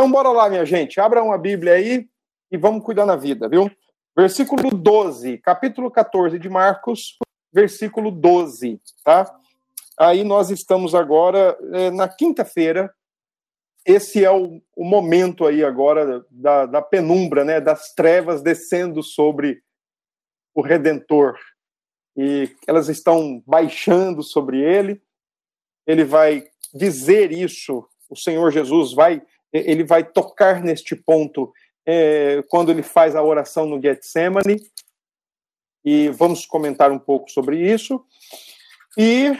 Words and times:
Então, 0.00 0.10
bora 0.10 0.30
lá, 0.30 0.48
minha 0.48 0.64
gente. 0.64 0.98
Abra 0.98 1.22
uma 1.22 1.36
Bíblia 1.36 1.74
aí 1.74 2.08
e 2.50 2.56
vamos 2.56 2.82
cuidar 2.82 3.04
na 3.04 3.16
vida, 3.16 3.46
viu? 3.50 3.70
Versículo 4.16 4.70
12, 4.70 5.36
capítulo 5.36 5.90
14 5.90 6.38
de 6.38 6.48
Marcos, 6.48 7.18
versículo 7.52 8.10
12, 8.10 8.80
tá? 9.04 9.30
Aí 9.98 10.24
nós 10.24 10.48
estamos 10.48 10.94
agora 10.94 11.54
é, 11.74 11.90
na 11.90 12.08
quinta-feira. 12.08 12.90
Esse 13.84 14.24
é 14.24 14.30
o, 14.30 14.62
o, 14.74 14.86
momento 14.86 15.46
aí 15.46 15.62
agora 15.62 16.24
da, 16.30 16.64
da 16.64 16.80
penumbra, 16.80 17.44
né? 17.44 17.60
Das 17.60 17.92
trevas 17.92 18.40
descendo 18.40 19.02
sobre 19.02 19.62
o 20.54 20.62
Redentor. 20.62 21.36
E 22.16 22.48
elas 22.66 22.88
estão 22.88 23.42
baixando 23.46 24.22
sobre 24.22 24.62
ele. 24.62 25.02
Ele 25.86 26.04
vai 26.04 26.48
dizer 26.72 27.32
isso. 27.32 27.86
O 28.08 28.16
Senhor 28.16 28.50
Jesus 28.50 28.94
vai, 28.94 29.20
ele 29.52 29.84
vai 29.84 30.04
tocar 30.04 30.62
neste 30.62 30.94
ponto 30.94 31.52
é, 31.86 32.42
quando 32.48 32.70
ele 32.70 32.82
faz 32.82 33.16
a 33.16 33.22
oração 33.22 33.66
no 33.66 33.80
Getsemane, 33.80 34.60
e 35.84 36.08
vamos 36.10 36.46
comentar 36.46 36.90
um 36.90 36.98
pouco 36.98 37.30
sobre 37.30 37.58
isso. 37.58 38.04
E 38.98 39.32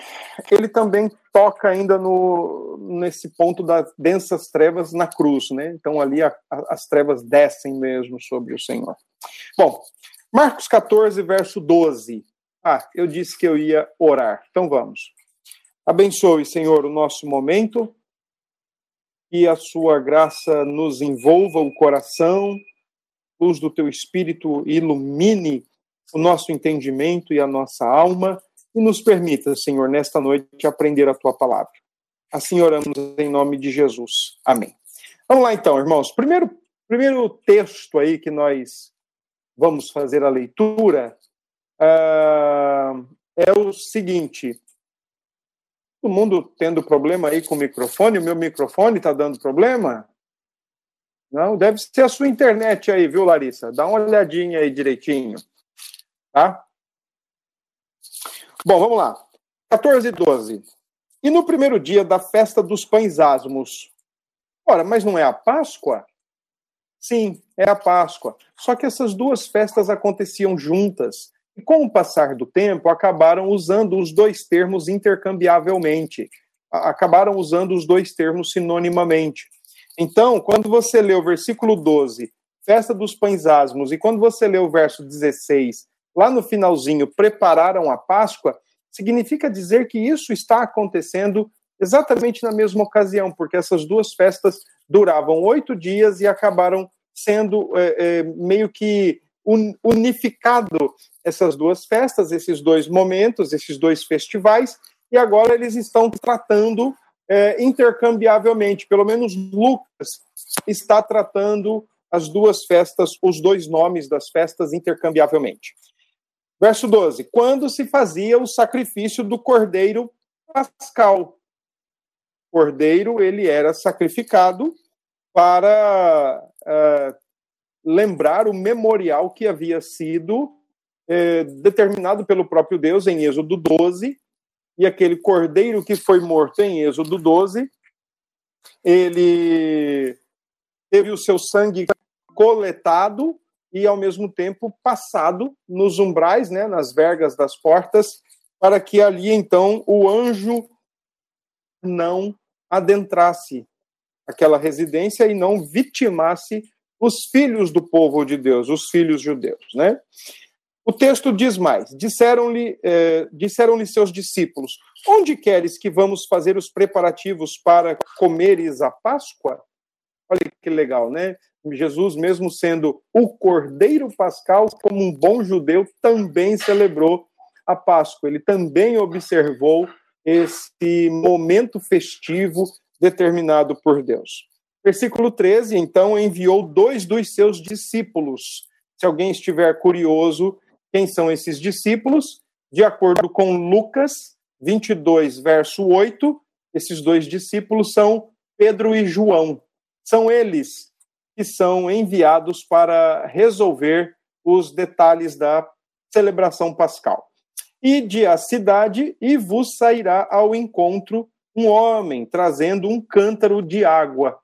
ele 0.50 0.68
também 0.68 1.10
toca 1.32 1.68
ainda 1.68 1.98
no, 1.98 2.76
nesse 2.78 3.28
ponto 3.36 3.62
das 3.62 3.92
densas 3.98 4.48
trevas 4.48 4.92
na 4.92 5.06
cruz, 5.06 5.50
né? 5.50 5.72
Então 5.74 6.00
ali 6.00 6.22
a, 6.22 6.34
a, 6.50 6.74
as 6.74 6.86
trevas 6.86 7.22
descem 7.22 7.74
mesmo 7.78 8.20
sobre 8.20 8.54
o 8.54 8.58
Senhor. 8.58 8.96
Bom, 9.58 9.80
Marcos 10.32 10.68
14, 10.68 11.20
verso 11.22 11.60
12. 11.60 12.24
Ah, 12.64 12.86
eu 12.94 13.06
disse 13.06 13.36
que 13.36 13.46
eu 13.46 13.58
ia 13.58 13.88
orar. 13.98 14.42
Então 14.50 14.68
vamos. 14.68 15.12
Abençoe, 15.84 16.44
Senhor, 16.44 16.84
o 16.84 16.90
nosso 16.90 17.26
momento 17.26 17.94
que 19.30 19.46
a 19.46 19.54
sua 19.54 20.00
graça 20.00 20.64
nos 20.64 21.00
envolva 21.00 21.60
o 21.60 21.72
coração, 21.72 22.58
luz 23.40 23.60
do 23.60 23.70
teu 23.70 23.88
espírito 23.88 24.62
ilumine 24.66 25.64
o 26.12 26.18
nosso 26.18 26.50
entendimento 26.50 27.32
e 27.32 27.40
a 27.40 27.46
nossa 27.46 27.86
alma 27.86 28.42
e 28.74 28.80
nos 28.82 29.00
permita, 29.00 29.54
Senhor, 29.54 29.88
nesta 29.88 30.20
noite 30.20 30.66
aprender 30.66 31.08
a 31.08 31.14
tua 31.14 31.32
palavra. 31.32 31.70
Assim 32.32 32.60
oramos 32.60 32.86
em 33.18 33.28
nome 33.28 33.56
de 33.56 33.70
Jesus. 33.70 34.38
Amém. 34.44 34.74
Vamos 35.28 35.44
lá 35.44 35.54
então, 35.54 35.78
irmãos. 35.78 36.12
Primeiro, 36.12 36.50
primeiro 36.88 37.28
texto 37.28 37.98
aí 37.98 38.18
que 38.18 38.30
nós 38.30 38.92
vamos 39.56 39.90
fazer 39.90 40.22
a 40.22 40.28
leitura 40.28 41.16
uh, 41.80 43.06
é 43.36 43.52
o 43.56 43.72
seguinte: 43.72 44.60
Todo 46.00 46.12
mundo 46.12 46.42
tendo 46.58 46.82
problema 46.82 47.28
aí 47.28 47.42
com 47.42 47.54
o 47.54 47.58
microfone? 47.58 48.18
O 48.18 48.22
meu 48.22 48.34
microfone 48.34 48.96
está 48.96 49.12
dando 49.12 49.38
problema? 49.38 50.08
Não, 51.30 51.56
deve 51.56 51.78
ser 51.78 52.02
a 52.02 52.08
sua 52.08 52.26
internet 52.26 52.90
aí, 52.90 53.06
viu, 53.06 53.24
Larissa? 53.24 53.70
Dá 53.70 53.86
uma 53.86 54.00
olhadinha 54.00 54.58
aí 54.58 54.70
direitinho. 54.70 55.36
Tá? 56.32 56.64
Bom, 58.64 58.80
vamos 58.80 58.96
lá. 58.96 59.26
14 59.70 60.08
e 60.08 60.10
12. 60.12 60.64
E 61.22 61.30
no 61.30 61.44
primeiro 61.44 61.78
dia 61.78 62.04
da 62.04 62.18
festa 62.18 62.62
dos 62.62 62.84
pães 62.84 63.20
asmos. 63.20 63.92
Ora, 64.66 64.82
mas 64.82 65.04
não 65.04 65.18
é 65.18 65.22
a 65.22 65.32
Páscoa? 65.32 66.04
Sim, 66.98 67.42
é 67.56 67.68
a 67.68 67.76
Páscoa. 67.76 68.36
Só 68.58 68.74
que 68.74 68.86
essas 68.86 69.14
duas 69.14 69.46
festas 69.46 69.88
aconteciam 69.88 70.58
juntas. 70.58 71.32
E 71.60 71.62
com 71.62 71.84
o 71.84 71.90
passar 71.90 72.34
do 72.34 72.46
tempo, 72.46 72.88
acabaram 72.88 73.48
usando 73.48 73.98
os 73.98 74.14
dois 74.14 74.44
termos 74.44 74.88
intercambiavelmente, 74.88 76.26
acabaram 76.72 77.36
usando 77.36 77.74
os 77.74 77.86
dois 77.86 78.14
termos 78.14 78.52
sinonimamente. 78.52 79.44
Então, 79.98 80.40
quando 80.40 80.70
você 80.70 81.02
lê 81.02 81.12
o 81.12 81.22
versículo 81.22 81.76
12, 81.76 82.32
festa 82.64 82.94
dos 82.94 83.14
pães 83.14 83.44
asmos, 83.44 83.92
e 83.92 83.98
quando 83.98 84.18
você 84.18 84.48
lê 84.48 84.56
o 84.56 84.70
verso 84.70 85.04
16, 85.04 85.86
lá 86.16 86.30
no 86.30 86.42
finalzinho, 86.42 87.06
prepararam 87.06 87.90
a 87.90 87.98
Páscoa, 87.98 88.58
significa 88.90 89.50
dizer 89.50 89.86
que 89.86 89.98
isso 89.98 90.32
está 90.32 90.62
acontecendo 90.62 91.50
exatamente 91.78 92.42
na 92.42 92.52
mesma 92.52 92.84
ocasião, 92.84 93.30
porque 93.30 93.58
essas 93.58 93.84
duas 93.84 94.14
festas 94.14 94.60
duravam 94.88 95.42
oito 95.42 95.76
dias 95.76 96.22
e 96.22 96.26
acabaram 96.26 96.90
sendo 97.14 97.70
é, 97.76 97.96
é, 97.98 98.22
meio 98.22 98.70
que 98.70 99.20
unificado 99.44 100.94
essas 101.24 101.56
duas 101.56 101.84
festas, 101.84 102.32
esses 102.32 102.60
dois 102.60 102.88
momentos, 102.88 103.52
esses 103.52 103.78
dois 103.78 104.04
festivais, 104.04 104.78
e 105.10 105.16
agora 105.16 105.54
eles 105.54 105.74
estão 105.74 106.10
tratando 106.10 106.94
é, 107.28 107.62
intercambiavelmente. 107.62 108.86
Pelo 108.86 109.04
menos 109.04 109.34
Lucas 109.34 110.08
está 110.66 111.02
tratando 111.02 111.86
as 112.10 112.28
duas 112.28 112.64
festas, 112.64 113.12
os 113.22 113.40
dois 113.40 113.68
nomes 113.68 114.08
das 114.08 114.28
festas 114.28 114.72
intercambiavelmente. 114.72 115.74
Verso 116.60 116.86
12: 116.86 117.24
Quando 117.32 117.68
se 117.70 117.86
fazia 117.86 118.38
o 118.38 118.46
sacrifício 118.46 119.24
do 119.24 119.38
cordeiro 119.38 120.10
pascal. 120.52 121.38
Cordeiro, 122.52 123.22
ele 123.22 123.46
era 123.46 123.72
sacrificado 123.72 124.74
para 125.32 126.44
uh, 126.62 127.16
lembrar 127.84 128.46
o 128.46 128.54
memorial 128.54 129.30
que 129.30 129.46
havia 129.46 129.80
sido 129.80 130.50
é, 131.08 131.44
determinado 131.44 132.24
pelo 132.24 132.48
próprio 132.48 132.78
Deus 132.78 133.06
em 133.06 133.24
Êxodo 133.24 133.56
12, 133.56 134.16
e 134.78 134.86
aquele 134.86 135.16
cordeiro 135.16 135.84
que 135.84 135.96
foi 135.96 136.20
morto 136.20 136.60
em 136.60 136.82
Êxodo 136.82 137.18
12, 137.18 137.70
ele 138.84 140.16
teve 140.90 141.10
o 141.10 141.16
seu 141.16 141.38
sangue 141.38 141.86
coletado 142.34 143.38
e, 143.72 143.86
ao 143.86 143.96
mesmo 143.96 144.30
tempo, 144.30 144.74
passado 144.82 145.54
nos 145.68 145.98
umbrais, 145.98 146.50
né, 146.50 146.66
nas 146.66 146.92
vergas 146.92 147.36
das 147.36 147.56
portas, 147.56 148.22
para 148.58 148.80
que 148.80 149.00
ali, 149.00 149.30
então, 149.30 149.82
o 149.86 150.08
anjo 150.08 150.68
não 151.82 152.34
adentrasse 152.68 153.66
aquela 154.26 154.58
residência 154.58 155.26
e 155.26 155.34
não 155.34 155.64
vitimasse 155.64 156.62
os 157.00 157.24
filhos 157.32 157.72
do 157.72 157.82
povo 157.82 158.24
de 158.24 158.36
Deus, 158.36 158.68
os 158.68 158.90
filhos 158.90 159.22
judeus, 159.22 159.64
né? 159.74 159.98
O 160.84 160.92
texto 160.92 161.32
diz 161.32 161.56
mais: 161.56 161.90
disseram-lhe 161.96 162.78
eh, 162.84 163.28
disseram 163.32 163.84
seus 163.86 164.12
discípulos: 164.12 164.76
Onde 165.08 165.36
queres 165.36 165.78
que 165.78 165.90
vamos 165.90 166.26
fazer 166.26 166.56
os 166.56 166.68
preparativos 166.68 167.56
para 167.56 167.96
comeres 168.18 168.80
a 168.80 168.90
Páscoa? 168.90 169.62
Olha 170.28 170.40
que 170.62 170.70
legal, 170.70 171.10
né? 171.10 171.36
Jesus, 171.72 172.16
mesmo 172.16 172.50
sendo 172.50 173.02
o 173.12 173.28
Cordeiro 173.28 174.08
Pascal, 174.16 174.66
como 174.82 175.02
um 175.02 175.12
bom 175.12 175.44
judeu, 175.44 175.86
também 176.00 176.56
celebrou 176.56 177.26
a 177.66 177.76
Páscoa. 177.76 178.28
Ele 178.28 178.40
também 178.40 178.96
observou 178.96 179.88
esse 180.24 181.10
momento 181.10 181.78
festivo 181.80 182.64
determinado 183.00 183.76
por 183.82 184.02
Deus. 184.02 184.49
Versículo 184.84 185.30
13: 185.30 185.76
Então 185.76 186.18
enviou 186.18 186.62
dois 186.62 187.04
dos 187.04 187.34
seus 187.34 187.60
discípulos. 187.60 188.66
Se 188.98 189.06
alguém 189.06 189.30
estiver 189.30 189.78
curioso, 189.80 190.58
quem 190.92 191.06
são 191.06 191.30
esses 191.30 191.60
discípulos? 191.60 192.42
De 192.72 192.84
acordo 192.84 193.28
com 193.28 193.56
Lucas 193.68 194.36
22, 194.60 195.38
verso 195.38 195.86
8, 195.86 196.40
esses 196.74 197.00
dois 197.00 197.26
discípulos 197.26 197.92
são 197.92 198.30
Pedro 198.56 198.94
e 198.94 199.06
João. 199.06 199.60
São 200.04 200.30
eles 200.30 200.90
que 201.36 201.44
são 201.44 201.90
enviados 201.90 202.64
para 202.64 203.26
resolver 203.26 204.14
os 204.44 204.72
detalhes 204.72 205.36
da 205.36 205.68
celebração 206.12 206.74
pascal. 206.74 207.28
Ide 207.82 208.26
à 208.26 208.36
cidade 208.36 209.16
e 209.20 209.36
vos 209.36 209.76
sairá 209.76 210.28
ao 210.30 210.54
encontro 210.54 211.28
um 211.56 211.66
homem 211.66 212.26
trazendo 212.26 212.88
um 212.88 213.00
cântaro 213.00 213.62
de 213.62 213.84
água. 213.84 214.39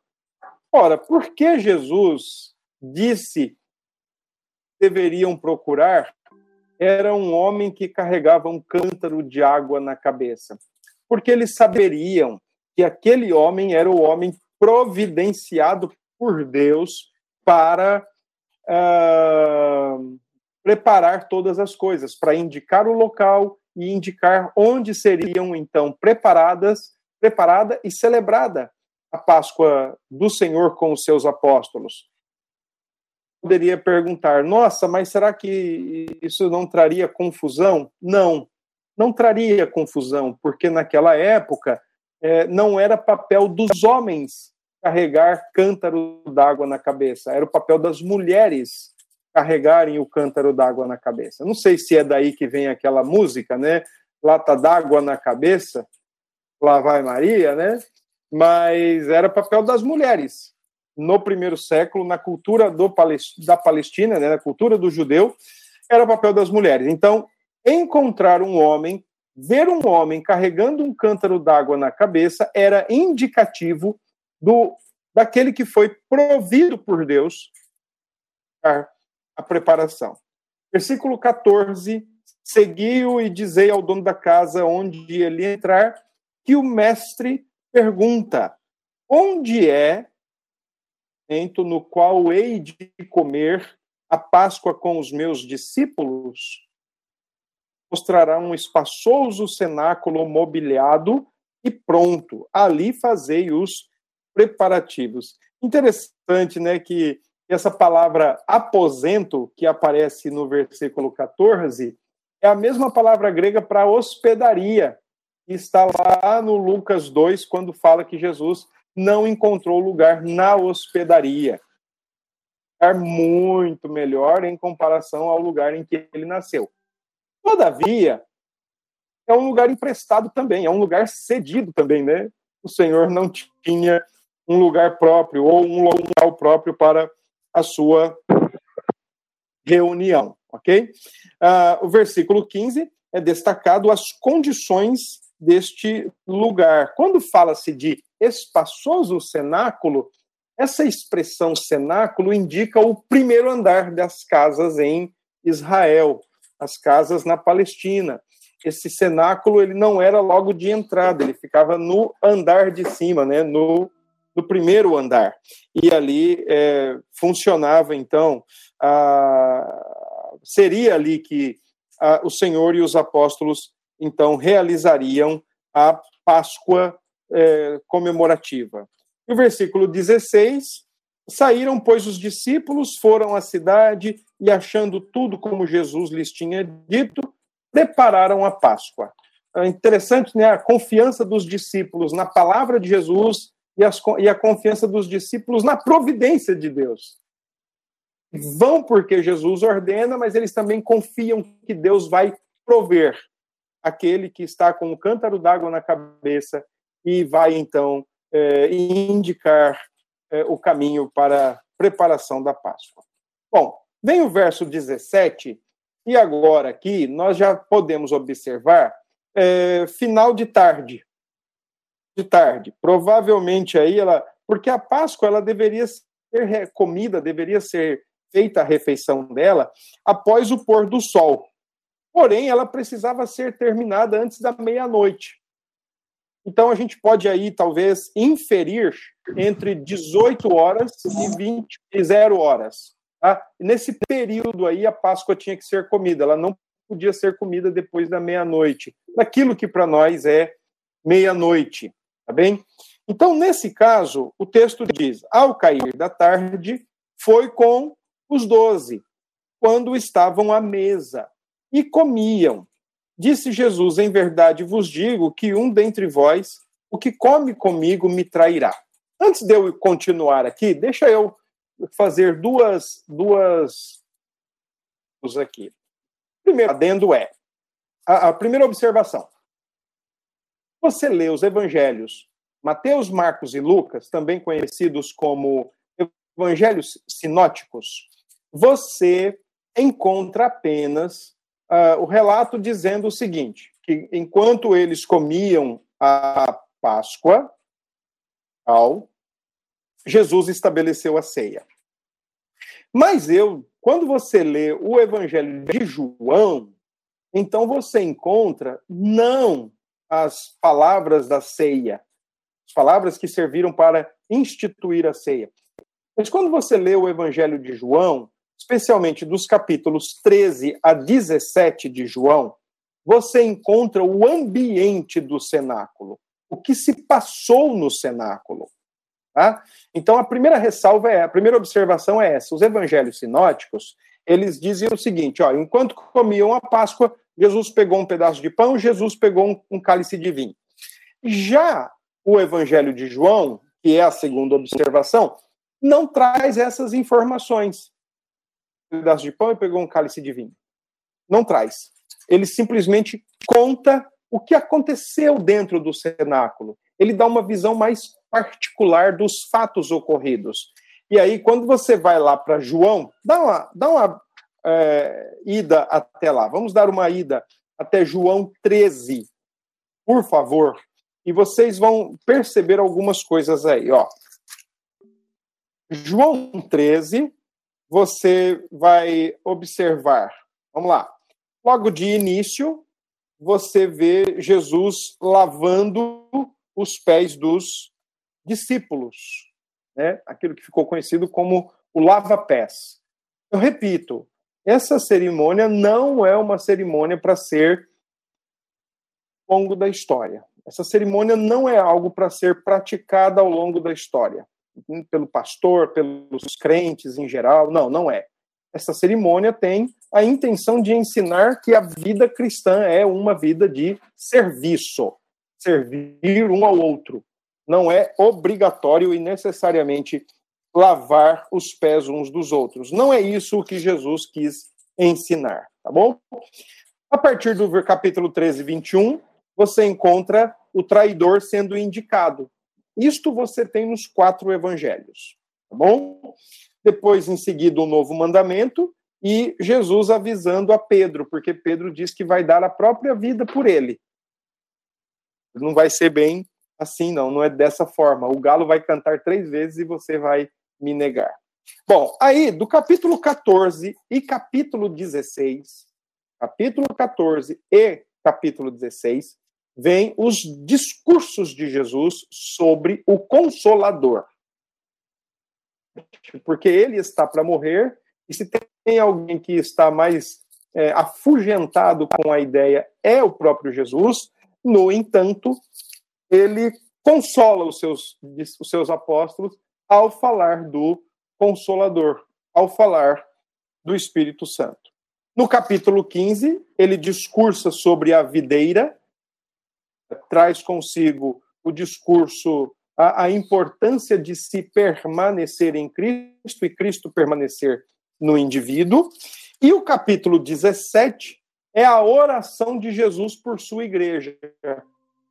Ora, 0.79 0.99
por 0.99 1.35
que 1.35 1.59
Jesus 1.59 2.55
disse 2.83 3.57
que 4.79 4.91
deveriam 4.91 5.35
procurar? 5.35 6.15
Era 6.79 7.15
um 7.15 7.33
homem 7.33 7.73
que 7.73 7.89
carregava 7.89 8.51
um 8.51 8.61
cântaro 8.61 9.23
de 9.23 9.43
água 9.43 9.81
na 9.81 9.97
cabeça, 9.97 10.59
porque 11.09 11.31
eles 11.31 11.55
saberiam 11.55 12.39
que 12.77 12.85
aquele 12.85 13.33
homem 13.33 13.75
era 13.75 13.91
o 13.91 14.03
homem 14.03 14.35
providenciado 14.61 15.91
por 16.19 16.45
Deus 16.45 17.11
para 17.43 18.07
uh, 18.69 20.19
preparar 20.63 21.27
todas 21.27 21.59
as 21.59 21.75
coisas, 21.75 22.15
para 22.15 22.35
indicar 22.35 22.87
o 22.87 22.93
local 22.93 23.57
e 23.75 23.91
indicar 23.91 24.53
onde 24.55 24.95
seriam 24.95 25.57
então 25.57 25.91
preparadas, 25.91 26.93
preparada 27.19 27.81
e 27.83 27.91
celebrada 27.91 28.71
a 29.13 29.19
Páscoa 29.19 29.97
do 30.11 30.29
Senhor 30.29 30.75
com 30.77 30.93
os 30.93 31.05
seus 31.05 31.25
apóstolos 31.25 32.09
poderia 33.47 33.79
perguntar: 33.79 34.43
nossa, 34.43 34.89
mas 34.89 35.09
será 35.09 35.33
que 35.33 36.07
isso 36.21 36.51
não 36.51 36.67
traria 36.67 37.07
confusão? 37.07 37.91
Não, 38.03 38.49
não 38.99 39.13
traria 39.13 39.67
confusão, 39.67 40.37
porque 40.43 40.69
naquela 40.69 41.15
época 41.15 41.81
é, 42.21 42.47
não 42.49 42.79
era 42.79 42.99
papel 42.99 43.47
dos 43.47 43.85
homens 43.85 44.53
carregar 44.83 45.51
cântaro 45.55 46.23
d'água 46.27 46.67
na 46.67 46.79
cabeça, 46.79 47.33
era 47.33 47.45
o 47.45 47.51
papel 47.51 47.79
das 47.79 48.03
mulheres 48.03 48.95
carregarem 49.35 49.99
o 49.99 50.07
cântaro 50.07 50.53
d'água 50.53 50.87
na 50.87 50.97
cabeça. 50.97 51.45
Não 51.45 51.55
sei 51.55 51.77
se 51.77 51.97
é 51.97 52.03
daí 52.03 52.33
que 52.33 52.47
vem 52.49 52.69
aquela 52.69 53.05
música, 53.05 53.59
né? 53.59 53.85
Lata 54.23 54.57
d'água 54.57 55.01
na 55.03 55.17
cabeça, 55.17 55.87
lá 56.61 56.81
vai 56.81 57.03
Maria, 57.03 57.55
né? 57.55 57.79
Mas 58.37 59.09
era 59.09 59.31
papel 59.31 59.63
das 59.63 59.83
mulheres. 59.83 60.53
No 60.95 61.19
primeiro 61.19 61.57
século, 61.57 62.05
na 62.05 62.19
cultura 62.19 62.71
do, 62.71 62.95
da 63.47 63.57
Palestina, 63.57 64.19
né, 64.19 64.29
na 64.29 64.39
cultura 64.39 64.77
do 64.77 64.91
judeu, 64.91 65.35
era 65.91 66.07
papel 66.07 66.35
das 66.35 66.51
mulheres. 66.51 66.87
Então, 66.87 67.27
encontrar 67.65 68.43
um 68.43 68.59
homem, 68.59 69.03
ver 69.35 69.69
um 69.69 69.87
homem 69.87 70.23
carregando 70.23 70.85
um 70.85 70.95
cântaro 70.95 71.39
d'água 71.39 71.79
na 71.79 71.91
cabeça, 71.91 72.51
era 72.55 72.87
indicativo 72.91 73.99
do 74.41 74.77
daquele 75.15 75.51
que 75.51 75.65
foi 75.65 75.97
provido 76.11 76.77
por 76.77 77.07
Deus 77.07 77.51
a 78.63 79.43
preparação. 79.43 80.15
Versículo 80.71 81.17
14: 81.17 82.07
Seguiu 82.45 83.19
e 83.19 83.31
dizei 83.31 83.71
ao 83.71 83.81
dono 83.81 84.03
da 84.03 84.13
casa 84.13 84.67
onde 84.67 85.23
ele 85.23 85.45
entrar, 85.47 85.95
que 86.45 86.55
o 86.55 86.63
mestre 86.63 87.47
pergunta: 87.77 88.57
Onde 89.07 89.69
é 89.69 90.07
momento 91.29 91.63
no 91.63 91.85
qual 91.85 92.33
hei 92.33 92.59
de 92.59 92.75
comer 93.11 93.79
a 94.09 94.17
Páscoa 94.17 94.73
com 94.73 94.99
os 94.99 95.13
meus 95.13 95.41
discípulos? 95.41 96.67
Mostrará 97.91 98.39
um 98.39 98.55
espaçoso 98.55 99.47
cenáculo 99.47 100.27
mobiliado 100.27 101.27
e 101.63 101.71
pronto. 101.71 102.49
Ali 102.51 102.95
fazei 102.95 103.51
os 103.51 103.91
preparativos. 104.35 105.37
Interessante, 105.63 106.59
né, 106.59 106.79
que 106.79 107.21
essa 107.49 107.71
palavra 107.71 108.43
aposento, 108.47 109.53
que 109.55 109.67
aparece 109.67 110.31
no 110.31 110.49
versículo 110.49 111.13
14, 111.13 111.97
é 112.43 112.49
a 112.49 112.55
mesma 112.55 112.91
palavra 112.91 113.31
grega 113.31 113.61
para 113.61 113.87
hospedaria, 113.87 114.99
está 115.47 115.85
lá 115.85 116.43
no 116.43 116.57
Lucas 116.57 117.09
2, 117.09 117.45
quando 117.45 117.73
fala 117.73 118.05
que 118.05 118.19
Jesus 118.19 118.67
não 118.95 119.29
encontrou 119.29 119.79
lugar 119.79 120.23
na 120.23 120.57
hospedaria. 120.57 121.61
É 122.81 122.93
muito 122.93 123.89
melhor 123.89 124.45
em 124.45 124.57
comparação 124.57 125.29
ao 125.29 125.41
lugar 125.41 125.75
em 125.75 125.85
que 125.85 126.09
ele 126.13 126.25
nasceu. 126.25 126.71
Todavia, 127.43 128.23
é 129.27 129.35
um 129.35 129.49
lugar 129.49 129.71
emprestado 129.71 130.31
também, 130.35 130.67
é 130.67 130.71
um 130.71 130.79
lugar 130.79 131.09
cedido 131.09 131.73
também, 131.73 132.03
né? 132.03 132.29
O 132.63 132.69
Senhor 132.69 133.11
não 133.11 133.31
tinha 133.63 134.05
um 134.49 134.59
lugar 134.59 134.99
próprio 134.99 135.45
ou 135.45 135.65
um 135.65 135.83
local 135.83 136.37
próprio 136.37 136.75
para 136.75 137.11
a 137.53 137.63
sua 137.63 138.17
reunião, 139.67 140.37
ok? 140.53 140.91
Uh, 141.43 141.85
o 141.85 141.89
versículo 141.89 142.47
15 142.47 142.91
é 143.13 143.21
destacado 143.21 143.91
as 143.91 144.13
condições 144.21 145.26
deste 145.39 146.11
lugar. 146.27 146.95
Quando 146.95 147.21
fala-se 147.21 147.73
de 147.73 148.03
espaçoso 148.21 149.21
cenáculo, 149.21 150.09
essa 150.59 150.85
expressão 150.85 151.55
cenáculo 151.55 152.33
indica 152.33 152.81
o 152.81 152.95
primeiro 152.95 153.51
andar 153.51 153.91
das 153.91 154.25
casas 154.25 154.79
em 154.79 155.13
Israel, 155.45 156.21
as 156.59 156.79
casas 156.79 157.25
na 157.25 157.37
Palestina. 157.37 158.21
Esse 158.65 158.89
cenáculo 158.89 159.61
ele 159.61 159.75
não 159.75 160.01
era 160.01 160.21
logo 160.21 160.53
de 160.53 160.71
entrada, 160.71 161.23
ele 161.23 161.35
ficava 161.35 161.77
no 161.77 162.15
andar 162.23 162.71
de 162.71 162.89
cima, 162.89 163.25
né, 163.25 163.43
no 163.43 163.91
no 164.37 164.47
primeiro 164.47 164.97
andar. 164.97 165.35
E 165.75 165.93
ali 165.93 166.45
é, 166.47 166.99
funcionava, 167.19 167.97
então, 167.97 168.45
a, 168.81 169.65
seria 170.45 170.95
ali 170.95 171.19
que 171.19 171.57
a, 171.99 172.21
o 172.23 172.31
Senhor 172.31 172.75
e 172.75 172.83
os 172.83 172.95
apóstolos, 172.95 173.73
então, 174.01 174.37
realizariam 174.37 175.43
a 175.75 176.01
Páscoa 176.25 176.99
é, 177.33 177.81
comemorativa. 177.87 178.89
E 179.29 179.33
o 179.33 179.37
versículo 179.37 179.87
16: 179.87 180.85
Saíram, 181.29 181.81
pois, 181.81 182.07
os 182.07 182.19
discípulos, 182.19 182.97
foram 182.97 183.35
à 183.35 183.41
cidade 183.41 184.17
e, 184.41 184.51
achando 184.51 185.01
tudo 185.01 185.39
como 185.39 185.67
Jesus 185.67 186.11
lhes 186.11 186.31
tinha 186.31 186.65
dito, 186.89 187.21
prepararam 187.73 188.45
a 188.45 188.51
Páscoa. 188.51 189.13
É 189.57 189.67
interessante 189.67 190.37
né, 190.37 190.45
a 190.45 190.59
confiança 190.59 191.25
dos 191.25 191.45
discípulos 191.45 192.13
na 192.13 192.27
palavra 192.27 192.79
de 192.79 192.89
Jesus 192.89 193.51
e, 193.77 193.85
as, 193.85 194.01
e 194.19 194.29
a 194.29 194.35
confiança 194.35 194.87
dos 194.87 195.09
discípulos 195.09 195.65
na 195.65 195.77
providência 195.77 196.55
de 196.55 196.69
Deus. 196.69 197.17
Vão 198.59 198.83
porque 198.83 199.23
Jesus 199.23 199.63
ordena, 199.63 200.19
mas 200.19 200.35
eles 200.35 200.53
também 200.53 200.81
confiam 200.81 201.43
que 201.43 201.73
Deus 201.73 202.09
vai 202.09 202.37
prover 202.67 203.19
aquele 203.87 204.29
que 204.29 204.43
está 204.43 204.73
com 204.73 204.91
o 204.91 204.99
cântaro 204.99 205.39
d'água 205.39 205.71
na 205.71 205.81
cabeça 205.81 206.65
e 207.05 207.23
vai 207.23 207.55
então 207.55 208.05
é, 208.33 208.69
indicar 208.69 209.81
é, 210.29 210.43
o 210.45 210.59
caminho 210.59 211.09
para 211.15 211.53
a 211.53 211.61
preparação 211.79 212.43
da 212.43 212.53
Páscoa. 212.53 213.05
Bom, 213.53 213.79
vem 214.03 214.23
o 214.23 214.29
verso 214.29 214.65
17, 214.65 215.61
e 216.05 216.17
agora 216.17 216.71
aqui 216.71 217.07
nós 217.07 217.37
já 217.37 217.55
podemos 217.55 218.11
observar 218.11 218.93
é, 219.37 219.87
final 219.87 220.35
de 220.35 220.47
tarde 220.47 221.07
de 222.19 222.25
tarde. 222.25 222.75
Provavelmente 222.81 223.79
aí 223.79 224.01
ela, 224.01 224.27
porque 224.49 224.69
a 224.69 224.81
Páscoa 224.81 225.29
ela 225.29 225.41
deveria 225.43 225.87
ser 225.87 226.73
comida, 226.73 227.21
deveria 227.21 227.61
ser 227.61 228.03
feita 228.33 228.63
a 228.63 228.65
refeição 228.65 229.23
dela 229.33 229.71
após 230.05 230.51
o 230.51 230.65
pôr 230.65 230.89
do 230.89 231.01
sol. 231.01 231.47
Porém, 232.17 232.49
ela 232.49 232.65
precisava 232.65 233.27
ser 233.27 233.59
terminada 233.59 234.19
antes 234.19 234.41
da 234.41 234.51
meia-noite. 234.51 235.39
Então 236.47 236.71
a 236.71 236.75
gente 236.75 236.99
pode 236.99 237.29
aí 237.29 237.51
talvez 237.51 238.11
inferir 238.17 238.97
entre 239.37 239.75
18 239.75 240.51
horas 240.51 240.93
e 241.05 241.37
20 241.37 241.79
e 241.93 242.03
0 242.03 242.39
horas. 242.39 242.97
Tá? 243.21 243.47
Nesse 243.61 243.99
período 244.09 244.67
aí 244.67 244.87
a 244.87 244.93
Páscoa 244.93 245.37
tinha 245.37 245.59
que 245.59 245.65
ser 245.67 245.91
comida, 245.91 246.25
ela 246.25 246.39
não 246.39 246.57
podia 246.89 247.13
ser 247.13 247.37
comida 247.37 247.71
depois 247.71 248.09
da 248.09 248.19
meia-noite, 248.19 248.97
daquilo 249.15 249.55
que 249.55 249.69
para 249.69 249.87
nós 249.87 250.25
é 250.25 250.55
meia-noite. 251.05 251.93
Tá 252.25 252.33
bem? 252.33 252.65
Então, 253.07 253.35
nesse 253.35 253.75
caso, 253.75 254.33
o 254.39 254.47
texto 254.47 254.87
diz: 254.87 255.21
ao 255.31 255.55
cair 255.55 255.95
da 255.95 256.09
tarde, 256.09 256.83
foi 257.21 257.51
com 257.51 257.95
os 258.27 258.47
doze, 258.47 259.03
quando 259.61 259.95
estavam 259.95 260.51
à 260.51 260.63
mesa 260.63 261.29
e 261.73 261.85
comiam. 261.85 262.67
Disse 263.19 263.53
Jesus: 263.53 263.99
Em 263.99 264.11
verdade 264.11 264.65
vos 264.65 264.89
digo 264.89 265.33
que 265.33 265.55
um 265.55 265.71
dentre 265.71 266.07
vós, 266.07 266.61
o 266.91 266.99
que 266.99 267.13
come 267.13 267.55
comigo, 267.55 268.09
me 268.09 268.25
trairá. 268.25 268.77
Antes 269.21 269.43
de 269.43 269.55
eu 269.55 269.77
continuar 269.79 270.45
aqui, 270.45 270.75
deixa 270.75 271.09
eu 271.09 271.35
fazer 271.97 272.41
duas 272.41 273.03
duas 273.09 274.03
aqui. 275.41 275.73
Primeiro 276.45 276.73
adendo 276.73 277.13
é 277.13 277.31
a, 278.07 278.29
a 278.29 278.33
primeira 278.33 278.65
observação 278.65 279.29
você 280.87 281.09
lê 281.09 281.29
os 281.29 281.43
evangelhos, 281.43 282.29
Mateus, 282.63 283.11
Marcos 283.11 283.55
e 283.55 283.61
Lucas, 283.61 284.09
também 284.09 284.39
conhecidos 284.39 285.13
como 285.13 285.73
evangelhos 286.39 286.99
sinóticos, 287.09 288.09
você 288.53 289.39
encontra 289.77 290.47
apenas 290.47 291.36
uh, 291.71 292.01
o 292.01 292.05
relato 292.05 292.59
dizendo 292.59 293.09
o 293.09 293.11
seguinte: 293.11 293.73
que 293.83 294.09
enquanto 294.13 294.77
eles 294.77 295.05
comiam 295.05 295.81
a 295.99 296.61
Páscoa, 296.81 297.51
ao, 298.65 299.09
Jesus 300.07 300.49
estabeleceu 300.49 301.17
a 301.17 301.23
ceia. 301.23 301.65
Mas 302.93 303.29
eu, 303.29 303.69
quando 303.81 304.07
você 304.07 304.43
lê 304.43 304.73
o 304.73 305.01
Evangelho 305.01 305.65
de 305.65 305.85
João, 305.85 306.73
então 307.33 307.67
você 307.67 308.01
encontra 308.01 308.81
não 308.89 309.73
as 310.09 310.57
palavras 310.61 311.29
da 311.29 311.41
ceia, 311.41 312.01
as 312.67 312.73
palavras 312.73 313.19
que 313.19 313.29
serviram 313.29 313.73
para 313.73 314.11
instituir 314.31 315.07
a 315.07 315.13
ceia. 315.13 315.51
Mas 316.17 316.31
quando 316.31 316.51
você 316.51 316.77
lê 316.77 316.97
o 316.97 317.09
Evangelho 317.09 317.59
de 317.59 317.75
João, 317.75 318.31
especialmente 318.59 319.25
dos 319.25 319.47
capítulos 319.47 320.21
13 320.23 320.79
a 320.83 320.95
17 320.95 321.89
de 321.89 322.07
João, 322.07 322.55
você 323.05 323.43
encontra 323.43 324.03
o 324.03 324.27
ambiente 324.27 325.21
do 325.21 325.39
cenáculo, 325.39 326.19
o 326.51 326.57
que 326.57 326.75
se 326.75 327.03
passou 327.03 327.77
no 327.77 327.91
cenáculo. 327.91 328.69
Tá? 329.33 329.63
Então, 329.95 330.17
a 330.17 330.25
primeira 330.25 330.57
ressalva 330.57 331.11
é, 331.11 331.23
a 331.23 331.29
primeira 331.29 331.57
observação 331.57 332.21
é 332.21 332.35
essa: 332.35 332.55
os 332.55 332.63
evangelhos 332.63 333.19
sinóticos, 333.19 333.95
eles 334.27 334.59
dizem 334.59 334.89
o 334.91 334.97
seguinte: 334.97 335.43
ó, 335.43 335.53
enquanto 335.53 335.95
comiam 335.95 336.55
a 336.55 336.61
Páscoa, 336.61 337.15
Jesus 337.39 337.71
pegou 337.71 337.99
um 337.99 338.07
pedaço 338.07 338.41
de 338.41 338.51
pão, 338.51 338.79
Jesus 338.79 339.15
pegou 339.15 339.47
um, 339.47 339.61
um 339.71 339.81
cálice 339.81 340.17
de 340.17 340.33
vinho. 340.33 340.57
Já 341.23 341.93
o 342.25 342.41
Evangelho 342.41 342.93
de 342.93 343.07
João, 343.07 343.61
que 343.83 343.97
é 343.97 344.03
a 344.03 344.11
segunda 344.11 344.57
observação, 344.57 345.37
não 345.81 346.07
traz 346.07 346.57
essas 346.57 346.93
informações. 346.93 347.93
Pedaço 348.91 349.25
de 349.25 349.33
pão 349.33 349.53
e 349.53 349.57
pegou 349.57 349.81
um 349.81 349.87
cálice 349.87 350.21
de 350.21 350.33
vinho. 350.33 350.53
Não 351.29 351.45
traz. 351.45 351.91
Ele 352.29 352.47
simplesmente 352.47 353.25
conta 353.47 354.07
o 354.31 354.41
que 354.41 354.55
aconteceu 354.55 355.39
dentro 355.39 355.81
do 355.81 355.93
cenáculo. 355.93 356.79
Ele 356.99 357.13
dá 357.13 357.27
uma 357.27 357.47
visão 357.47 357.75
mais 357.75 358.15
particular 358.31 359.17
dos 359.17 359.45
fatos 359.45 359.91
ocorridos. 359.91 360.73
E 361.11 361.21
aí, 361.21 361.39
quando 361.39 361.67
você 361.67 361.97
vai 361.97 362.19
lá 362.19 362.37
para 362.37 362.59
João, 362.59 363.13
dá 363.25 363.41
uma, 363.41 363.71
dá 363.75 363.89
uma 363.89 364.23
é, 364.65 365.39
ida 365.45 365.83
até 365.83 366.31
lá. 366.31 366.49
Vamos 366.49 366.73
dar 366.73 366.89
uma 366.91 367.09
ida 367.09 367.45
até 367.79 368.05
João 368.05 368.51
13, 368.63 369.29
por 370.05 370.25
favor. 370.25 370.77
E 371.25 371.33
vocês 371.33 371.79
vão 371.79 372.17
perceber 372.25 372.79
algumas 372.79 373.23
coisas 373.23 373.65
aí, 373.65 373.91
ó. 373.91 374.09
João 375.91 376.61
13, 376.61 377.33
você 377.89 378.65
vai 378.71 379.35
observar. 379.45 380.33
Vamos 380.73 380.89
lá. 380.91 381.13
Logo 381.65 381.91
de 381.91 382.05
início, 382.05 382.85
você 383.39 383.87
vê 383.87 384.41
Jesus 384.41 385.17
lavando 385.21 386.29
os 386.75 386.99
pés 386.99 387.37
dos 387.37 387.93
discípulos, 388.45 389.17
né? 389.97 390.21
Aquilo 390.27 390.55
que 390.55 390.65
ficou 390.65 390.87
conhecido 390.87 391.29
como 391.29 391.73
o 391.93 392.01
lava-pés. 392.01 393.01
Eu 393.51 393.59
repito, 393.59 394.29
essa 394.65 394.99
cerimônia 394.99 395.69
não 395.69 396.25
é 396.27 396.37
uma 396.37 396.59
cerimônia 396.59 397.19
para 397.21 397.37
ser 397.37 397.89
longo 399.49 399.77
da 399.77 399.89
história. 399.89 400.45
Essa 400.67 400.83
cerimônia 400.83 401.37
não 401.37 401.69
é 401.69 401.77
algo 401.77 402.11
para 402.11 402.29
ser 402.29 402.65
praticada 402.65 403.41
ao 403.41 403.49
longo 403.49 403.81
da 403.81 403.93
história, 403.93 404.47
pelo 405.11 405.27
pastor, 405.27 405.93
pelos 405.93 406.57
crentes 406.61 407.19
em 407.19 407.29
geral. 407.29 407.71
Não, 407.71 407.89
não 407.89 408.11
é. 408.11 408.27
Essa 408.73 408.93
cerimônia 408.93 409.53
tem 409.53 409.89
a 410.13 410.23
intenção 410.23 410.81
de 410.81 410.93
ensinar 410.93 411.61
que 411.61 411.75
a 411.75 411.81
vida 411.81 412.29
cristã 412.29 412.83
é 412.83 413.05
uma 413.07 413.33
vida 413.33 413.69
de 413.69 413.99
serviço, 414.15 415.15
servir 415.59 416.51
um 416.51 416.65
ao 416.65 416.79
outro. 416.79 417.25
Não 417.67 417.91
é 417.91 418.13
obrigatório 418.19 419.13
e 419.15 419.19
necessariamente 419.19 420.25
lavar 420.75 421.47
os 421.51 421.73
pés 421.73 422.09
uns 422.09 422.31
dos 422.31 422.53
outros. 422.53 422.93
Não 422.93 423.13
é 423.13 423.21
isso 423.21 423.65
que 423.65 423.79
Jesus 423.79 424.27
quis 424.27 424.71
ensinar, 424.99 425.67
tá 425.83 425.91
bom? 425.91 426.19
A 427.11 427.17
partir 427.17 427.55
do 427.55 427.71
capítulo 427.83 428.31
13, 428.31 428.63
21, 428.63 429.21
você 429.57 429.87
encontra 429.87 430.55
o 430.73 430.83
traidor 430.83 431.41
sendo 431.41 431.79
indicado. 431.79 432.51
Isto 432.97 433.33
você 433.33 433.67
tem 433.67 433.87
nos 433.87 434.07
quatro 434.07 434.53
evangelhos, 434.53 435.37
tá 435.69 435.77
bom? 435.77 436.35
Depois, 436.85 437.29
em 437.29 437.37
seguida, 437.37 437.81
o 437.81 437.87
novo 437.87 438.15
mandamento 438.15 438.95
e 439.23 439.57
Jesus 439.61 440.11
avisando 440.11 440.73
a 440.73 440.79
Pedro, 440.79 441.27
porque 441.29 441.53
Pedro 441.53 441.93
diz 441.93 442.15
que 442.15 442.25
vai 442.25 442.45
dar 442.45 442.63
a 442.63 442.71
própria 442.71 443.15
vida 443.15 443.45
por 443.45 443.67
ele. 443.67 443.99
Não 445.55 445.75
vai 445.75 445.91
ser 445.91 446.11
bem 446.11 446.47
assim, 446.79 447.13
não, 447.13 447.31
não 447.31 447.43
é 447.43 447.51
dessa 447.51 447.87
forma. 447.87 448.29
O 448.29 448.39
galo 448.39 448.67
vai 448.67 448.83
cantar 448.83 449.23
três 449.23 449.49
vezes 449.51 449.79
e 449.79 449.85
você 449.85 450.19
vai 450.19 450.49
me 450.81 450.93
negar. 450.95 451.35
Bom, 451.89 452.17
aí 452.21 452.51
do 452.53 452.67
capítulo 452.67 453.21
14 453.21 453.97
e 454.11 454.21
capítulo 454.21 454.89
16, 454.89 455.87
capítulo 456.39 456.87
14 456.95 457.61
e 457.73 458.05
capítulo 458.23 458.71
16, 458.71 459.37
vem 459.77 460.15
os 460.17 460.37
discursos 460.65 461.51
de 461.51 461.69
Jesus 461.69 462.27
sobre 462.31 463.03
o 463.07 463.19
Consolador. 463.19 464.25
Porque 466.45 466.69
ele 466.69 466.97
está 466.97 467.27
para 467.27 467.45
morrer, 467.45 467.99
e 468.29 468.35
se 468.35 468.49
tem 468.85 468.99
alguém 468.99 469.39
que 469.39 469.53
está 469.53 469.91
mais 469.91 470.45
é, 470.75 470.93
afugentado 470.93 472.09
com 472.09 472.31
a 472.33 472.41
ideia, 472.41 472.87
é 473.03 473.23
o 473.23 473.33
próprio 473.33 473.73
Jesus. 473.73 474.31
No 474.65 474.91
entanto, 474.91 475.55
ele 476.31 476.73
consola 477.03 477.65
os 477.65 477.79
seus, 477.79 478.19
os 478.61 478.69
seus 478.69 478.91
apóstolos 478.91 479.57
ao 479.89 480.11
falar 480.11 480.69
do 480.69 481.01
Consolador, 481.39 482.25
ao 482.53 482.69
falar 482.69 483.25
do 483.85 483.95
Espírito 483.95 484.45
Santo. 484.45 484.91
No 485.37 485.47
capítulo 485.47 486.03
15, 486.03 486.65
ele 486.77 486.97
discursa 486.97 487.71
sobre 487.71 488.13
a 488.13 488.23
videira, 488.23 488.99
traz 490.29 490.63
consigo 490.63 491.43
o 491.63 491.71
discurso, 491.73 492.73
a, 492.97 493.25
a 493.25 493.31
importância 493.31 494.19
de 494.19 494.35
se 494.35 494.63
permanecer 494.63 495.75
em 495.75 495.89
Cristo 495.89 496.65
e 496.65 496.71
Cristo 496.71 497.11
permanecer 497.11 497.85
no 498.21 498.37
indivíduo. 498.39 499.11
E 499.61 499.73
o 499.73 499.83
capítulo 499.83 500.39
17 500.39 501.39
é 501.75 501.85
a 501.85 502.03
oração 502.03 502.79
de 502.79 502.91
Jesus 502.91 503.37
por 503.37 503.61
sua 503.61 503.85
igreja. 503.85 504.37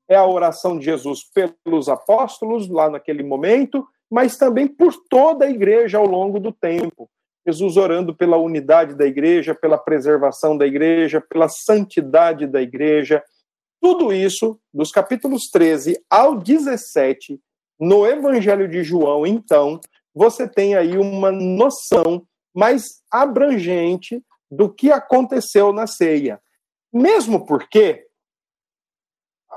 É 0.07 0.15
a 0.15 0.25
oração 0.25 0.77
de 0.77 0.85
Jesus 0.85 1.23
pelos 1.23 1.89
apóstolos, 1.89 2.69
lá 2.69 2.89
naquele 2.89 3.23
momento, 3.23 3.87
mas 4.09 4.37
também 4.37 4.67
por 4.67 4.93
toda 5.09 5.45
a 5.45 5.49
igreja 5.49 5.97
ao 5.97 6.05
longo 6.05 6.39
do 6.39 6.51
tempo. 6.51 7.09
Jesus 7.47 7.77
orando 7.77 8.13
pela 8.15 8.37
unidade 8.37 8.95
da 8.95 9.05
igreja, 9.05 9.53
pela 9.53 9.77
preservação 9.77 10.57
da 10.57 10.65
igreja, 10.65 11.21
pela 11.21 11.47
santidade 11.47 12.47
da 12.47 12.61
igreja. 12.61 13.23
Tudo 13.85 14.11
isso, 14.11 14.59
dos 14.73 14.89
capítulos 14.89 15.43
13 15.51 16.03
ao 16.09 16.39
17, 16.39 17.39
no 17.79 18.03
Evangelho 18.03 18.67
de 18.67 18.83
João, 18.83 19.27
então, 19.27 19.79
você 20.11 20.49
tem 20.49 20.73
aí 20.73 20.97
uma 20.97 21.31
noção 21.31 22.25
mais 22.51 23.03
abrangente 23.11 24.25
do 24.49 24.73
que 24.73 24.91
aconteceu 24.91 25.71
na 25.71 25.85
ceia. 25.85 26.41
Mesmo 26.91 27.45
porque 27.45 28.07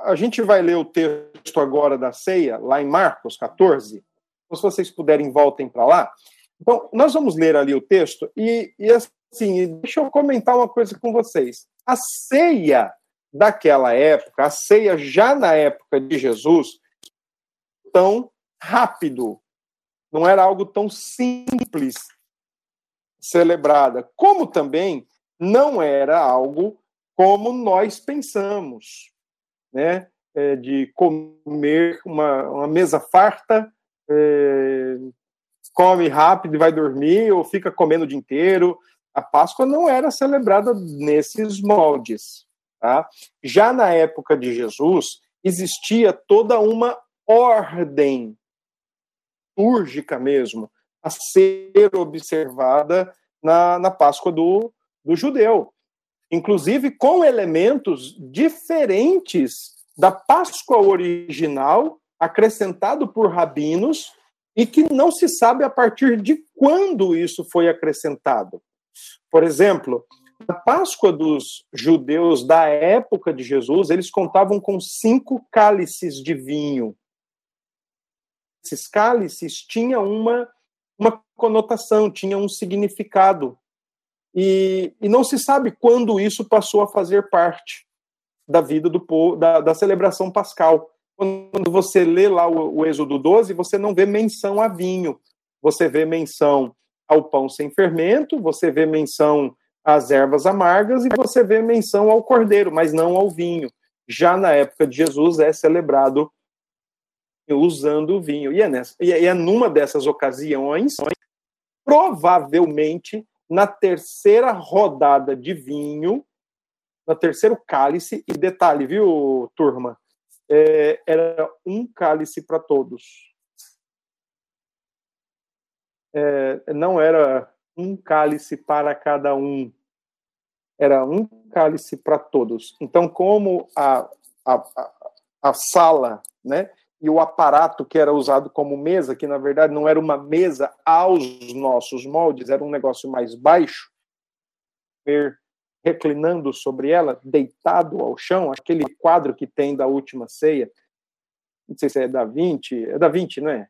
a 0.05 0.15
gente 0.15 0.43
vai 0.43 0.61
ler 0.61 0.77
o 0.77 0.85
texto 0.85 1.59
agora 1.59 1.97
da 1.97 2.13
ceia, 2.13 2.59
lá 2.59 2.83
em 2.83 2.87
Marcos 2.87 3.35
14, 3.35 4.05
então, 4.45 4.57
se 4.57 4.63
vocês 4.63 4.91
puderem, 4.91 5.33
voltem 5.33 5.71
para 5.71 5.87
lá. 5.87 6.13
Então, 6.61 6.87
nós 6.93 7.15
vamos 7.15 7.35
ler 7.35 7.57
ali 7.57 7.75
o 7.75 7.81
texto 7.81 8.31
e, 8.37 8.75
e, 8.79 8.93
assim, 8.93 9.81
deixa 9.81 10.01
eu 10.01 10.11
comentar 10.11 10.55
uma 10.55 10.69
coisa 10.69 10.99
com 10.99 11.15
vocês. 11.15 11.67
A 11.87 11.97
ceia 11.97 12.93
daquela 13.33 13.93
época, 13.93 14.45
a 14.45 14.51
ceia 14.51 14.97
já 14.97 15.35
na 15.35 15.55
época 15.55 16.01
de 16.01 16.19
Jesus, 16.19 16.79
tão 17.93 18.31
rápido, 18.61 19.41
não 20.11 20.27
era 20.27 20.43
algo 20.43 20.65
tão 20.65 20.89
simples 20.89 21.97
celebrada, 23.21 24.09
como 24.17 24.47
também 24.47 25.07
não 25.39 25.83
era 25.83 26.19
algo 26.19 26.81
como 27.15 27.53
nós 27.53 27.99
pensamos, 27.99 29.13
né? 29.73 30.09
É, 30.35 30.55
de 30.55 30.87
comer 30.95 32.01
uma, 32.05 32.49
uma 32.49 32.69
mesa 32.69 33.01
farta 33.01 33.73
é, 34.09 34.97
come 35.73 36.09
rápido 36.09 36.55
e 36.55 36.59
vai 36.59 36.73
dormir, 36.73 37.33
ou 37.33 37.45
fica 37.45 37.71
comendo 37.71 38.05
o 38.05 38.07
dia 38.07 38.17
inteiro. 38.17 38.79
A 39.13 39.21
Páscoa 39.21 39.67
não 39.67 39.89
era 39.89 40.11
celebrada 40.11 40.73
nesses 40.75 41.61
moldes. 41.61 42.48
Tá? 42.81 43.09
Já 43.43 43.73
na 43.73 43.93
época 43.93 44.37
de 44.37 44.55
Jesus, 44.55 45.07
existia 45.43 46.13
toda 46.13 46.59
uma 46.61 46.97
ordem 47.27 48.37
úrgica 49.57 50.19
mesmo 50.19 50.71
a 51.03 51.11
ser 51.11 51.95
observada 51.95 53.13
na, 53.43 53.79
na 53.79 53.91
Páscoa 53.91 54.31
do, 54.31 54.73
do 55.05 55.17
judeu. 55.17 55.73
Inclusive 56.31 56.91
com 56.91 57.25
elementos 57.25 58.15
diferentes 58.31 59.75
da 59.97 60.13
Páscoa 60.13 60.79
original 60.79 61.99
acrescentado 62.21 63.09
por 63.09 63.31
rabinos 63.31 64.13
e 64.57 64.67
que 64.67 64.93
não 64.93 65.11
se 65.11 65.29
sabe 65.29 65.65
a 65.65 65.71
partir 65.71 66.21
de 66.21 66.37
quando 66.55 67.17
isso 67.17 67.47
foi 67.51 67.69
acrescentado. 67.69 68.61
Por 69.31 69.45
exemplo, 69.45 70.05
na 70.47 70.55
Páscoa 70.55 71.13
dos 71.13 71.65
judeus 71.73 72.45
da 72.45 72.67
época 72.67 73.33
de 73.33 73.43
Jesus, 73.43 73.91
eles 73.91 74.11
contavam 74.11 74.61
com 74.61 74.81
cinco 74.81 75.45
cálices 75.51 76.23
de 76.23 76.35
vinho. 76.35 76.97
Esses 78.65 78.87
cálices 78.87 79.63
tinham 79.63 80.05
uma, 80.11 80.49
uma 80.99 81.23
conotação, 81.37 82.11
tinham 82.11 82.43
um 82.43 82.49
significado. 82.49 83.59
E, 84.35 84.95
e 85.01 85.09
não 85.09 85.25
se 85.25 85.39
sabe 85.39 85.73
quando 85.73 86.21
isso 86.21 86.45
passou 86.45 86.83
a 86.83 86.89
fazer 86.89 87.29
parte 87.31 87.87
da 88.47 88.61
vida 88.61 88.89
do 88.89 89.01
povo, 89.01 89.37
da, 89.37 89.61
da 89.61 89.75
celebração 89.75 90.31
pascal 90.31 90.91
quando 91.19 91.69
você 91.69 92.05
lê 92.05 92.29
lá 92.29 92.47
o, 92.47 92.77
o 92.77 92.87
Êxodo 92.87 93.19
12, 93.19 93.53
você 93.53 93.77
não 93.77 93.93
vê 93.93 94.07
menção 94.07 94.61
a 94.61 94.69
vinho, 94.69 95.19
você 95.61 95.89
vê 95.89 96.05
menção 96.05 96.73
ao 97.09 97.25
pão 97.25 97.49
sem 97.49 97.69
fermento, 97.71 98.41
você 98.41 98.71
vê 98.71 98.87
menção 98.87 99.57
às 99.89 100.11
ervas 100.11 100.45
amargas 100.45 101.07
e 101.07 101.09
você 101.09 101.43
vê 101.43 101.63
menção 101.63 102.11
ao 102.11 102.23
cordeiro, 102.23 102.71
mas 102.71 102.93
não 102.93 103.17
ao 103.17 103.31
vinho. 103.31 103.73
Já 104.07 104.37
na 104.37 104.53
época 104.53 104.87
de 104.87 104.99
Jesus 104.99 105.39
é 105.39 105.51
celebrado 105.51 106.31
usando 107.49 108.17
o 108.17 108.21
vinho. 108.21 108.53
E 108.53 108.61
é, 108.61 108.69
nessa, 108.69 108.95
e 109.01 109.11
é 109.11 109.33
numa 109.33 109.71
dessas 109.71 110.07
ocasiões, 110.07 110.99
provavelmente 111.83 113.27
na 113.49 113.67
terceira 113.67 114.53
rodada 114.53 115.35
de 115.35 115.55
vinho, 115.55 116.23
no 117.07 117.17
terceiro 117.17 117.59
cálice, 117.67 118.23
e 118.29 118.35
detalhe, 118.35 118.87
viu, 118.87 119.51
turma? 119.57 119.99
É, 120.51 121.01
era 121.07 121.51
um 121.65 121.87
cálice 121.87 122.43
para 122.43 122.59
todos. 122.59 123.35
É, 126.15 126.75
não 126.75 127.01
era 127.01 127.51
um 127.75 127.97
cálice 127.97 128.57
para 128.57 128.95
cada 128.95 129.35
um, 129.35 129.73
era 130.79 131.05
um 131.05 131.27
cálice 131.51 131.97
para 131.97 132.19
todos. 132.19 132.77
Então, 132.81 133.09
como 133.09 133.69
a, 133.77 134.09
a, 134.47 134.91
a, 135.43 135.53
sala, 135.53 136.23
né, 136.45 136.71
e 137.01 137.11
o 137.11 137.21
aparato 137.21 137.85
que 137.85 137.99
era 137.99 138.13
usado 138.13 138.49
como 138.49 138.77
mesa, 138.77 139.17
que 139.17 139.27
na 139.27 139.39
verdade 139.39 139.73
não 139.73 139.89
era 139.89 139.99
uma 139.99 140.17
mesa 140.17 140.73
aos 140.85 141.53
nossos 141.55 142.07
moldes, 142.07 142.51
era 142.51 142.63
um 142.63 142.71
negócio 142.71 143.11
mais 143.11 143.35
baixo, 143.35 143.91
reclinando 145.85 146.53
sobre 146.53 146.91
ela, 146.91 147.19
deitado 147.25 148.01
ao 148.01 148.17
chão, 148.19 148.53
aquele 148.53 148.85
quadro 148.97 149.35
que 149.35 149.47
tem 149.47 149.75
da 149.75 149.87
última 149.87 150.29
ceia, 150.29 150.71
não 151.69 151.77
sei 151.77 151.89
se 151.89 152.03
é 152.03 152.09
da 152.09 152.25
Vinci, 152.25 152.85
é 152.85 152.99
da 152.99 153.09
Vinci, 153.09 153.41
não 153.41 153.51
é? 153.51 153.69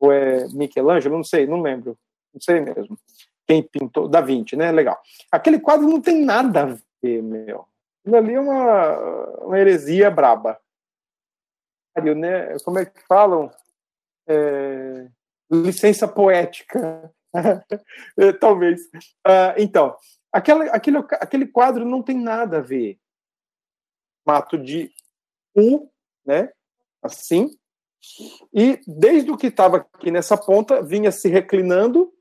Ou 0.00 0.12
é 0.12 0.46
Michelangelo, 0.48 1.16
não 1.16 1.24
sei, 1.24 1.46
não 1.46 1.60
lembro, 1.60 1.98
não 2.32 2.40
sei 2.40 2.60
mesmo. 2.60 2.98
Quem 3.46 3.62
pintou, 3.62 4.08
da 4.08 4.20
Vinci, 4.20 4.56
né? 4.56 4.72
Legal. 4.72 5.00
Aquele 5.30 5.60
quadro 5.60 5.86
não 5.86 6.00
tem 6.00 6.24
nada 6.24 6.62
a 6.62 6.78
ver, 7.02 7.22
meu. 7.22 7.66
Aquilo 8.00 8.16
ali 8.16 8.34
é 8.34 8.40
uma, 8.40 8.98
uma 9.40 9.58
heresia 9.58 10.10
braba. 10.10 10.58
Né? 11.96 12.58
Como 12.64 12.78
é 12.78 12.86
que 12.86 13.00
falam? 13.06 13.50
É, 14.26 15.08
licença 15.50 16.08
poética. 16.08 17.12
É, 18.16 18.32
talvez. 18.32 18.82
Uh, 19.26 19.58
então, 19.58 19.96
aquela, 20.32 20.66
aquele, 20.66 20.98
aquele 20.98 21.48
quadro 21.48 21.84
não 21.84 22.00
tem 22.00 22.16
nada 22.16 22.58
a 22.58 22.60
ver. 22.60 22.96
Mato 24.24 24.56
de 24.56 24.92
U, 25.52 25.90
né? 26.24 26.52
Assim. 27.02 27.50
E 28.52 28.80
desde 28.86 29.32
o 29.32 29.36
que 29.36 29.48
estava 29.48 29.78
aqui 29.78 30.12
nessa 30.12 30.36
ponta, 30.36 30.80
vinha 30.80 31.10
se 31.10 31.28
reclinando, 31.28 32.14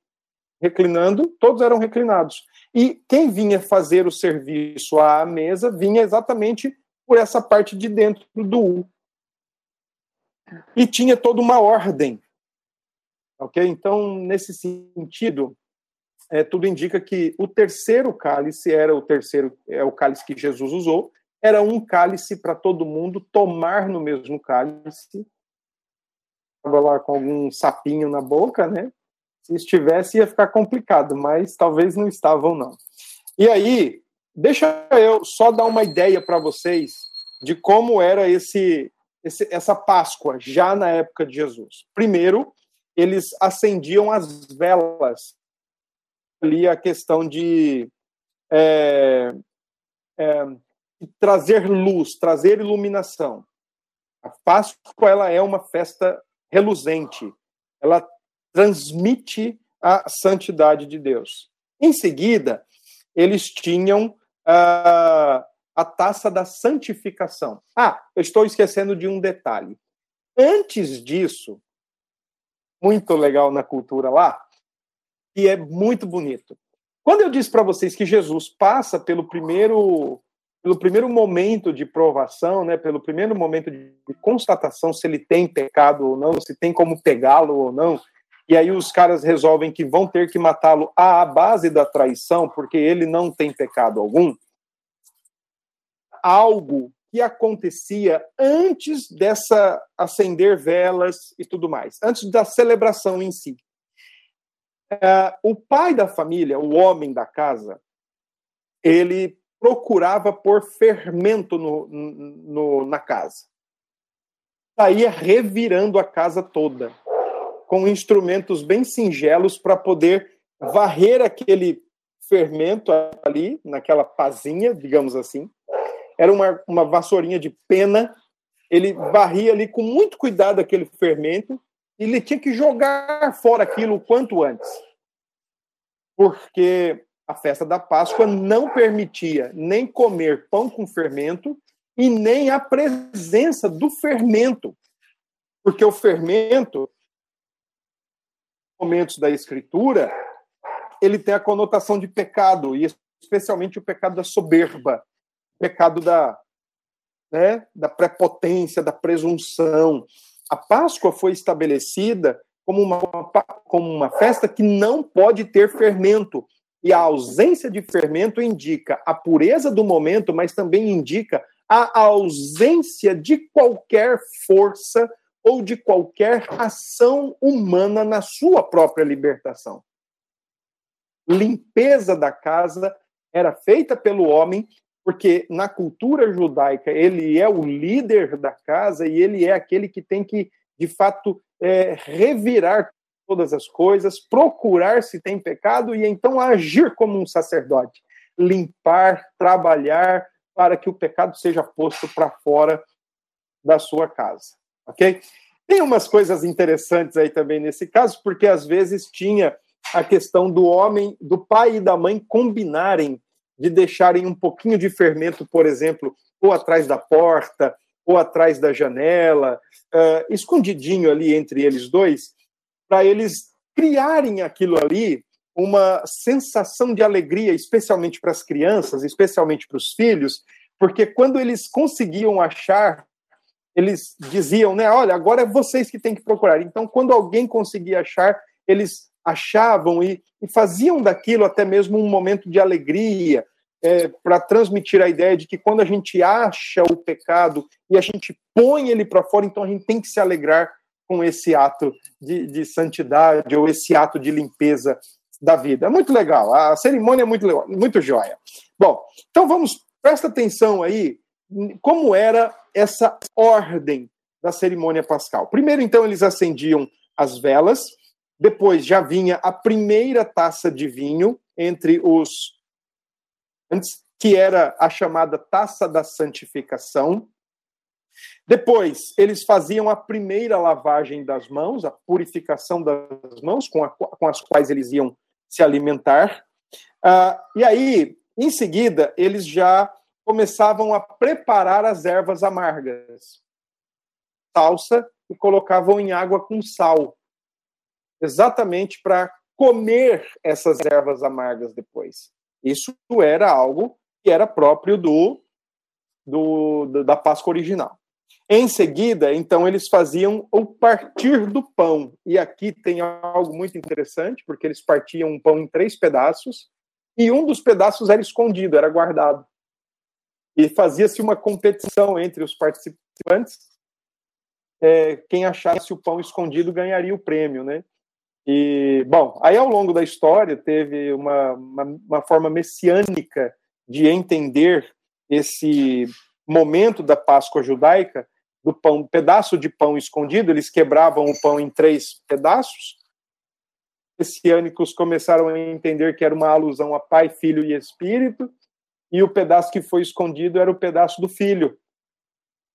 reclinando, 0.63 1.27
todos 1.41 1.61
eram 1.61 1.77
reclinados. 1.77 2.45
E 2.73 2.95
quem 3.07 3.29
vinha 3.29 3.59
fazer 3.59 4.07
o 4.07 4.11
serviço 4.11 4.97
à 4.97 5.25
mesa 5.25 5.69
vinha 5.69 6.01
exatamente 6.01 6.73
por 7.05 7.17
essa 7.17 7.41
parte 7.41 7.77
de 7.77 7.89
dentro 7.89 8.25
do 8.33 8.59
U. 8.59 8.89
E 10.73 10.87
tinha 10.87 11.17
toda 11.17 11.41
uma 11.41 11.59
ordem. 11.59 12.23
Ok? 13.37 13.61
Então, 13.61 14.15
nesse 14.15 14.53
sentido, 14.53 15.55
é, 16.31 16.45
tudo 16.45 16.65
indica 16.65 17.01
que 17.01 17.35
o 17.37 17.45
terceiro 17.45 18.13
cálice 18.13 18.73
era 18.73 18.95
o 18.95 19.01
terceiro, 19.01 19.57
é 19.67 19.83
o 19.83 19.91
cálice 19.91 20.25
que 20.25 20.37
Jesus 20.37 20.71
usou, 20.71 21.11
era 21.41 21.61
um 21.61 21.83
cálice 21.83 22.41
para 22.41 22.55
todo 22.55 22.85
mundo 22.85 23.19
tomar 23.19 23.89
no 23.89 23.99
mesmo 23.99 24.39
cálice. 24.39 25.27
Estava 26.57 26.79
lá 26.79 26.99
com 27.01 27.15
algum 27.15 27.51
sapinho 27.51 28.07
na 28.07 28.21
boca, 28.21 28.65
né? 28.65 28.89
Se 29.43 29.55
estivesse, 29.55 30.17
ia 30.17 30.27
ficar 30.27 30.47
complicado, 30.47 31.15
mas 31.15 31.55
talvez 31.55 31.95
não 31.95 32.07
estavam, 32.07 32.55
não. 32.55 32.77
E 33.37 33.49
aí, 33.49 34.01
deixa 34.33 34.87
eu 34.91 35.23
só 35.25 35.51
dar 35.51 35.65
uma 35.65 35.83
ideia 35.83 36.21
para 36.21 36.39
vocês 36.39 36.91
de 37.41 37.53
como 37.55 38.01
era 38.01 38.27
esse, 38.29 38.91
esse, 39.23 39.47
essa 39.51 39.75
Páscoa 39.75 40.37
já 40.39 40.75
na 40.75 40.89
época 40.89 41.25
de 41.25 41.35
Jesus. 41.35 41.85
Primeiro, 41.93 42.53
eles 42.95 43.25
acendiam 43.41 44.11
as 44.11 44.45
velas. 44.45 45.35
Ali 46.41 46.67
a 46.67 46.75
questão 46.75 47.27
de 47.27 47.89
é, 48.51 49.33
é, 50.17 50.45
trazer 51.19 51.69
luz, 51.69 52.17
trazer 52.17 52.59
iluminação. 52.59 53.45
A 54.21 54.29
Páscoa 54.29 55.09
ela 55.09 55.29
é 55.29 55.41
uma 55.41 55.59
festa 55.59 56.21
reluzente. 56.51 57.33
Ela 57.81 58.07
transmite 58.53 59.59
a 59.81 60.07
santidade 60.07 60.85
de 60.85 60.97
Deus. 60.97 61.49
Em 61.81 61.91
seguida, 61.91 62.63
eles 63.15 63.49
tinham 63.49 64.15
ah, 64.45 65.45
a 65.75 65.83
taça 65.83 66.31
da 66.31 66.45
santificação. 66.45 67.61
Ah, 67.75 68.01
eu 68.15 68.21
estou 68.21 68.45
esquecendo 68.45 68.95
de 68.95 69.07
um 69.07 69.19
detalhe. 69.19 69.77
Antes 70.37 71.03
disso, 71.03 71.59
muito 72.81 73.15
legal 73.15 73.51
na 73.51 73.63
cultura 73.63 74.09
lá, 74.09 74.41
e 75.35 75.47
é 75.47 75.57
muito 75.57 76.05
bonito. 76.05 76.57
Quando 77.03 77.21
eu 77.21 77.29
disse 77.29 77.49
para 77.49 77.63
vocês 77.63 77.95
que 77.95 78.05
Jesus 78.05 78.49
passa 78.49 78.99
pelo 78.99 79.27
primeiro 79.27 80.21
pelo 80.61 80.79
primeiro 80.79 81.09
momento 81.09 81.73
de 81.73 81.85
provação, 81.85 82.63
né, 82.63 82.77
pelo 82.77 82.97
primeiro 82.97 83.35
momento 83.35 83.69
de 83.69 83.93
constatação 84.21 84.93
se 84.93 85.05
ele 85.05 85.19
tem 85.19 85.45
pecado 85.45 86.07
ou 86.07 86.15
não, 86.15 86.39
se 86.39 86.55
tem 86.57 86.71
como 86.71 87.01
pegá-lo 87.01 87.53
ou 87.53 87.69
não, 87.69 87.99
e 88.47 88.57
aí 88.57 88.71
os 88.71 88.91
caras 88.91 89.23
resolvem 89.23 89.71
que 89.71 89.85
vão 89.85 90.05
ter 90.05 90.29
que 90.29 90.37
matá-lo 90.37 90.91
à 90.95 91.25
base 91.25 91.69
da 91.69 91.85
traição, 91.85 92.49
porque 92.49 92.77
ele 92.77 93.05
não 93.05 93.31
tem 93.31 93.53
pecado 93.53 94.01
algum. 94.01 94.35
Algo 96.21 96.91
que 97.11 97.21
acontecia 97.21 98.25
antes 98.37 99.09
dessa 99.09 99.81
acender 99.97 100.57
velas 100.57 101.33
e 101.37 101.45
tudo 101.45 101.69
mais, 101.69 101.97
antes 102.03 102.29
da 102.29 102.43
celebração 102.43 103.21
em 103.21 103.31
si. 103.31 103.55
Uh, 104.91 105.51
o 105.51 105.55
pai 105.55 105.93
da 105.93 106.07
família, 106.07 106.59
o 106.59 106.73
homem 106.75 107.13
da 107.13 107.25
casa, 107.25 107.81
ele 108.83 109.39
procurava 109.59 110.33
pôr 110.33 110.61
fermento 110.77 111.57
no, 111.57 111.87
no, 111.87 112.85
na 112.85 112.99
casa. 112.99 113.45
Saía 114.77 115.09
revirando 115.09 115.97
a 115.97 116.03
casa 116.03 116.43
toda 116.43 116.91
com 117.73 117.87
instrumentos 117.87 118.61
bem 118.61 118.83
singelos 118.83 119.57
para 119.57 119.75
poder 119.75 120.29
varrer 120.59 121.23
aquele 121.23 121.81
fermento 122.29 122.91
ali, 123.25 123.59
naquela 123.65 124.03
pazinha, 124.03 124.75
digamos 124.75 125.15
assim. 125.15 125.49
Era 126.15 126.31
uma, 126.31 126.61
uma 126.67 126.85
vassourinha 126.85 127.39
de 127.39 127.49
pena. 127.67 128.15
Ele 128.69 128.93
varria 128.93 129.53
ali 129.53 129.67
com 129.67 129.81
muito 129.81 130.19
cuidado 130.19 130.59
aquele 130.61 130.85
fermento 130.99 131.59
e 131.97 132.03
ele 132.03 132.21
tinha 132.21 132.39
que 132.39 132.53
jogar 132.53 133.33
fora 133.41 133.63
aquilo 133.63 133.95
o 133.95 133.99
quanto 133.99 134.43
antes. 134.43 134.69
Porque 136.15 137.03
a 137.27 137.33
festa 137.33 137.65
da 137.65 137.79
Páscoa 137.79 138.27
não 138.27 138.69
permitia 138.69 139.49
nem 139.51 139.87
comer 139.87 140.47
pão 140.47 140.69
com 140.69 140.85
fermento 140.85 141.57
e 141.97 142.07
nem 142.07 142.51
a 142.51 142.59
presença 142.59 143.67
do 143.67 143.89
fermento. 143.89 144.77
Porque 145.63 145.83
o 145.83 145.91
fermento 145.91 146.87
momentos 148.83 149.17
da 149.17 149.29
escritura, 149.29 150.11
ele 151.01 151.17
tem 151.17 151.33
a 151.33 151.39
conotação 151.39 151.97
de 151.97 152.05
pecado, 152.05 152.75
e 152.75 152.85
especialmente 153.21 153.79
o 153.79 153.81
pecado 153.81 154.15
da 154.15 154.25
soberba, 154.25 155.01
o 155.57 155.63
pecado 155.63 156.01
da, 156.01 156.37
né, 157.31 157.65
da 157.73 157.87
prepotência, 157.87 158.83
da 158.83 158.91
presunção. 158.91 160.05
A 160.49 160.57
Páscoa 160.57 161.13
foi 161.13 161.31
estabelecida 161.31 162.39
como 162.65 162.81
uma, 162.81 162.99
como 163.65 163.89
uma 163.89 164.09
festa 164.09 164.49
que 164.49 164.61
não 164.61 165.01
pode 165.01 165.45
ter 165.45 165.69
fermento. 165.69 166.45
E 166.83 166.91
a 166.91 166.99
ausência 166.99 167.71
de 167.71 167.81
fermento 167.81 168.41
indica 168.41 169.01
a 169.05 169.13
pureza 169.13 169.71
do 169.71 169.85
momento, 169.85 170.33
mas 170.33 170.53
também 170.53 170.91
indica 170.91 171.41
a 171.69 172.01
ausência 172.01 173.15
de 173.15 173.37
qualquer 173.53 174.19
força 174.45 175.09
ou 175.43 175.61
de 175.61 175.75
qualquer 175.75 176.45
ação 176.49 177.35
humana 177.41 178.03
na 178.03 178.21
sua 178.21 178.63
própria 178.63 179.03
libertação. 179.03 179.83
Limpeza 181.27 182.15
da 182.15 182.31
casa 182.31 182.95
era 183.33 183.53
feita 183.53 183.95
pelo 183.97 184.23
homem, 184.23 184.67
porque 185.03 185.45
na 185.49 185.67
cultura 185.67 186.31
judaica 186.31 186.91
ele 186.91 187.37
é 187.37 187.49
o 187.49 187.61
líder 187.61 188.37
da 188.37 188.51
casa 188.51 189.05
e 189.05 189.21
ele 189.21 189.43
é 189.43 189.51
aquele 189.51 189.89
que 189.89 190.01
tem 190.01 190.23
que, 190.23 190.49
de 190.79 190.87
fato, 190.87 191.41
é, 191.61 191.95
revirar 191.97 192.89
todas 193.27 193.51
as 193.53 193.67
coisas, 193.67 194.19
procurar 194.19 195.03
se 195.03 195.19
tem 195.19 195.39
pecado 195.39 195.93
e 195.93 196.05
então 196.05 196.39
agir 196.39 196.93
como 196.95 197.19
um 197.19 197.25
sacerdote, 197.25 198.01
limpar, 198.37 199.25
trabalhar 199.37 200.25
para 200.55 200.77
que 200.77 200.89
o 200.89 200.93
pecado 200.93 201.35
seja 201.37 201.63
posto 201.63 202.07
para 202.07 202.29
fora 202.29 202.81
da 203.63 203.79
sua 203.79 204.07
casa 204.07 204.62
ok? 204.85 205.21
Tem 205.67 205.81
umas 205.81 206.07
coisas 206.07 206.43
interessantes 206.43 207.17
aí 207.17 207.29
também 207.29 207.59
nesse 207.59 207.87
caso, 207.87 208.19
porque 208.23 208.47
às 208.47 208.65
vezes 208.65 209.05
tinha 209.05 209.55
a 209.93 210.03
questão 210.03 210.49
do 210.49 210.65
homem, 210.65 211.15
do 211.19 211.37
pai 211.37 211.77
e 211.77 211.81
da 211.81 211.95
mãe 211.95 212.23
combinarem 212.27 213.21
de 213.57 213.69
deixarem 213.69 214.25
um 214.25 214.33
pouquinho 214.33 214.77
de 214.77 214.89
fermento, 214.89 215.47
por 215.49 215.65
exemplo, 215.65 216.15
ou 216.41 216.51
atrás 216.51 216.87
da 216.87 216.97
porta, 216.97 217.75
ou 218.05 218.17
atrás 218.17 218.59
da 218.59 218.73
janela, 218.73 219.59
uh, 219.93 220.33
escondidinho 220.33 221.09
ali 221.09 221.33
entre 221.33 221.63
eles 221.63 221.89
dois, 221.89 222.33
para 222.89 223.05
eles 223.05 223.53
criarem 223.75 224.41
aquilo 224.41 224.77
ali 224.77 225.23
uma 225.55 226.03
sensação 226.05 226.93
de 226.93 227.03
alegria, 227.03 227.53
especialmente 227.53 228.19
para 228.19 228.31
as 228.31 228.43
crianças, 228.43 229.03
especialmente 229.03 229.67
para 229.67 229.77
os 229.77 229.93
filhos, 229.93 230.41
porque 230.79 231.05
quando 231.05 231.39
eles 231.39 231.69
conseguiam 231.69 232.41
achar, 232.41 233.05
eles 233.75 234.15
diziam, 234.19 234.75
né, 234.75 234.89
olha, 234.89 235.15
agora 235.15 235.41
é 235.41 235.45
vocês 235.45 235.89
que 235.89 235.99
têm 235.99 236.15
que 236.15 236.23
procurar. 236.23 236.61
Então, 236.61 236.87
quando 236.87 237.11
alguém 237.11 237.47
conseguia 237.47 238.01
achar, 238.01 238.39
eles 238.67 239.11
achavam 239.25 240.03
e, 240.03 240.21
e 240.41 240.47
faziam 240.47 241.01
daquilo 241.01 241.45
até 241.45 241.63
mesmo 241.63 241.97
um 241.97 242.09
momento 242.09 242.49
de 242.49 242.59
alegria, 242.59 243.45
é, 243.83 244.07
para 244.23 244.39
transmitir 244.39 245.01
a 245.01 245.09
ideia 245.09 245.35
de 245.35 245.45
que 245.45 245.57
quando 245.57 245.81
a 245.81 245.85
gente 245.85 246.23
acha 246.23 246.81
o 246.83 246.95
pecado 246.95 247.65
e 247.89 247.97
a 247.97 248.01
gente 248.01 248.37
põe 248.55 248.89
ele 248.89 249.03
para 249.03 249.23
fora, 249.23 249.45
então 249.45 249.63
a 249.63 249.67
gente 249.67 249.85
tem 249.85 249.99
que 249.99 250.07
se 250.07 250.21
alegrar 250.21 250.71
com 251.05 251.21
esse 251.21 251.53
ato 251.53 251.93
de, 252.21 252.47
de 252.47 252.63
santidade 252.63 253.53
ou 253.55 253.67
esse 253.67 253.93
ato 253.93 254.17
de 254.17 254.31
limpeza 254.31 254.97
da 255.41 255.57
vida. 255.57 255.87
É 255.87 255.89
muito 255.89 256.13
legal, 256.13 256.53
a 256.53 256.77
cerimônia 256.77 257.23
é 257.23 257.25
muito, 257.25 257.45
muito 257.67 258.01
joia. 258.01 258.37
Bom, 258.79 259.01
então 259.29 259.49
vamos, 259.49 259.81
presta 260.01 260.27
atenção 260.27 260.81
aí, 260.81 261.17
como 261.81 262.15
era 262.15 262.55
essa 262.73 263.17
ordem 263.35 264.09
da 264.41 264.51
cerimônia 264.51 265.03
pascal. 265.03 265.47
Primeiro, 265.47 265.81
então, 265.81 266.03
eles 266.03 266.21
acendiam 266.21 266.89
as 267.15 267.37
velas, 267.37 267.79
depois 268.39 268.85
já 268.85 268.99
vinha 268.99 269.35
a 269.35 269.51
primeira 269.51 270.25
taça 270.25 270.69
de 270.69 270.87
vinho 270.87 271.39
entre 271.57 272.01
os 272.03 272.29
antes 273.71 274.03
que 274.19 274.35
era 274.35 274.75
a 274.79 274.89
chamada 274.89 275.37
taça 275.37 275.87
da 275.87 276.03
santificação. 276.03 277.27
Depois, 278.47 279.13
eles 279.17 279.43
faziam 279.43 279.89
a 279.89 279.95
primeira 279.95 280.57
lavagem 280.57 281.25
das 281.25 281.49
mãos, 281.49 281.83
a 281.83 281.91
purificação 281.91 282.81
das 282.81 283.41
mãos, 283.41 283.67
com, 283.67 283.83
a, 283.83 283.89
com 283.89 284.27
as 284.27 284.39
quais 284.39 284.69
eles 284.69 284.91
iam 284.91 285.17
se 285.49 285.63
alimentar. 285.63 286.45
Uh, 287.05 287.59
e 287.59 287.63
aí, 287.63 288.17
em 288.37 288.49
seguida, 288.49 289.13
eles 289.17 289.45
já 289.45 289.91
começavam 290.25 290.93
a 290.93 290.99
preparar 290.99 291.85
as 291.85 292.05
ervas 292.05 292.43
amargas, 292.43 293.41
salsa, 294.55 295.07
e 295.29 295.35
colocavam 295.35 295.99
em 295.99 296.11
água 296.11 296.39
com 296.39 296.61
sal, 296.61 297.17
exatamente 298.21 299.01
para 299.01 299.33
comer 299.55 300.27
essas 300.43 300.79
ervas 300.79 301.23
amargas 301.23 301.73
depois. 301.73 302.31
Isso 302.63 302.95
era 303.21 303.49
algo 303.49 303.97
que 304.23 304.31
era 304.31 304.47
próprio 304.47 304.97
do, 304.97 305.41
do 306.25 307.03
da 307.03 307.15
Páscoa 307.15 307.51
original. 307.51 307.97
Em 308.49 308.67
seguida, 308.67 309.33
então, 309.33 309.67
eles 309.67 309.87
faziam 309.87 310.47
o 310.51 310.65
partir 310.65 311.47
do 311.47 311.63
pão. 311.63 312.13
E 312.25 312.37
aqui 312.37 312.71
tem 312.71 312.99
algo 312.99 313.55
muito 313.55 313.77
interessante, 313.77 314.43
porque 314.45 314.67
eles 314.67 314.83
partiam 314.83 315.29
um 315.29 315.39
pão 315.39 315.57
em 315.59 315.67
três 315.67 315.97
pedaços, 315.97 316.69
e 317.17 317.31
um 317.31 317.45
dos 317.45 317.61
pedaços 317.61 318.09
era 318.09 318.21
escondido, 318.21 318.77
era 318.77 318.89
guardado. 318.89 319.45
E 320.55 320.69
fazia-se 320.69 321.21
uma 321.21 321.35
competição 321.35 322.19
entre 322.19 322.43
os 322.43 322.53
participantes. 322.53 323.59
É, 324.81 325.17
quem 325.29 325.45
achasse 325.45 325.93
o 325.93 325.97
pão 325.97 326.19
escondido 326.19 326.73
ganharia 326.73 327.13
o 327.13 327.19
prêmio, 327.19 327.63
né? 327.63 327.83
E, 328.45 329.05
bom, 329.07 329.39
aí 329.41 329.55
ao 329.55 329.67
longo 329.67 329.93
da 329.93 330.03
história 330.03 330.57
teve 330.57 331.13
uma, 331.13 331.53
uma, 331.53 331.83
uma 331.83 332.21
forma 332.21 332.49
messiânica 332.49 333.53
de 333.87 334.07
entender 334.07 334.93
esse 335.29 336.05
momento 336.47 337.01
da 337.01 337.15
Páscoa 337.15 337.63
judaica, 337.63 338.27
do 338.63 338.73
pão, 338.73 339.05
pedaço 339.05 339.57
de 339.57 339.69
pão 339.69 339.97
escondido, 339.97 340.51
eles 340.51 340.69
quebravam 340.69 341.25
o 341.25 341.41
pão 341.41 341.59
em 341.59 341.69
três 341.69 342.21
pedaços. 342.27 342.97
Messiânicos 344.17 344.93
começaram 344.93 345.49
a 345.49 345.59
entender 345.59 346.15
que 346.15 346.23
era 346.23 346.35
uma 346.35 346.47
alusão 346.47 346.95
a 346.95 346.99
Pai, 346.99 347.29
Filho 347.29 347.63
e 347.63 347.73
Espírito, 347.73 348.49
e 349.13 349.21
o 349.21 349.29
pedaço 349.29 349.71
que 349.71 349.79
foi 349.79 350.01
escondido 350.01 350.59
era 350.59 350.71
o 350.71 350.75
pedaço 350.75 351.21
do 351.21 351.29
Filho. 351.29 351.77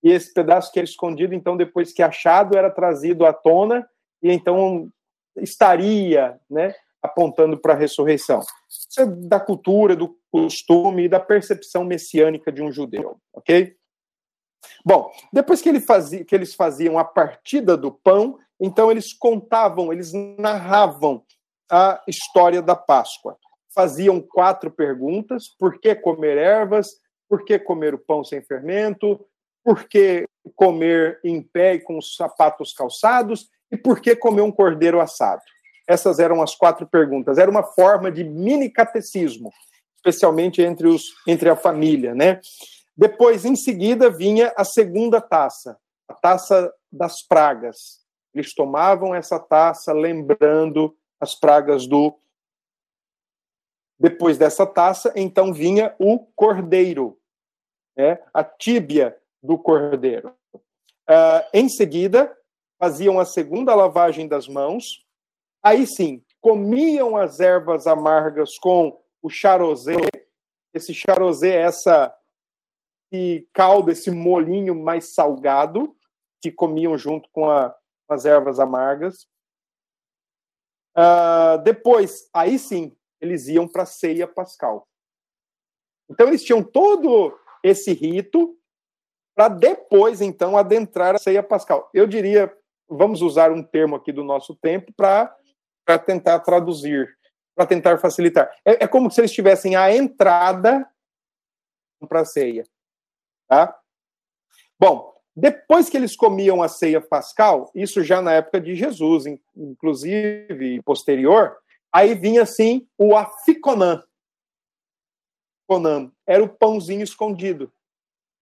E 0.04 0.10
esse 0.12 0.32
pedaço 0.32 0.72
que 0.72 0.78
era 0.78 0.88
escondido, 0.88 1.34
então, 1.34 1.56
depois 1.56 1.92
que 1.92 2.00
achado, 2.00 2.56
era 2.56 2.70
trazido 2.70 3.26
à 3.26 3.32
tona, 3.32 3.86
e 4.22 4.30
então 4.30 4.88
estaria 5.36 6.38
né, 6.48 6.72
apontando 7.02 7.58
para 7.58 7.74
a 7.74 7.76
ressurreição. 7.76 8.40
Isso 8.68 9.00
é 9.00 9.06
da 9.06 9.40
cultura, 9.40 9.96
do 9.96 10.16
costume 10.30 11.04
e 11.04 11.08
da 11.08 11.18
percepção 11.18 11.82
messiânica 11.82 12.52
de 12.52 12.62
um 12.62 12.70
judeu, 12.70 13.18
ok? 13.32 13.74
Bom, 14.84 15.10
depois 15.32 15.60
que, 15.60 15.68
ele 15.68 15.80
fazia, 15.80 16.24
que 16.24 16.34
eles 16.34 16.54
faziam 16.54 16.98
a 16.98 17.04
partida 17.04 17.76
do 17.76 17.90
pão, 17.90 18.38
então 18.60 18.92
eles 18.92 19.12
contavam, 19.12 19.92
eles 19.92 20.12
narravam 20.12 21.24
a 21.70 22.00
história 22.06 22.62
da 22.62 22.76
Páscoa. 22.76 23.36
Faziam 23.78 24.20
quatro 24.20 24.72
perguntas: 24.72 25.46
por 25.56 25.78
que 25.78 25.94
comer 25.94 26.36
ervas? 26.36 26.96
Por 27.28 27.44
que 27.44 27.60
comer 27.60 27.94
o 27.94 27.98
pão 27.98 28.24
sem 28.24 28.42
fermento? 28.42 29.24
Por 29.62 29.84
que 29.84 30.24
comer 30.56 31.20
em 31.22 31.40
pé 31.40 31.74
e 31.74 31.80
com 31.80 31.96
os 31.96 32.16
sapatos 32.16 32.72
calçados? 32.72 33.48
E 33.70 33.76
por 33.76 34.00
que 34.00 34.16
comer 34.16 34.40
um 34.40 34.50
cordeiro 34.50 35.00
assado? 35.00 35.42
Essas 35.86 36.18
eram 36.18 36.42
as 36.42 36.56
quatro 36.56 36.88
perguntas. 36.88 37.38
Era 37.38 37.48
uma 37.48 37.62
forma 37.62 38.10
de 38.10 38.24
mini 38.24 38.68
catecismo, 38.68 39.52
especialmente 39.94 40.60
entre, 40.60 40.88
os, 40.88 41.14
entre 41.24 41.48
a 41.48 41.54
família, 41.54 42.16
né? 42.16 42.40
Depois, 42.96 43.44
em 43.44 43.54
seguida, 43.54 44.10
vinha 44.10 44.52
a 44.56 44.64
segunda 44.64 45.20
taça, 45.20 45.78
a 46.08 46.14
taça 46.14 46.74
das 46.90 47.22
pragas. 47.22 48.00
Eles 48.34 48.52
tomavam 48.52 49.14
essa 49.14 49.38
taça 49.38 49.92
lembrando 49.92 50.96
as 51.20 51.36
pragas 51.36 51.86
do. 51.86 52.18
Depois 53.98 54.38
dessa 54.38 54.66
taça, 54.66 55.12
então 55.16 55.52
vinha 55.52 55.94
o 55.98 56.18
cordeiro, 56.18 57.18
né? 57.96 58.18
a 58.32 58.44
tíbia 58.44 59.16
do 59.42 59.58
cordeiro. 59.58 60.34
Uh, 60.54 61.42
em 61.52 61.68
seguida, 61.68 62.36
faziam 62.78 63.18
a 63.18 63.24
segunda 63.24 63.74
lavagem 63.74 64.28
das 64.28 64.46
mãos, 64.46 65.04
aí 65.62 65.86
sim, 65.86 66.22
comiam 66.40 67.16
as 67.16 67.40
ervas 67.40 67.86
amargas 67.86 68.56
com 68.58 69.00
o 69.20 69.28
charosé, 69.28 69.96
esse 70.72 70.94
charosé 70.94 71.56
é 71.56 71.62
essa 71.62 72.14
esse 73.10 73.48
caldo, 73.52 73.90
esse 73.90 74.10
molinho 74.10 74.74
mais 74.74 75.14
salgado, 75.14 75.96
que 76.40 76.52
comiam 76.52 76.96
junto 76.96 77.28
com 77.30 77.50
a, 77.50 77.74
as 78.08 78.24
ervas 78.24 78.60
amargas. 78.60 79.26
Uh, 80.96 81.62
depois, 81.62 82.28
aí 82.34 82.58
sim, 82.58 82.96
eles 83.20 83.48
iam 83.48 83.66
para 83.66 83.82
a 83.82 83.86
ceia 83.86 84.26
pascal. 84.26 84.88
Então, 86.10 86.28
eles 86.28 86.44
tinham 86.44 86.62
todo 86.62 87.38
esse 87.62 87.92
rito 87.92 88.56
para 89.34 89.48
depois, 89.48 90.20
então, 90.20 90.56
adentrar 90.56 91.14
a 91.14 91.18
ceia 91.18 91.42
pascal. 91.42 91.90
Eu 91.92 92.06
diria 92.06 92.52
vamos 92.88 93.20
usar 93.20 93.52
um 93.52 93.62
termo 93.62 93.96
aqui 93.96 94.10
do 94.10 94.24
nosso 94.24 94.54
tempo 94.56 94.92
para 94.94 95.36
tentar 96.06 96.40
traduzir, 96.40 97.14
para 97.54 97.66
tentar 97.66 97.98
facilitar. 97.98 98.50
É, 98.64 98.84
é, 98.84 98.88
como 98.88 99.10
se 99.10 99.20
eles 99.20 99.32
tivessem 99.32 99.76
a 99.76 99.94
entrada 99.94 100.88
para 102.08 102.20
a 102.20 102.24
ceia. 102.24 102.64
Tá? 103.46 103.76
Bom, 104.80 105.14
depois 105.36 105.88
que 105.88 105.96
eles 105.96 106.16
comiam 106.16 106.62
a 106.62 106.68
ceia 106.68 107.00
pascal, 107.00 107.70
isso 107.74 108.02
já 108.02 108.22
na 108.22 108.32
época 108.32 108.60
de 108.60 108.74
Jesus, 108.74 109.24
inclusive 109.56 110.82
posterior, 110.82 111.56
aí 111.92 112.14
vinha 112.14 112.42
assim 112.42 112.88
o 112.96 113.16
aficonã. 113.16 114.02
Conam 115.66 116.12
era 116.28 116.44
o 116.44 116.48
pãozinho 116.48 117.02
escondido. 117.02 117.72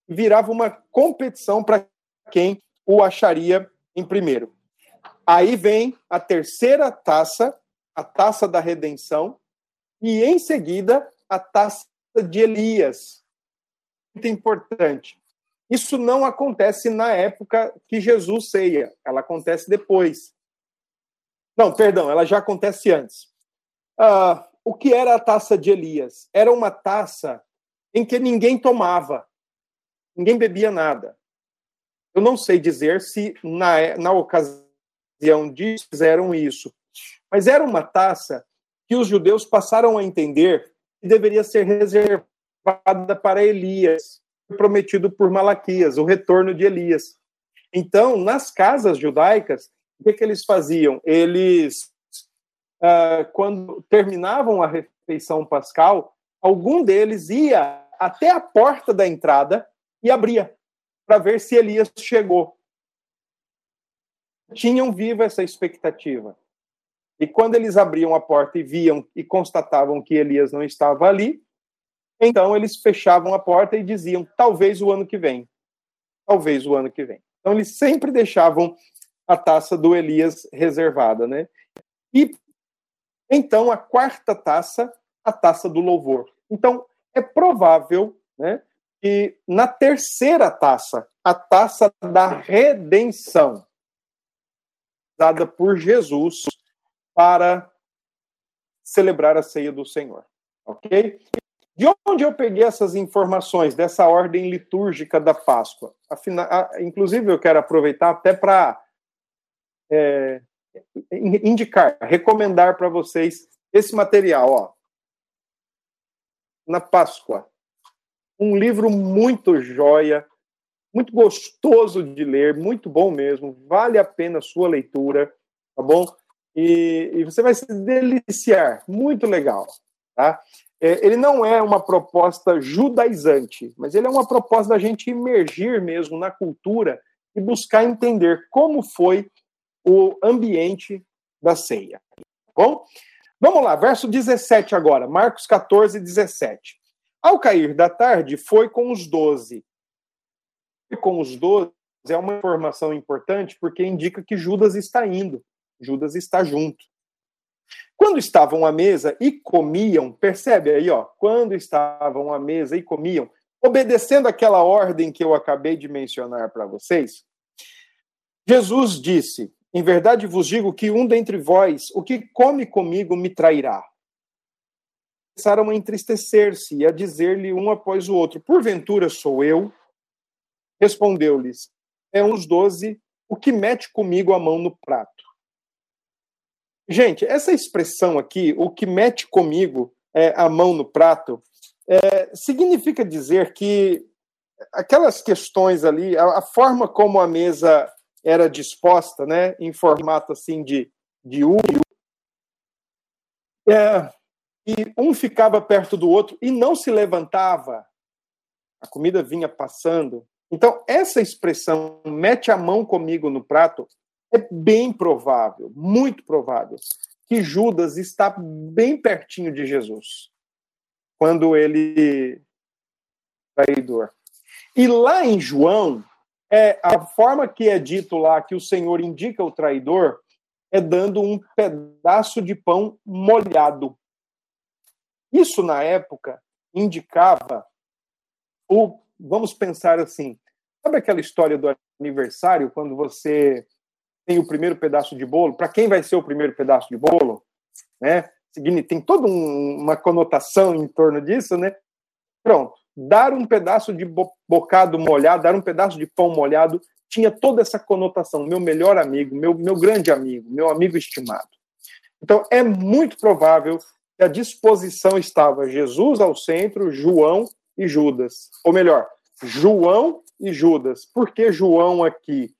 Virava 0.09 0.51
uma 0.51 0.71
competição 0.71 1.63
para 1.63 1.87
quem 2.33 2.61
o 2.85 3.03
acharia 3.03 3.71
em 3.95 4.05
primeiro. 4.05 4.53
Aí 5.25 5.55
vem 5.55 5.97
a 6.11 6.19
terceira 6.19 6.91
taça, 6.91 7.57
a 7.95 8.03
taça 8.03 8.49
da 8.49 8.59
redenção, 8.59 9.39
e 10.03 10.25
em 10.25 10.39
seguida 10.39 11.09
a 11.29 11.39
taça 11.39 11.87
de 12.29 12.41
Elias. 12.41 13.25
Muito 14.13 14.27
importante. 14.27 15.21
Isso 15.71 15.99
não 15.99 16.25
acontece 16.25 16.91
na 16.91 17.13
época 17.13 17.73
que 17.89 18.01
Jesus 18.01 18.51
ceia, 18.51 18.93
ela 19.05 19.21
acontece 19.21 19.69
depois. 19.69 20.35
Não, 21.57 21.73
perdão, 21.73 22.11
ela 22.11 22.25
já 22.25 22.39
acontece 22.39 22.93
antes. 22.93 23.33
Uh, 23.99 24.45
o 24.65 24.75
que 24.75 24.93
era 24.93 25.15
a 25.15 25.21
taça 25.21 25.57
de 25.57 25.71
Elias? 25.71 26.29
Era 26.33 26.53
uma 26.53 26.71
taça 26.71 27.43
em 27.95 28.05
que 28.05 28.19
ninguém 28.19 28.59
tomava, 28.59 29.27
ninguém 30.15 30.37
bebia 30.37 30.71
nada. 30.71 31.17
Eu 32.15 32.23
não 32.23 32.37
sei 32.37 32.59
dizer 32.59 33.01
se 33.01 33.35
na, 33.43 33.97
na 33.97 34.13
ocasião 34.13 35.53
disso 35.53 35.87
fizeram 35.89 36.35
isso, 36.35 36.73
mas 37.31 37.47
era 37.47 37.63
uma 37.63 37.83
taça 37.83 38.45
que 38.89 38.97
os 38.97 39.07
judeus 39.09 39.45
passaram 39.45 39.99
a 39.99 40.05
entender 40.05 40.73
que 41.01 41.09
deveria 41.09 41.45
ser 41.45 41.65
reservada 41.65 43.17
para 43.21 43.45
Elias. 43.45 44.23
prometido 44.57 45.11
por 45.11 45.31
Malaquias, 45.31 45.99
o 45.99 46.05
retorno 46.05 46.55
de 46.55 46.65
Elias. 46.65 47.19
Então, 47.73 48.17
nas 48.17 48.51
casas 48.51 48.97
judaicas, 48.97 49.71
o 49.99 50.05
que, 50.05 50.13
que 50.13 50.23
eles 50.23 50.45
faziam? 50.45 51.01
Eles, 51.05 51.91
quando 53.33 53.83
terminavam 53.89 54.63
a 54.63 54.67
refeição 54.67 55.45
pascal, 55.45 56.17
algum 56.41 56.83
deles 56.83 57.31
ia 57.31 57.85
até 57.99 58.31
a 58.31 58.41
porta 58.41 58.93
da 58.93 59.07
entrada 59.07 59.67
e 60.03 60.11
abria 60.11 60.55
para 61.07 61.19
ver 61.19 61.41
se 61.41 61.55
Elias 61.55 61.91
chegou. 61.97 62.57
Tinham 64.53 64.93
viva 64.93 65.25
essa 65.25 65.43
expectativa. 65.43 66.37
E 67.19 67.27
quando 67.27 67.55
eles 67.55 67.77
abriam 67.77 68.15
a 68.15 68.21
porta 68.21 68.59
e 68.59 68.63
viam 68.63 69.07
e 69.17 69.25
constatavam 69.25 70.03
que 70.03 70.15
Elias 70.15 70.53
não 70.53 70.63
estava 70.63 71.09
ali, 71.09 71.43
então 72.21 72.55
eles 72.55 72.77
fechavam 72.77 73.33
a 73.35 73.39
porta 73.39 73.77
e 73.77 73.83
diziam: 73.83 74.27
talvez 74.37 74.83
o 74.83 74.91
ano 74.93 75.07
que 75.07 75.17
vem. 75.17 75.49
Talvez 76.27 76.67
o 76.67 76.75
ano 76.75 76.91
que 76.91 77.05
vem. 77.05 77.23
Então 77.41 77.53
eles 77.53 77.77
sempre 77.77 78.11
deixavam 78.11 78.77
a 79.27 79.37
taça 79.37 79.77
do 79.77 79.97
Elias 79.97 80.47
reservada, 80.53 81.27
né? 81.27 81.49
E 82.13 82.37
então 83.31 83.71
a 83.71 83.77
quarta 83.77 84.35
taça, 84.35 84.93
a 85.25 85.33
taça 85.33 85.69
do 85.69 85.81
louvor. 85.81 86.31
Então 86.51 86.87
é 87.15 87.21
provável, 87.21 88.19
né, 88.39 88.63
que 89.01 89.39
na 89.47 89.67
terceira 89.67 90.51
taça, 90.51 91.09
a 91.25 91.35
taça 91.35 91.93
da 92.01 92.29
redenção, 92.29 93.67
dada 95.19 95.47
por 95.47 95.77
Jesus 95.77 96.45
para 97.15 97.71
celebrar 98.85 99.37
a 99.37 99.43
ceia 99.43 99.73
do 99.73 99.85
Senhor. 99.85 100.25
Ok? 100.65 101.19
De 101.77 101.87
onde 102.07 102.25
eu 102.25 102.33
peguei 102.33 102.65
essas 102.65 102.95
informações 102.95 103.75
dessa 103.75 104.09
ordem 104.09 104.49
litúrgica 104.49 105.21
da 105.21 105.35
Páscoa? 105.35 105.95
Inclusive, 106.81 107.31
eu 107.31 107.39
quero 107.39 107.59
aproveitar 107.59 108.11
até 108.11 108.33
para 108.33 108.83
é, 109.91 110.41
indicar, 111.11 111.97
recomendar 112.01 112.77
para 112.77 112.89
vocês 112.89 113.49
esse 113.73 113.95
material. 113.95 114.51
Ó. 114.51 114.73
Na 116.67 116.81
Páscoa, 116.81 117.49
um 118.39 118.57
livro 118.57 118.91
muito 118.91 119.61
joia, 119.61 120.27
muito 120.95 121.13
gostoso 121.13 122.03
de 122.03 122.25
ler, 122.25 122.57
muito 122.57 122.89
bom 122.89 123.11
mesmo, 123.11 123.57
vale 123.67 123.99
a 123.99 124.05
pena 124.05 124.39
a 124.39 124.43
sua 124.43 124.69
leitura, 124.69 125.33
tá 125.75 125.83
bom? 125.83 126.07
E, 126.55 127.11
e 127.15 127.25
você 127.25 127.43
vai 127.43 127.55
se 127.55 127.67
deliciar, 127.67 128.83
muito 128.89 129.27
legal, 129.27 129.67
tá? 130.15 130.41
É, 130.81 131.07
ele 131.07 131.17
não 131.17 131.45
é 131.45 131.61
uma 131.63 131.81
proposta 131.81 132.61
judaizante, 132.61 133.73
mas 133.77 133.95
ele 133.95 134.07
é 134.07 134.11
uma 134.11 134.27
proposta 134.27 134.75
da 134.75 134.79
gente 134.79 135.11
emergir 135.11 135.81
mesmo 135.81 136.19
na 136.19 136.31
cultura 136.31 137.01
e 137.35 137.41
buscar 137.41 137.85
entender 137.85 138.47
como 138.51 138.83
foi 138.83 139.31
o 139.87 140.17
ambiente 140.23 141.05
da 141.41 141.55
ceia. 141.55 142.01
Tá 142.17 142.53
bom? 142.57 142.85
Vamos 143.41 143.63
lá, 143.63 143.77
verso 143.77 144.09
17 144.09 144.75
agora, 144.75 145.07
Marcos 145.07 145.47
14, 145.47 146.01
17. 146.01 146.81
Ao 147.23 147.39
cair 147.39 147.75
da 147.75 147.89
tarde, 147.89 148.37
foi 148.37 148.69
com 148.69 148.91
os 148.91 149.07
doze. 149.07 149.65
E 150.91 150.97
com 150.97 151.21
os 151.21 151.37
doze 151.37 151.71
é 152.09 152.17
uma 152.17 152.39
informação 152.39 152.95
importante 152.95 153.57
porque 153.61 153.85
indica 153.85 154.23
que 154.23 154.37
Judas 154.37 154.75
está 154.75 155.07
indo, 155.07 155.45
Judas 155.81 156.15
está 156.15 156.45
junto. 156.45 156.85
Quando 157.97 158.19
estavam 158.19 158.65
à 158.65 158.73
mesa 158.73 159.17
e 159.21 159.33
comiam, 159.33 160.13
percebe 160.13 160.71
aí, 160.71 160.89
ó, 160.91 161.05
quando 161.19 161.55
estavam 161.55 162.33
à 162.33 162.39
mesa 162.39 162.77
e 162.77 162.83
comiam, 162.83 163.29
obedecendo 163.63 164.29
aquela 164.29 164.63
ordem 164.63 165.11
que 165.11 165.25
eu 165.25 165.35
acabei 165.35 165.77
de 165.77 165.89
mencionar 165.89 166.51
para 166.51 166.67
vocês, 166.67 167.25
Jesus 168.49 169.01
disse: 169.01 169.53
Em 169.77 169.83
verdade 169.83 170.27
vos 170.27 170.47
digo 170.47 170.73
que 170.73 170.91
um 170.91 171.07
dentre 171.07 171.37
vós, 171.37 171.91
o 171.91 172.03
que 172.03 172.27
come 172.29 172.65
comigo, 172.65 173.15
me 173.15 173.29
trairá. 173.29 173.85
Começaram 175.37 175.69
a 175.69 175.75
entristecer-se 175.75 176.79
e 176.79 176.87
a 176.87 176.91
dizer-lhe 176.91 177.53
um 177.53 177.71
após 177.71 178.09
o 178.09 178.15
outro: 178.15 178.41
Porventura 178.41 179.11
sou 179.11 179.45
eu? 179.45 179.71
Respondeu-lhes: 180.81 181.71
É 182.11 182.25
uns 182.25 182.47
doze, 182.47 182.99
o 183.29 183.37
que 183.37 183.53
mete 183.53 183.93
comigo 183.93 184.33
a 184.33 184.39
mão 184.39 184.59
no 184.59 184.75
prato. 184.75 185.23
Gente, 186.89 187.27
essa 187.27 187.53
expressão 187.53 188.19
aqui, 188.19 188.55
o 188.57 188.71
que 188.71 188.87
mete 188.87 189.29
comigo 189.29 189.95
é, 190.15 190.33
a 190.41 190.49
mão 190.49 190.73
no 190.73 190.87
prato, 190.87 191.43
é, 191.87 192.35
significa 192.35 193.05
dizer 193.05 193.53
que 193.53 194.09
aquelas 194.73 195.21
questões 195.21 195.85
ali, 195.85 196.17
a, 196.17 196.39
a, 196.39 196.41
forma 196.41 196.89
como 196.89 197.21
a 197.21 197.27
mesa 197.27 197.93
era 198.27 198.51
disposta, 198.51 199.25
né, 199.25 199.55
em 199.61 199.73
formato 199.73 200.33
assim 200.33 200.65
de, 200.65 200.91
de 201.25 201.45
U, 201.45 201.59
é, 203.69 204.13
e 204.67 204.93
um 204.99 205.15
ficava 205.15 205.61
perto 205.61 205.97
do 205.97 206.11
outro 206.11 206.37
e 206.43 206.51
não 206.51 206.75
se 206.75 206.91
levantava, 206.91 207.87
a 208.81 208.87
comida 208.89 209.23
vinha 209.23 209.49
passando. 209.49 210.27
Então, 210.51 210.85
essa 210.89 211.21
expressão, 211.21 212.03
mete 212.05 212.51
a 212.51 212.57
mão 212.57 212.85
comigo 212.85 213.31
no 213.31 213.45
prato, 213.45 213.89
é 214.35 214.39
bem 214.51 214.93
provável, 214.93 215.71
muito 215.75 216.25
provável, 216.25 216.77
que 217.29 217.43
Judas 217.43 217.97
está 217.97 218.31
bem 218.31 219.01
pertinho 219.01 219.53
de 219.53 219.65
Jesus 219.67 220.31
quando 221.17 221.57
ele 221.57 222.43
traidor. 223.55 224.11
E 224.77 224.87
lá 224.89 225.25
em 225.25 225.41
João, 225.41 226.05
é 226.51 226.79
a 226.83 227.01
forma 227.01 227.49
que 227.49 227.69
é 227.69 227.79
dito 227.79 228.17
lá 228.17 228.41
que 228.41 228.55
o 228.55 228.61
Senhor 228.61 229.01
indica 229.01 229.43
o 229.43 229.51
traidor 229.51 230.21
é 230.71 230.81
dando 230.81 231.21
um 231.21 231.41
pedaço 231.55 232.43
de 232.43 232.55
pão 232.55 232.99
molhado. 233.05 233.97
Isso 235.33 235.63
na 235.63 235.83
época 235.83 236.41
indicava 236.75 237.65
o 238.69 239.01
vamos 239.19 239.55
pensar 239.55 239.99
assim, 239.99 240.39
sabe 240.83 240.99
aquela 240.99 241.21
história 241.21 241.57
do 241.57 241.75
aniversário 241.99 242.71
quando 242.71 242.95
você 242.95 243.67
tem 244.27 244.39
o 244.39 244.47
primeiro 244.47 244.77
pedaço 244.77 245.17
de 245.17 245.25
bolo, 245.25 245.55
para 245.55 245.69
quem 245.69 245.89
vai 245.89 246.03
ser 246.03 246.17
o 246.17 246.23
primeiro 246.23 246.55
pedaço 246.55 246.89
de 246.89 246.97
bolo, 246.97 247.45
né? 248.01 248.31
Tem 248.89 249.01
toda 249.01 249.27
um, 249.27 249.77
uma 249.81 249.97
conotação 249.97 250.75
em 250.75 250.89
torno 250.89 251.21
disso, 251.21 251.57
né? 251.57 251.77
Pronto, 252.43 252.75
dar 252.97 253.33
um 253.33 253.45
pedaço 253.45 253.93
de 253.93 254.05
bocado 254.49 254.99
molhado, 254.99 255.43
dar 255.43 255.55
um 255.55 255.61
pedaço 255.61 255.99
de 255.99 256.07
pão 256.07 256.31
molhado, 256.31 256.81
tinha 257.09 257.31
toda 257.31 257.63
essa 257.63 257.79
conotação, 257.79 258.45
meu 258.45 258.59
melhor 258.59 258.99
amigo, 258.99 259.37
meu, 259.37 259.55
meu 259.55 259.77
grande 259.77 260.11
amigo, 260.11 260.49
meu 260.51 260.69
amigo 260.71 260.97
estimado. 260.97 261.49
Então, 262.23 262.43
é 262.51 262.63
muito 262.63 263.19
provável 263.19 263.79
que 264.17 264.25
a 264.25 264.29
disposição 264.29 265.19
estava 265.19 265.69
Jesus 265.69 266.21
ao 266.21 266.35
centro, 266.35 266.91
João 266.91 267.45
e 267.77 267.87
Judas. 267.87 268.51
Ou 268.65 268.73
melhor, 268.73 269.07
João 269.43 270.23
e 270.41 270.53
Judas. 270.53 271.05
Por 271.05 271.33
que 271.33 271.53
João 271.53 272.03
aqui? 272.03 272.57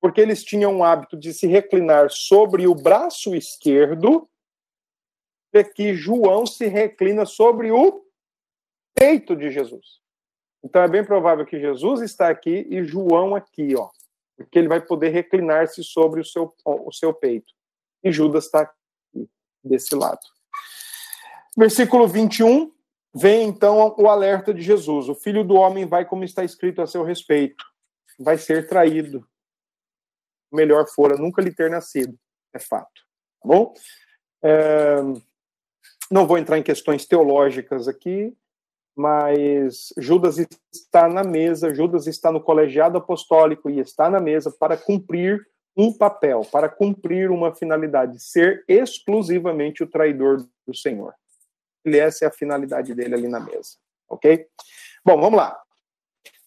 porque 0.00 0.20
eles 0.20 0.44
tinham 0.44 0.78
o 0.78 0.84
hábito 0.84 1.16
de 1.16 1.32
se 1.32 1.46
reclinar 1.46 2.08
sobre 2.10 2.66
o 2.66 2.74
braço 2.74 3.34
esquerdo, 3.34 4.28
e 5.52 5.64
que 5.64 5.94
João 5.94 6.46
se 6.46 6.66
reclina 6.66 7.24
sobre 7.24 7.70
o 7.70 8.02
peito 8.98 9.36
de 9.36 9.50
Jesus. 9.50 10.00
Então 10.62 10.82
é 10.82 10.88
bem 10.88 11.04
provável 11.04 11.46
que 11.46 11.60
Jesus 11.60 12.00
está 12.00 12.28
aqui 12.28 12.66
e 12.68 12.82
João 12.84 13.34
aqui, 13.34 13.74
ó, 13.76 13.88
porque 14.36 14.58
ele 14.58 14.68
vai 14.68 14.80
poder 14.80 15.10
reclinar-se 15.10 15.82
sobre 15.84 16.20
o 16.20 16.24
seu, 16.24 16.52
o 16.64 16.92
seu 16.92 17.14
peito. 17.14 17.52
E 18.02 18.10
Judas 18.10 18.46
está 18.46 18.62
aqui, 18.62 19.28
desse 19.62 19.94
lado. 19.94 20.20
Versículo 21.56 22.06
21, 22.06 22.72
vem 23.14 23.48
então 23.48 23.94
o 23.98 24.08
alerta 24.08 24.52
de 24.52 24.62
Jesus: 24.62 25.08
O 25.08 25.14
filho 25.14 25.44
do 25.44 25.54
homem 25.54 25.86
vai, 25.86 26.04
como 26.04 26.24
está 26.24 26.44
escrito 26.44 26.80
a 26.80 26.86
seu 26.86 27.02
respeito, 27.02 27.64
vai 28.18 28.38
ser 28.38 28.68
traído, 28.68 29.26
melhor 30.52 30.86
fora 30.88 31.16
nunca 31.16 31.42
lhe 31.42 31.54
ter 31.54 31.70
nascido. 31.70 32.18
É 32.52 32.58
fato. 32.58 33.02
Tá 33.42 33.48
bom? 33.48 33.74
É, 34.42 34.96
não 36.10 36.26
vou 36.26 36.38
entrar 36.38 36.58
em 36.58 36.62
questões 36.62 37.04
teológicas 37.06 37.88
aqui, 37.88 38.36
mas 38.98 39.92
Judas 39.96 40.38
está 40.74 41.08
na 41.08 41.22
mesa, 41.22 41.72
Judas 41.72 42.08
está 42.08 42.32
no 42.32 42.40
colegiado 42.40 42.98
apostólico 42.98 43.70
e 43.70 43.78
está 43.78 44.10
na 44.10 44.18
mesa 44.18 44.50
para 44.50 44.76
cumprir 44.76 45.46
um 45.76 45.96
papel, 45.96 46.40
para 46.50 46.68
cumprir 46.68 47.30
uma 47.30 47.54
finalidade, 47.54 48.20
ser 48.20 48.64
exclusivamente 48.66 49.84
o 49.84 49.86
traidor 49.86 50.44
do 50.66 50.74
Senhor. 50.74 51.14
Ele, 51.84 51.96
essa 51.96 52.24
é 52.24 52.28
a 52.28 52.32
finalidade 52.32 52.92
dele 52.92 53.14
ali 53.14 53.28
na 53.28 53.38
mesa. 53.38 53.76
Ok? 54.08 54.48
Bom, 55.04 55.20
vamos 55.20 55.36
lá. 55.36 55.56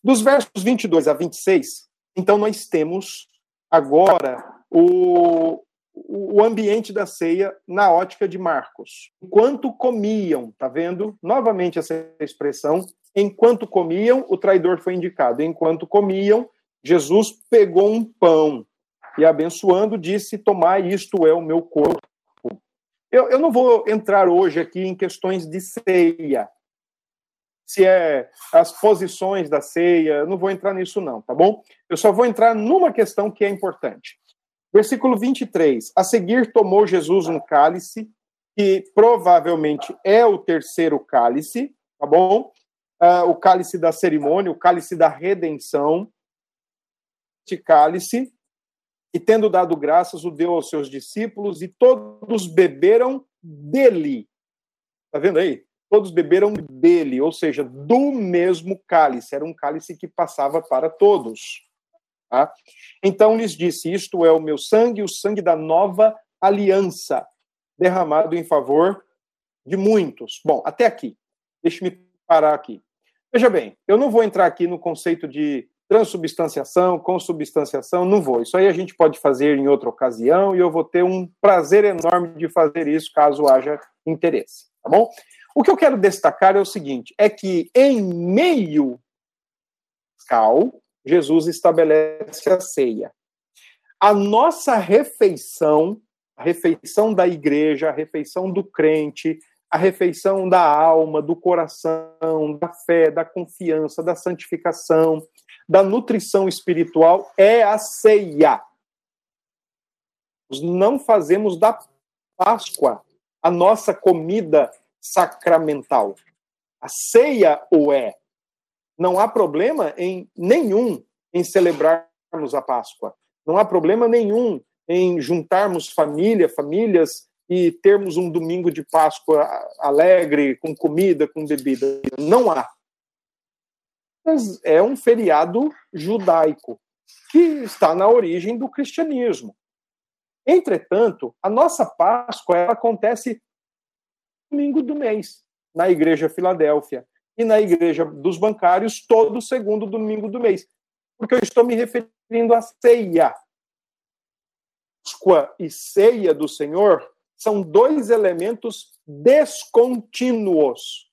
Dos 0.04 0.22
versos 0.22 0.62
22 0.62 1.08
a 1.08 1.14
26, 1.14 1.88
então 2.18 2.38
nós 2.38 2.66
temos 2.68 3.30
agora 3.70 4.44
o, 4.70 5.64
o 5.93 6.41
ambiente 6.43 6.93
da 6.93 7.06
ceia 7.06 7.54
na 7.67 7.91
ótica 7.91 8.27
de 8.27 8.38
Marcos. 8.38 9.12
Enquanto 9.21 9.73
comiam, 9.73 10.54
tá 10.58 10.67
vendo? 10.67 11.17
Novamente 11.21 11.80
essa 11.80 12.10
expressão, 12.19 12.86
enquanto 13.15 13.67
comiam, 13.67 14.25
o 14.30 14.38
traidor 14.38 14.80
foi 14.80 14.95
indicado. 14.95 15.41
Enquanto 15.41 15.86
comiam, 15.86 16.49
Jesus 16.84 17.32
pegou 17.49 17.91
um 17.91 18.04
pão 18.04 18.65
e 19.17 19.25
abençoando 19.25 19.97
disse: 19.97 20.38
Tomai, 20.38 20.88
isto 20.88 21.25
é 21.27 21.34
o 21.34 21.41
meu 21.41 21.62
corpo. 21.62 21.99
Eu, 23.12 23.30
eu 23.30 23.39
não 23.39 23.51
vou 23.51 23.84
entrar 23.88 24.30
hoje 24.30 24.60
aqui 24.60 24.80
em 24.80 24.95
questões 24.95 25.45
de 25.45 25.60
ceia, 25.60 26.47
se 27.71 27.86
é 27.86 28.30
as 28.51 28.77
posições 28.82 29.49
da 29.49 29.62
ceia, 29.62 30.15
eu 30.15 30.27
não 30.27 30.38
vou 30.38 30.51
entrar 30.51 30.73
nisso 30.73 30.99
não, 30.99 31.21
tá 31.21 31.34
bom? 31.34 31.63
Eu 31.89 31.95
só 31.95 32.12
vou 32.12 32.25
entrar 32.25 32.54
numa 32.54 32.91
questão 32.91 33.32
que 33.32 33.45
é 33.45 33.49
importante. 33.49 34.19
Versículo 34.74 35.18
23. 35.18 35.92
A 35.96 36.04
seguir 36.04 36.52
tomou 36.52 36.88
Jesus 36.88 37.28
um 37.28 37.40
cálice, 37.40 38.10
que 38.58 38.84
provavelmente 38.94 39.96
é 40.04 40.26
o 40.26 40.38
terceiro 40.38 41.00
cálice, 41.00 41.76
tá 42.00 42.06
bom? 42.06 42.52
Uh, 43.02 43.30
o 43.30 43.36
cálice 43.36 43.78
da 43.78 43.92
cerimônia, 43.92 44.52
o 44.52 44.58
cálice 44.58 44.96
da 44.96 45.08
redenção. 45.08 46.12
Este 47.46 47.62
cálice, 47.62 48.32
e 49.14 49.20
tendo 49.20 49.50
dado 49.50 49.76
graças, 49.76 50.24
o 50.24 50.32
deu 50.32 50.52
aos 50.52 50.70
seus 50.70 50.90
discípulos, 50.90 51.62
e 51.62 51.68
todos 51.68 52.48
beberam 52.48 53.26
dele. 53.44 54.30
Tá 55.12 55.20
vendo 55.20 55.40
aí? 55.40 55.66
Todos 55.90 56.12
beberam 56.12 56.54
dele, 56.54 57.20
ou 57.20 57.32
seja, 57.34 57.64
do 57.64 58.12
mesmo 58.12 58.82
cálice. 58.88 59.36
Era 59.36 59.44
um 59.44 59.54
cálice 59.54 59.98
que 59.98 60.08
passava 60.08 60.62
para 60.62 60.90
todos. 60.90 61.70
Tá? 62.32 62.50
Então 63.04 63.36
lhes 63.36 63.52
disse: 63.52 63.91
Isto 63.91 64.26
é 64.26 64.32
o 64.32 64.39
meu 64.39 64.58
sangue, 64.58 65.04
o 65.04 65.08
sangue 65.08 65.41
da 65.41 65.54
nova 65.54 66.15
aliança, 66.39 67.28
derramado 67.78 68.34
em 68.38 68.44
favor 68.46 69.04
de 69.65 69.76
muitos. 69.76 70.39
Bom, 70.46 70.63
até 70.65 70.86
aqui. 70.86 71.17
Deixe-me 71.62 71.91
parar 72.26 72.54
aqui. 72.54 72.82
Veja 73.34 73.50
bem, 73.50 73.78
eu 73.86 73.98
não 73.98 74.10
vou 74.10 74.24
entrar 74.24 74.46
aqui 74.46 74.65
no 74.65 74.80
conceito 74.80 75.28
de 75.28 75.67
transubstanciação, 75.89 76.98
consubstanciação, 76.98 78.06
não 78.06 78.22
vou. 78.22 78.41
Isso 78.41 78.56
aí 78.56 78.65
a 78.65 78.72
gente 78.72 78.96
pode 78.96 79.20
fazer 79.20 79.58
em 79.58 79.67
outra 79.67 79.89
ocasião 79.89 80.56
e 80.56 80.60
eu 80.60 80.72
vou 80.72 80.86
ter 80.86 81.04
um 81.04 81.30
prazer 81.41 81.84
enorme 81.84 82.30
de 82.38 82.48
fazer 82.48 82.88
isso 82.88 83.12
caso 83.13 83.46
haja 83.46 83.78
interesse, 84.06 84.67
tá 84.82 84.89
bom? 84.89 85.10
O 85.54 85.63
que 85.63 85.70
eu 85.70 85.76
quero 85.76 85.98
destacar 85.98 86.56
é 86.56 86.60
o 86.62 86.65
seguinte, 86.65 87.13
é 87.17 87.30
que 87.30 87.70
em 87.76 88.02
meio 88.02 88.98
cal 90.30 90.81
Jesus 91.06 91.48
estabelece 91.48 92.50
a 92.50 92.60
ceia. 92.60 93.12
A 94.00 94.14
nossa 94.14 94.76
refeição, 94.76 96.02
a 96.36 96.44
refeição 96.44 97.14
da 97.14 97.28
igreja, 97.28 97.90
a 97.90 97.94
refeição 97.94 98.52
do 98.52 98.64
crente, 98.64 99.40
a 99.70 99.78
refeição 99.78 100.50
da 100.50 100.62
alma, 100.62 101.22
do 101.22 101.36
coração, 101.36 102.58
da 102.60 102.74
fé, 102.74 103.10
da 103.10 103.24
confiança, 103.24 104.04
da 104.04 104.16
santificação, 104.16 105.26
da 105.68 105.82
nutrição 105.82 106.48
espiritual 106.48 107.32
é 107.38 107.64
a 107.64 107.78
ceia. 107.78 108.62
Nós 110.50 110.62
não 110.62 111.00
fazemos 111.00 111.58
da 111.58 111.80
Páscoa 112.36 113.02
a 113.42 113.50
nossa 113.50 113.94
comida 113.94 114.70
sacramental. 115.00 116.16
A 116.82 116.88
ceia 116.90 117.62
o 117.72 117.94
é. 117.94 118.16
Não 119.02 119.20
há 119.20 119.28
problema 119.28 119.96
em 119.98 120.30
nenhum 120.38 121.04
em 121.34 121.44
celebrarmos 121.44 122.54
a 122.54 122.62
Páscoa. 122.62 123.16
Não 123.44 123.58
há 123.58 123.66
problema 123.66 124.08
nenhum 124.08 124.62
em 124.88 125.20
juntarmos 125.20 125.90
família, 125.90 126.48
famílias 126.48 127.28
e 127.50 127.72
termos 127.72 128.16
um 128.16 128.30
domingo 128.30 128.70
de 128.70 128.86
Páscoa 128.86 129.44
alegre, 129.80 130.56
com 130.58 130.76
comida, 130.76 131.28
com 131.28 131.48
bebida. 131.48 132.00
Não 132.20 132.52
há. 132.52 132.70
Mas 134.24 134.64
é 134.64 134.84
um 134.84 134.96
feriado 134.96 135.74
judaico 135.92 136.80
que 137.32 137.40
está 137.64 137.96
na 137.96 138.08
origem 138.08 138.56
do 138.56 138.70
cristianismo. 138.70 139.58
Entretanto, 140.46 141.36
a 141.42 141.50
nossa 141.50 141.88
Páscoa 141.88 142.66
acontece 142.66 143.42
no 144.52 144.60
domingo 144.60 144.84
do 144.84 144.94
mês, 144.94 145.44
na 145.74 145.90
Igreja 145.90 146.30
Filadélfia 146.30 147.04
e 147.41 147.45
na 147.45 147.60
igreja 147.60 148.06
dos 148.06 148.38
bancários 148.38 149.06
todo 149.06 149.41
segundo 149.41 149.86
domingo 149.86 150.30
do 150.30 150.39
mês. 150.39 150.67
Porque 151.17 151.36
eu 151.36 151.39
estou 151.39 151.63
me 151.63 151.75
referindo 151.75 152.54
à 152.54 152.62
ceia. 152.62 153.36
Páscoa 155.04 155.54
e 155.60 155.69
ceia 155.69 156.34
do 156.34 156.47
Senhor 156.47 157.08
são 157.36 157.62
dois 157.62 158.10
elementos 158.10 158.99
descontínuos. 159.06 161.12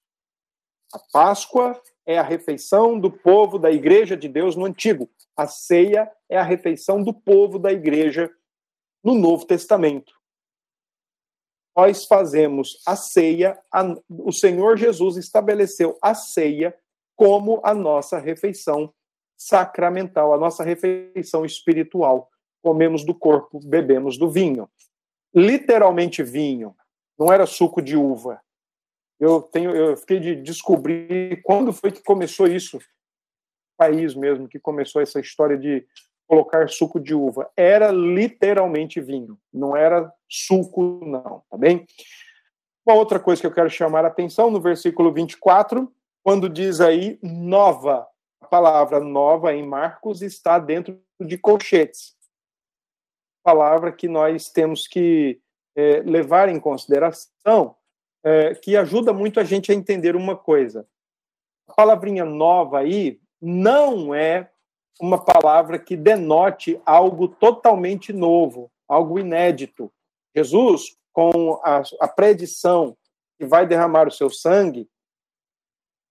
A 0.92 0.98
Páscoa 1.12 1.80
é 2.06 2.18
a 2.18 2.22
refeição 2.22 2.98
do 2.98 3.10
povo 3.10 3.58
da 3.58 3.70
igreja 3.70 4.16
de 4.16 4.28
Deus 4.28 4.56
no 4.56 4.64
Antigo. 4.64 5.10
A 5.36 5.46
ceia 5.46 6.10
é 6.28 6.36
a 6.36 6.42
refeição 6.42 7.02
do 7.02 7.12
povo 7.12 7.58
da 7.58 7.72
igreja 7.72 8.30
no 9.02 9.14
Novo 9.14 9.46
Testamento 9.46 10.17
nós 11.78 12.06
fazemos 12.06 12.82
a 12.84 12.96
ceia, 12.96 13.56
a, 13.72 13.84
o 14.10 14.32
Senhor 14.32 14.76
Jesus 14.76 15.16
estabeleceu 15.16 15.96
a 16.02 16.12
ceia 16.12 16.76
como 17.14 17.60
a 17.62 17.72
nossa 17.72 18.18
refeição 18.18 18.92
sacramental, 19.36 20.34
a 20.34 20.38
nossa 20.38 20.64
refeição 20.64 21.44
espiritual. 21.44 22.28
Comemos 22.60 23.04
do 23.04 23.14
corpo, 23.14 23.60
bebemos 23.64 24.18
do 24.18 24.28
vinho. 24.28 24.68
Literalmente 25.32 26.20
vinho, 26.20 26.74
não 27.16 27.32
era 27.32 27.46
suco 27.46 27.80
de 27.80 27.96
uva. 27.96 28.42
Eu 29.20 29.40
tenho, 29.40 29.70
eu 29.70 29.96
fiquei 29.96 30.18
de 30.18 30.34
descobrir 30.34 31.40
quando 31.44 31.72
foi 31.72 31.92
que 31.92 32.02
começou 32.02 32.48
isso, 32.48 32.80
país 33.76 34.16
mesmo 34.16 34.48
que 34.48 34.58
começou 34.58 35.00
essa 35.00 35.20
história 35.20 35.56
de 35.56 35.86
colocar 36.28 36.68
suco 36.68 37.00
de 37.00 37.14
uva. 37.14 37.50
Era 37.56 37.90
literalmente 37.90 39.00
vinho, 39.00 39.38
não 39.52 39.74
era 39.74 40.12
suco, 40.28 41.00
não, 41.04 41.42
tá 41.50 41.56
bem? 41.56 41.86
Uma 42.86 42.94
outra 42.94 43.18
coisa 43.18 43.40
que 43.40 43.46
eu 43.46 43.52
quero 43.52 43.70
chamar 43.70 44.04
a 44.04 44.08
atenção 44.08 44.50
no 44.50 44.60
versículo 44.60 45.12
24, 45.12 45.90
quando 46.22 46.48
diz 46.48 46.80
aí 46.80 47.18
nova, 47.22 48.06
a 48.40 48.46
palavra 48.46 49.00
nova 49.00 49.54
em 49.54 49.66
Marcos 49.66 50.22
está 50.22 50.58
dentro 50.58 51.00
de 51.18 51.38
colchetes. 51.38 52.14
Palavra 53.42 53.90
que 53.90 54.06
nós 54.06 54.50
temos 54.50 54.86
que 54.86 55.40
é, 55.74 56.00
levar 56.00 56.48
em 56.48 56.60
consideração, 56.60 57.74
é, 58.22 58.54
que 58.54 58.76
ajuda 58.76 59.12
muito 59.12 59.40
a 59.40 59.44
gente 59.44 59.72
a 59.72 59.74
entender 59.74 60.14
uma 60.14 60.36
coisa. 60.36 60.86
A 61.68 61.74
palavrinha 61.74 62.24
nova 62.24 62.80
aí 62.80 63.20
não 63.40 64.14
é 64.14 64.50
uma 65.00 65.22
palavra 65.22 65.78
que 65.78 65.96
denote 65.96 66.80
algo 66.84 67.28
totalmente 67.28 68.12
novo, 68.12 68.70
algo 68.88 69.18
inédito. 69.18 69.92
Jesus, 70.34 70.96
com 71.12 71.60
a, 71.64 71.82
a 72.00 72.08
predição 72.08 72.96
que 73.38 73.46
vai 73.46 73.66
derramar 73.66 74.08
o 74.08 74.12
seu 74.12 74.28
sangue, 74.28 74.88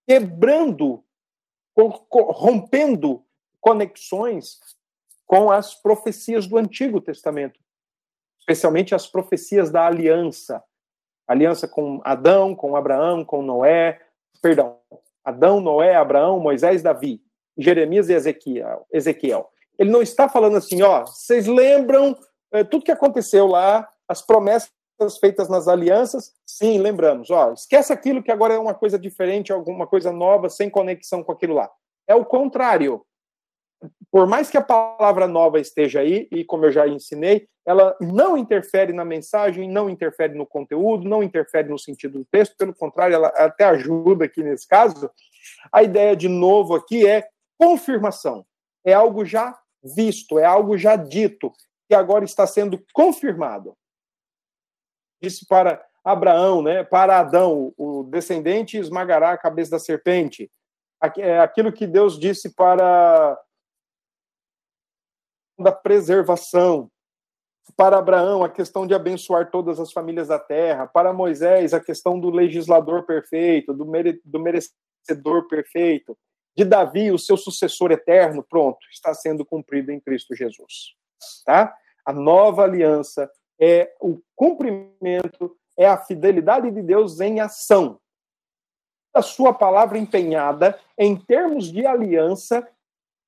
quebrando, 0.08 1.04
rompendo 1.76 3.24
conexões 3.60 4.60
com 5.26 5.52
as 5.52 5.76
profecias 5.76 6.48
do 6.48 6.58
Antigo 6.58 7.02
Testamento, 7.02 7.60
especialmente 8.40 8.96
as 8.96 9.06
profecias 9.06 9.70
da 9.70 9.86
aliança, 9.86 10.64
aliança 11.28 11.68
com 11.68 12.00
Adão, 12.06 12.56
com 12.56 12.78
Abraão, 12.78 13.26
com 13.26 13.42
Noé, 13.42 14.02
perdão, 14.42 14.80
Adão, 15.24 15.60
Noé, 15.60 15.96
Abraão, 15.96 16.40
Moisés, 16.40 16.82
Davi. 16.82 17.22
Jeremias 17.58 18.10
e 18.10 18.14
Ezequiel. 18.14 18.86
Ezequiel. 18.92 19.50
Ele 19.78 19.92
não 19.92 20.02
está 20.02 20.28
falando 20.28 20.58
assim, 20.58 20.82
ó, 20.82 21.06
vocês 21.06 21.48
lembram 21.48 22.18
é, 22.52 22.64
tudo 22.64 22.84
que 22.84 22.92
aconteceu 22.92 23.48
lá, 23.48 23.88
as 24.08 24.22
promessas 24.22 24.72
feitas 25.20 25.48
nas 25.50 25.68
alianças? 25.68 26.34
Sim, 26.46 26.80
lembramos. 26.80 27.30
Ó, 27.30 27.54
esquece 27.54 27.94
aquilo 27.94 28.24
que 28.24 28.32
agora 28.32 28.56
é 28.56 28.60
uma 28.60 28.74
coisa 28.74 28.98
diferente, 28.98 29.52
alguma 29.52 29.86
coisa 29.86 30.12
nova, 30.12 30.50
sem 30.50 30.70
conexão 30.70 31.24
com 31.24 31.32
aquilo 31.32 31.54
lá. 31.54 31.70
É 32.08 32.16
o 32.16 32.26
contrário. 32.26 33.04
Por 34.12 34.26
mais 34.26 34.50
que 34.50 34.58
a 34.58 34.62
palavra 34.62 35.28
nova 35.28 35.60
esteja 35.60 36.00
aí, 36.00 36.28
e 36.32 36.44
como 36.44 36.66
eu 36.66 36.72
já 36.72 36.88
ensinei, 36.88 37.48
ela 37.64 37.96
não 38.02 38.38
interfere 38.38 38.94
na 38.94 39.06
mensagem, 39.06 39.70
não 39.70 39.90
interfere 39.90 40.34
no 40.34 40.48
conteúdo, 40.48 41.08
não 41.08 41.22
interfere 41.22 41.70
no 41.70 41.78
sentido 41.78 42.20
do 42.20 42.26
texto, 42.26 42.56
pelo 42.58 42.74
contrário, 42.74 43.14
ela 43.14 43.28
até 43.28 43.66
ajuda 43.66 44.26
aqui 44.26 44.42
nesse 44.42 44.68
caso. 44.68 45.12
A 45.72 45.84
ideia 45.84 46.16
de 46.16 46.28
novo 46.28 46.74
aqui 46.74 47.06
é 47.06 47.28
confirmação. 47.58 48.46
É 48.86 48.94
algo 48.94 49.26
já 49.26 49.58
visto, 49.84 50.40
é 50.40 50.46
algo 50.46 50.78
já 50.78 50.96
dito, 50.96 51.52
que 51.88 51.96
agora 51.96 52.26
está 52.26 52.46
sendo 52.46 52.84
confirmado. 52.94 53.76
Disse 55.22 55.46
para 55.48 55.84
Abraão, 56.04 56.62
né, 56.62 56.84
para 56.84 57.20
Adão, 57.20 57.74
o 57.78 58.04
descendente 58.04 58.78
esmagará 58.78 59.32
a 59.32 59.38
cabeça 59.38 59.72
da 59.72 59.80
serpente. 59.80 60.52
É 61.18 61.40
aquilo 61.40 61.72
que 61.72 61.86
Deus 61.86 62.20
disse 62.20 62.54
para 62.54 63.40
da 65.60 65.72
preservação. 65.72 66.90
Para 67.76 67.98
Abraão, 67.98 68.44
a 68.44 68.50
questão 68.50 68.88
de 68.88 68.94
abençoar 68.94 69.52
todas 69.52 69.80
as 69.80 69.92
famílias 69.92 70.30
da 70.30 70.40
terra. 70.40 70.88
Para 70.88 71.12
Moisés, 71.12 71.74
a 71.74 71.80
questão 71.80 72.20
do 72.20 72.30
legislador 72.30 73.06
perfeito, 73.06 73.74
do, 73.74 73.86
do 74.24 74.40
merecedor 74.40 75.48
perfeito. 75.50 76.18
De 76.58 76.66
Davi, 76.66 77.12
o 77.12 77.20
seu 77.20 77.38
sucessor 77.38 77.92
eterno, 77.92 78.42
pronto, 78.42 78.80
está 78.92 79.14
sendo 79.14 79.46
cumprido 79.46 79.92
em 79.92 80.00
Cristo 80.00 80.36
Jesus. 80.36 80.96
Tá? 81.46 81.78
A 82.04 82.12
nova 82.12 82.64
aliança 82.64 83.32
é 83.62 83.96
o 84.02 84.20
cumprimento, 84.36 85.56
é 85.78 85.86
a 85.86 85.98
fidelidade 85.98 86.72
de 86.72 86.82
Deus 86.82 87.20
em 87.20 87.40
ação. 87.40 88.00
A 89.14 89.22
sua 89.22 89.54
palavra 89.54 90.00
empenhada 90.00 90.80
em 90.98 91.16
termos 91.16 91.72
de 91.72 91.86
aliança 91.86 92.68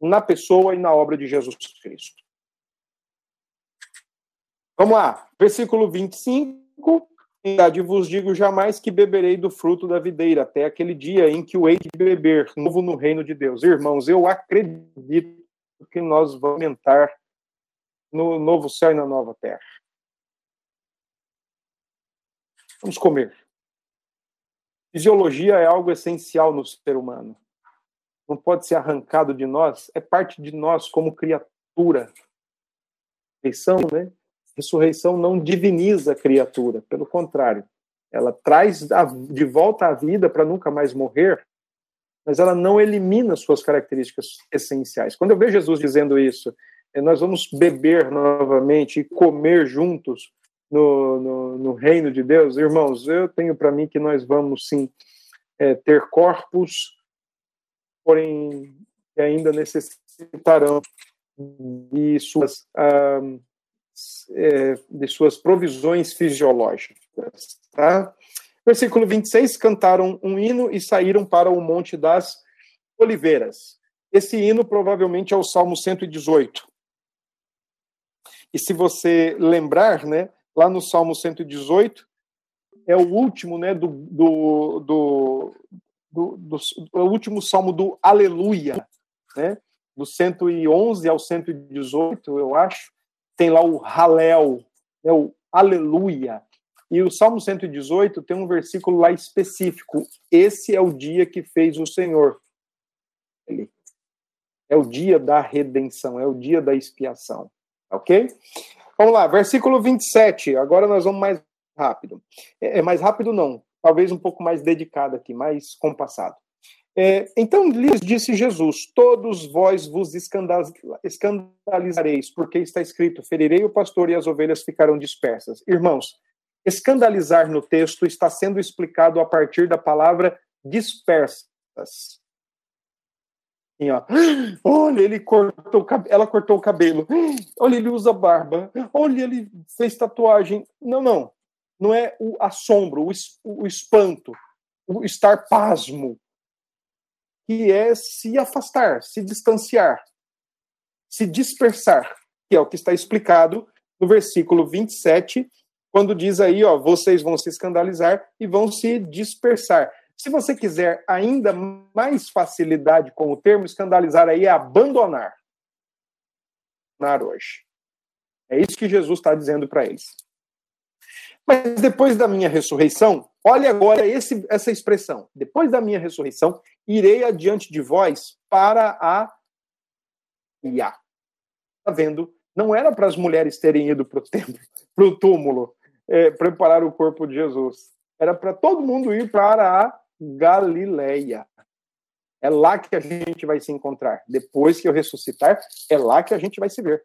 na 0.02 0.22
pessoa 0.22 0.74
e 0.74 0.80
na 0.80 0.92
obra 0.92 1.16
de 1.16 1.28
Jesus 1.28 1.56
Cristo. 1.84 2.24
Vamos 4.76 4.96
lá, 4.96 5.30
versículo 5.40 5.92
25. 5.92 7.08
Verdade 7.44 7.82
vos 7.82 8.10
digo 8.10 8.36
jamais 8.36 8.80
que 8.80 8.92
beberei 8.92 9.38
do 9.38 9.50
fruto 9.50 9.88
da 9.88 9.98
videira, 9.98 10.42
até 10.42 10.66
aquele 10.66 10.94
dia 10.94 11.30
em 11.30 11.44
que 11.44 11.58
o 11.58 11.70
hei 11.70 11.78
de 11.78 11.90
beber, 11.98 12.52
novo 12.58 12.82
no 12.82 12.96
reino 12.96 13.24
de 13.24 13.34
Deus. 13.34 13.64
Irmãos, 13.64 14.10
eu 14.10 14.28
acredito 14.28 15.40
que 15.90 16.02
nós 16.02 16.36
vamos 16.36 16.62
entrar 16.62 17.10
no 18.12 18.38
novo 18.38 18.70
céu 18.70 18.92
e 18.92 18.96
na 18.96 19.06
nova 19.06 19.34
terra. 19.40 19.60
Vamos 22.82 22.98
comer. 22.98 23.36
Fisiologia 24.92 25.56
é 25.56 25.66
algo 25.66 25.92
essencial 25.92 26.54
no 26.54 26.66
ser 26.66 26.98
humano. 26.98 27.38
Não 28.28 28.36
pode 28.36 28.68
ser 28.68 28.76
arrancado 28.76 29.34
de 29.34 29.46
nós, 29.46 29.90
é 29.96 30.02
parte 30.02 30.42
de 30.42 30.52
nós 30.52 30.90
como 30.90 31.16
criatura. 31.16 32.12
Ressurreição, 33.44 33.80
né? 33.92 34.12
Ressurreição 34.56 35.18
não 35.18 35.40
diviniza 35.40 36.12
a 36.12 36.16
criatura, 36.16 36.84
pelo 36.90 37.06
contrário, 37.06 37.64
ela 38.12 38.34
traz 38.34 38.88
de 39.30 39.46
volta 39.46 39.88
à 39.88 39.94
vida 39.94 40.30
para 40.30 40.46
nunca 40.46 40.72
mais 40.72 40.94
morrer, 40.94 41.46
mas 42.26 42.40
ela 42.40 42.56
não 42.56 42.80
elimina 42.80 43.36
suas 43.36 43.64
características 43.64 44.38
essenciais. 44.52 45.16
Quando 45.16 45.32
eu 45.32 45.38
vejo 45.38 45.54
Jesus 45.54 45.80
dizendo 45.80 46.18
isso, 46.18 46.54
é, 46.94 47.02
nós 47.02 47.20
vamos 47.20 47.48
beber 47.52 48.10
novamente 48.12 49.00
e 49.00 49.04
comer 49.04 49.68
juntos 49.68 50.32
no, 50.70 51.20
no, 51.20 51.58
no 51.58 51.74
reino 51.74 52.12
de 52.12 52.22
Deus, 52.22 52.58
irmãos, 52.58 53.08
eu 53.08 53.28
tenho 53.28 53.56
para 53.56 53.72
mim 53.72 53.88
que 53.88 54.00
nós 54.00 54.24
vamos 54.24 54.68
sim 54.68 54.90
é, 55.58 55.74
ter 55.76 56.10
corpos, 56.10 56.96
porém 58.04 58.76
que 59.16 59.22
ainda 59.22 59.52
necessitarão 59.52 60.82
de 61.38 62.20
suas 62.20 62.68
ah, 62.76 63.22
de 64.90 65.08
suas 65.08 65.38
provisões 65.38 66.14
fisiológicas. 66.14 67.60
Tá? 67.72 68.14
Versículo 68.66 69.08
26, 69.08 69.58
cantaram 69.58 70.20
um 70.22 70.38
hino 70.38 70.72
e 70.72 70.80
saíram 70.80 71.26
para 71.26 71.50
o 71.50 71.60
Monte 71.60 71.98
das 71.98 72.38
Oliveiras. 72.98 73.80
Esse 74.12 74.38
hino 74.38 74.66
provavelmente 74.66 75.34
é 75.34 75.38
o 75.38 75.44
Salmo 75.44 75.76
118. 75.76 76.68
E 78.54 78.60
se 78.60 78.74
você 78.74 79.36
lembrar, 79.40 80.06
né, 80.06 80.30
lá 80.56 80.70
no 80.70 80.82
Salmo 80.82 81.16
118, 81.16 82.08
é 82.88 82.96
o 82.96 83.08
último, 83.08 83.58
né, 83.58 83.74
do, 83.74 83.88
do, 83.88 84.80
do, 84.80 85.56
do, 86.12 86.38
do, 86.38 86.58
do 86.92 87.00
último 87.02 87.42
salmo 87.42 87.72
do 87.72 88.00
Aleluia, 88.02 88.86
né, 89.36 89.58
do 89.96 90.06
111 90.06 91.08
ao 91.08 91.20
118, 91.20 92.40
eu 92.40 92.56
acho, 92.56 92.92
tem 93.40 93.50
lá 93.50 93.64
o 93.64 93.82
Halel, 93.82 94.66
né, 95.02 95.14
o 95.14 95.34
Aleluia. 95.50 96.44
E 96.92 97.02
o 97.02 97.10
Salmo 97.10 97.40
118 97.40 98.22
tem 98.22 98.36
um 98.36 98.46
versículo 98.46 98.98
lá 98.98 99.12
específico. 99.12 100.06
Esse 100.30 100.76
é 100.76 100.82
o 100.82 100.92
dia 100.92 101.26
que 101.26 101.42
fez 101.42 101.78
o 101.78 101.86
Senhor. 101.86 102.38
Ele 103.48 103.72
é 104.68 104.76
o 104.76 104.84
dia 104.84 105.18
da 105.18 105.40
redenção, 105.40 106.20
é 106.20 106.28
o 106.28 106.34
dia 106.34 106.62
da 106.62 106.76
expiação. 106.76 107.50
Ok? 107.90 108.28
Vamos 108.98 109.14
lá, 109.14 109.26
versículo 109.26 109.82
27. 109.82 110.58
Agora 110.58 110.86
nós 110.86 111.06
vamos 111.06 111.22
mais 111.22 111.42
rápido. 111.78 112.22
É, 112.60 112.80
é 112.80 112.82
mais 112.82 113.00
rápido, 113.00 113.32
não. 113.32 113.64
Talvez 113.82 114.12
um 114.12 114.18
pouco 114.18 114.44
mais 114.44 114.62
dedicado 114.62 115.16
aqui, 115.16 115.34
mais 115.34 115.76
compassado. 115.76 116.36
É, 117.02 117.32
então 117.38 117.70
lhes 117.70 118.02
disse 118.02 118.36
Jesus: 118.36 118.86
Todos 118.94 119.50
vós 119.50 119.88
vos 119.88 120.14
escandalizareis, 121.02 122.30
porque 122.30 122.60
está 122.60 122.82
escrito: 122.82 123.24
Ferirei 123.24 123.64
o 123.64 123.70
pastor 123.70 124.10
e 124.10 124.16
as 124.16 124.28
ovelhas 124.28 124.64
ficarão 124.64 124.98
dispersas. 124.98 125.64
Irmãos, 125.66 126.20
escandalizar 126.66 127.50
no 127.50 127.62
texto 127.62 128.06
está 128.06 128.30
sendo 128.30 128.60
explicado 128.60 129.22
a 129.22 129.26
partir 129.26 129.66
da 129.66 129.78
palavra 129.78 130.38
dispersas. 130.62 131.48
Assim, 131.78 132.20
ó. 133.92 134.04
Olha, 134.62 135.00
ele 135.00 135.22
cortou, 135.22 135.88
ela 136.10 136.28
cortou 136.28 136.58
o 136.58 136.62
cabelo. 136.62 137.08
Olha, 137.58 137.78
ele 137.78 137.88
usa 137.88 138.12
barba. 138.12 138.70
Olha, 138.94 139.24
ele 139.24 139.50
fez 139.78 139.96
tatuagem. 139.96 140.68
Não, 140.82 141.02
não. 141.02 141.32
Não 141.80 141.94
é 141.94 142.14
o 142.20 142.36
assombro, 142.42 143.08
o 143.42 143.66
espanto, 143.66 144.34
o 144.86 145.06
estar 145.06 145.48
pasmo 145.48 146.20
que 147.50 147.72
é 147.72 147.96
se 147.96 148.38
afastar, 148.38 149.02
se 149.02 149.24
distanciar, 149.24 150.06
se 151.10 151.26
dispersar, 151.26 152.16
que 152.48 152.56
é 152.56 152.60
o 152.60 152.66
que 152.68 152.76
está 152.76 152.94
explicado 152.94 153.68
no 154.00 154.08
versículo 154.08 154.70
27, 154.70 155.52
quando 155.92 156.14
diz 156.14 156.40
aí, 156.40 156.64
ó, 156.64 156.78
vocês 156.78 157.24
vão 157.24 157.36
se 157.40 157.50
escandalizar 157.50 158.24
e 158.40 158.46
vão 158.46 158.72
se 158.72 159.00
dispersar. 159.00 159.92
Se 160.16 160.30
você 160.30 160.56
quiser 160.56 161.04
ainda 161.08 161.52
mais 161.52 162.30
facilidade 162.30 163.12
com 163.16 163.32
o 163.32 163.38
termo 163.38 163.66
escandalizar 163.66 164.30
aí 164.30 164.46
é 164.46 164.50
abandonar. 164.50 165.34
Hoje. 167.02 167.66
É 168.48 168.60
isso 168.60 168.78
que 168.78 168.88
Jesus 168.88 169.18
está 169.18 169.34
dizendo 169.34 169.68
para 169.68 169.86
eles. 169.86 170.06
Mas 171.48 171.82
depois 171.82 172.16
da 172.16 172.28
minha 172.28 172.48
ressurreição, 172.48 173.28
olha 173.46 173.70
agora 173.70 174.06
esse, 174.06 174.46
essa 174.50 174.72
expressão. 174.72 175.30
Depois 175.34 175.72
da 175.72 175.82
minha 175.82 176.00
ressurreição, 176.00 176.60
irei 176.88 177.24
adiante 177.24 177.72
de 177.72 177.82
vós 177.82 178.38
para 178.50 178.98
a 179.02 179.32
Ia. 180.64 180.94
Está 181.80 181.92
vendo? 181.92 182.34
Não 182.56 182.76
era 182.76 182.92
para 182.92 183.08
as 183.08 183.16
mulheres 183.16 183.60
terem 183.60 183.90
ido 183.90 184.04
para 184.04 184.20
o 184.20 184.24
templo, 184.24 184.56
para 184.96 185.06
o 185.06 185.18
túmulo, 185.18 185.74
é, 186.08 186.32
preparar 186.32 186.84
o 186.84 186.92
corpo 186.92 187.26
de 187.26 187.36
Jesus. 187.36 187.92
Era 188.20 188.34
para 188.34 188.54
todo 188.54 188.82
mundo 188.82 189.14
ir 189.14 189.32
para 189.32 189.84
a 189.84 190.00
Galileia. 190.20 191.48
É 192.42 192.50
lá 192.50 192.78
que 192.78 192.96
a 192.96 193.00
gente 193.00 193.46
vai 193.46 193.60
se 193.60 193.72
encontrar. 193.72 194.22
Depois 194.28 194.80
que 194.80 194.88
eu 194.88 194.94
ressuscitar, 194.94 195.60
é 195.90 195.98
lá 195.98 196.24
que 196.24 196.34
a 196.34 196.38
gente 196.38 196.60
vai 196.60 196.70
se 196.70 196.82
ver. 196.82 197.04